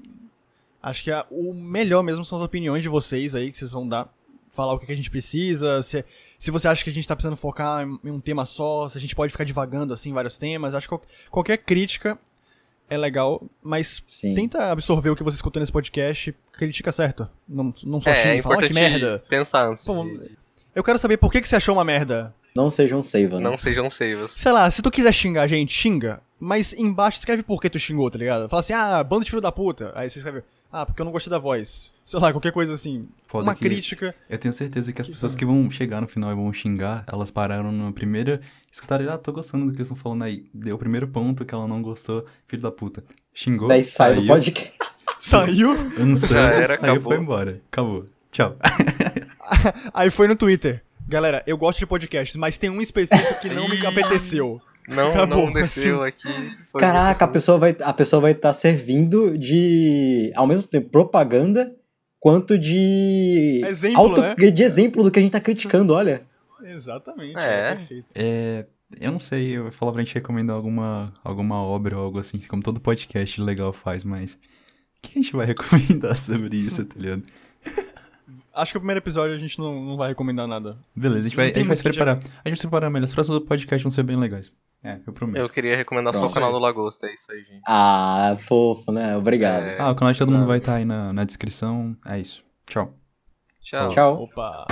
Acho 0.82 1.04
que 1.04 1.12
a- 1.12 1.26
o 1.32 1.52
melhor 1.54 2.04
mesmo 2.04 2.24
são 2.24 2.38
as 2.38 2.44
opiniões 2.44 2.84
de 2.84 2.90
vocês 2.90 3.34
aí, 3.34 3.52
que 3.52 3.58
vocês 3.58 3.72
vão 3.72 3.88
dar. 3.88 4.14
Falar 4.50 4.74
o 4.74 4.80
que, 4.80 4.86
que 4.86 4.92
a 4.92 4.96
gente 4.96 5.10
precisa. 5.12 5.82
Se, 5.84 6.06
se 6.40 6.52
você 6.52 6.68
acha 6.68 6.84
que 6.84 6.90
a 6.90 6.94
gente 6.94 7.08
tá 7.08 7.16
precisando 7.16 7.36
focar 7.36 7.86
em, 7.86 8.00
em 8.08 8.12
um 8.12 8.20
tema 8.20 8.46
só, 8.46 8.88
se 8.88 8.98
a 8.98 9.02
gente 9.02 9.16
pode 9.16 9.32
ficar 9.32 9.44
divagando 9.44 9.94
assim 9.94 10.14
vários 10.14 10.38
temas. 10.38 10.74
Acho 10.74 10.88
que 10.88 10.90
qual- 10.96 11.02
qualquer 11.30 11.58
crítica 11.58 12.18
é 12.90 12.98
legal, 12.98 13.44
mas 13.62 14.02
Sim. 14.06 14.34
tenta 14.34 14.72
absorver 14.72 15.10
o 15.10 15.16
que 15.16 15.24
você 15.24 15.36
escutou 15.36 15.60
nesse 15.60 15.72
podcast. 15.72 16.36
Critica 16.54 16.92
certo. 16.92 17.30
Não, 17.48 17.74
não 17.84 18.02
só 18.02 18.10
É, 18.10 18.16
xinga 18.16 18.36
é 18.36 18.42
fala, 18.42 18.56
"Ah, 18.56 18.68
que 18.68 18.74
merda. 18.74 19.24
pensar 19.30 19.68
antes. 19.70 19.86
Pô, 19.86 20.06
Eu 20.76 20.84
quero 20.84 21.00
saber 21.00 21.18
por 21.18 21.32
que, 21.32 21.42
que 21.42 21.48
você 21.50 21.56
achou 21.56 21.76
uma 21.76 21.84
merda. 21.84 22.34
Não 22.56 22.70
sejam 22.72 23.02
seiva, 23.04 23.38
né? 23.40 23.50
Não 23.50 23.58
sejam 23.58 23.90
savers. 23.90 24.32
Sei 24.34 24.52
lá, 24.52 24.70
se 24.72 24.82
tu 24.82 24.90
quiser 24.92 25.12
xingar 25.14 25.44
a 25.44 25.48
gente, 25.48 25.74
xinga. 25.74 26.22
Mas 26.40 26.74
embaixo 26.74 27.18
escreve 27.18 27.42
por 27.44 27.60
que 27.62 27.70
tu 27.70 27.80
xingou, 27.80 28.10
tá 28.12 28.18
ligado? 28.20 28.48
Fala 28.48 28.60
assim, 28.60 28.74
ah, 28.74 29.04
bando 29.04 29.24
de 29.26 29.32
filho 29.32 29.42
da 29.42 29.52
puta. 29.52 29.92
Aí 29.96 30.08
você 30.10 30.20
escreve, 30.20 30.44
ah, 30.72 30.86
porque 30.86 31.02
eu 31.02 31.06
não 31.06 31.12
gostei 31.12 31.32
da 31.32 31.40
voz. 31.40 31.92
Sei 32.04 32.20
lá, 32.20 32.32
qualquer 32.32 32.52
coisa 32.54 32.74
assim. 32.74 33.04
Foda 33.28 33.44
uma 33.44 33.56
crítica. 33.56 34.16
Eu 34.30 34.38
tenho 34.38 34.54
certeza 34.54 34.94
que 34.94 35.02
as 35.02 35.08
pessoas 35.08 35.36
que 35.36 35.44
vão 35.46 35.70
chegar 35.70 36.00
no 36.00 36.08
final 36.08 36.32
e 36.32 36.36
vão 36.36 36.52
xingar, 36.54 37.04
elas 37.12 37.30
pararam 37.30 37.72
na 37.72 37.92
primeira. 37.92 38.40
Escutaram, 38.72 39.12
ah, 39.12 39.18
tô 39.18 39.34
gostando 39.34 39.66
do 39.66 39.72
que 39.72 39.78
eles 39.78 39.88
estão 39.88 39.98
falando 39.98 40.24
aí. 40.24 40.46
Deu 40.54 40.76
o 40.76 40.80
primeiro 40.80 41.08
ponto 41.08 41.44
que 41.44 41.54
ela 41.54 41.68
não 41.68 41.82
gostou, 41.82 42.26
filho 42.48 42.62
da 42.62 42.72
puta. 42.72 43.04
Xingou. 43.34 43.68
Daí 43.68 43.84
sai 43.84 44.12
do 44.14 44.20
saiu, 44.20 44.28
podcast. 44.28 44.78
Saiu. 45.20 45.72
ansou, 46.00 46.30
Já 46.30 46.40
era, 46.50 46.66
saiu, 46.68 46.78
acabou. 46.78 47.02
foi 47.02 47.18
embora. 47.18 47.62
Acabou. 47.72 48.06
Tchau. 48.32 48.56
Aí 49.94 50.10
foi 50.10 50.28
no 50.28 50.36
Twitter. 50.36 50.84
Galera, 51.08 51.42
eu 51.48 51.58
gosto 51.58 51.80
de 51.80 51.86
podcasts, 51.86 52.36
mas 52.36 52.58
tem 52.58 52.70
um 52.70 52.82
específico 52.82 53.40
que 53.40 53.50
não 53.50 53.68
me 53.68 53.86
apeteceu. 53.86 54.62
Não, 54.88 55.10
Acabou, 55.10 55.46
não 55.48 55.54
desceu 55.54 56.02
assim. 56.04 56.30
aqui. 56.30 56.58
Foi 56.72 56.80
Caraca, 56.80 57.26
a 57.26 57.28
pessoa 57.28 57.58
vai 57.58 57.76
a 57.82 57.94
pessoa 57.94 58.22
vai 58.22 58.32
estar 58.32 58.54
servindo 58.54 59.38
de 59.38 60.32
ao 60.34 60.48
mesmo 60.48 60.64
tempo 60.64 60.90
propaganda 60.90 61.76
quanto 62.20 62.58
de 62.58 63.62
Exemplo, 63.66 64.22
né? 64.22 64.36
de 64.36 64.64
exemplo 64.64 65.04
do 65.04 65.12
que 65.12 65.20
a 65.20 65.22
gente 65.22 65.32
tá 65.32 65.42
criticando, 65.42 65.94
olha. 65.94 66.24
Exatamente. 66.64 67.38
É. 67.38 67.76
perfeito. 67.76 68.08
É. 68.16 68.66
Eu 69.02 69.12
não 69.12 69.20
sei, 69.20 69.58
eu 69.58 69.66
ia 69.66 69.72
falar 69.72 69.92
pra 69.92 70.02
gente 70.02 70.16
recomendar 70.16 70.56
alguma, 70.56 71.14
alguma 71.22 71.62
obra 71.62 71.98
ou 71.98 72.06
algo 72.06 72.20
assim, 72.20 72.40
como 72.48 72.64
todo 72.64 72.80
podcast 72.80 73.42
legal 73.42 73.74
faz, 73.74 74.04
mas. 74.04 74.36
O 74.36 75.02
que 75.02 75.20
a 75.20 75.22
gente 75.22 75.36
vai 75.36 75.46
recomendar 75.48 76.16
sobre 76.16 76.56
isso, 76.56 76.86
tá 76.86 76.96
ligado? 76.98 77.24
Acho 78.54 78.72
que 78.72 78.78
o 78.78 78.82
primeiro 78.82 79.00
episódio 79.00 79.36
a 79.36 79.38
gente 79.38 79.60
não, 79.60 79.84
não 79.84 79.98
vai 79.98 80.10
recomendar 80.10 80.48
nada. 80.48 80.78
Beleza, 80.96 81.20
a 81.20 81.24
gente 81.24 81.36
vai, 81.36 81.52
a 81.52 81.54
gente 81.54 81.68
vai 81.68 81.76
se 81.76 81.84
preparar. 81.84 82.16
A 82.16 82.20
gente 82.20 82.44
vai 82.46 82.56
se 82.56 82.62
preparar 82.62 82.90
melhor. 82.90 83.06
Os 83.06 83.14
próximos 83.14 83.40
podcasts 83.44 83.84
vão 83.84 83.92
ser 83.92 84.04
bem 84.04 84.18
legais. 84.18 84.52
É, 84.84 85.00
eu 85.06 85.12
prometo. 85.14 85.42
Eu 85.42 85.50
queria 85.50 85.76
recomendar 85.76 86.14
só 86.14 86.20
Pronto. 86.20 86.32
o 86.32 86.34
canal 86.34 86.52
do 86.52 86.60
Lagosta, 86.60 87.08
é 87.08 87.14
isso 87.14 87.32
aí, 87.32 87.40
gente. 87.40 87.62
Ah, 87.68 88.38
fofo, 88.40 88.92
né? 88.92 89.18
Obrigado. 89.18 89.64
É. 89.64 89.80
Ah, 89.80 89.92
o 89.92 89.96
canal 89.96 90.14
de 90.14 90.20
todo 90.20 90.32
mundo 90.32 90.46
vai 90.46 90.60
estar 90.60 90.76
aí 90.76 90.86
na, 90.86 91.12
na 91.12 91.24
descrição. 91.24 91.96
É 92.06 92.20
isso. 92.20 92.44
Tchau. 92.66 92.94
Tchau. 93.62 93.90
Tchau. 93.90 94.24
Opa. 94.24 94.66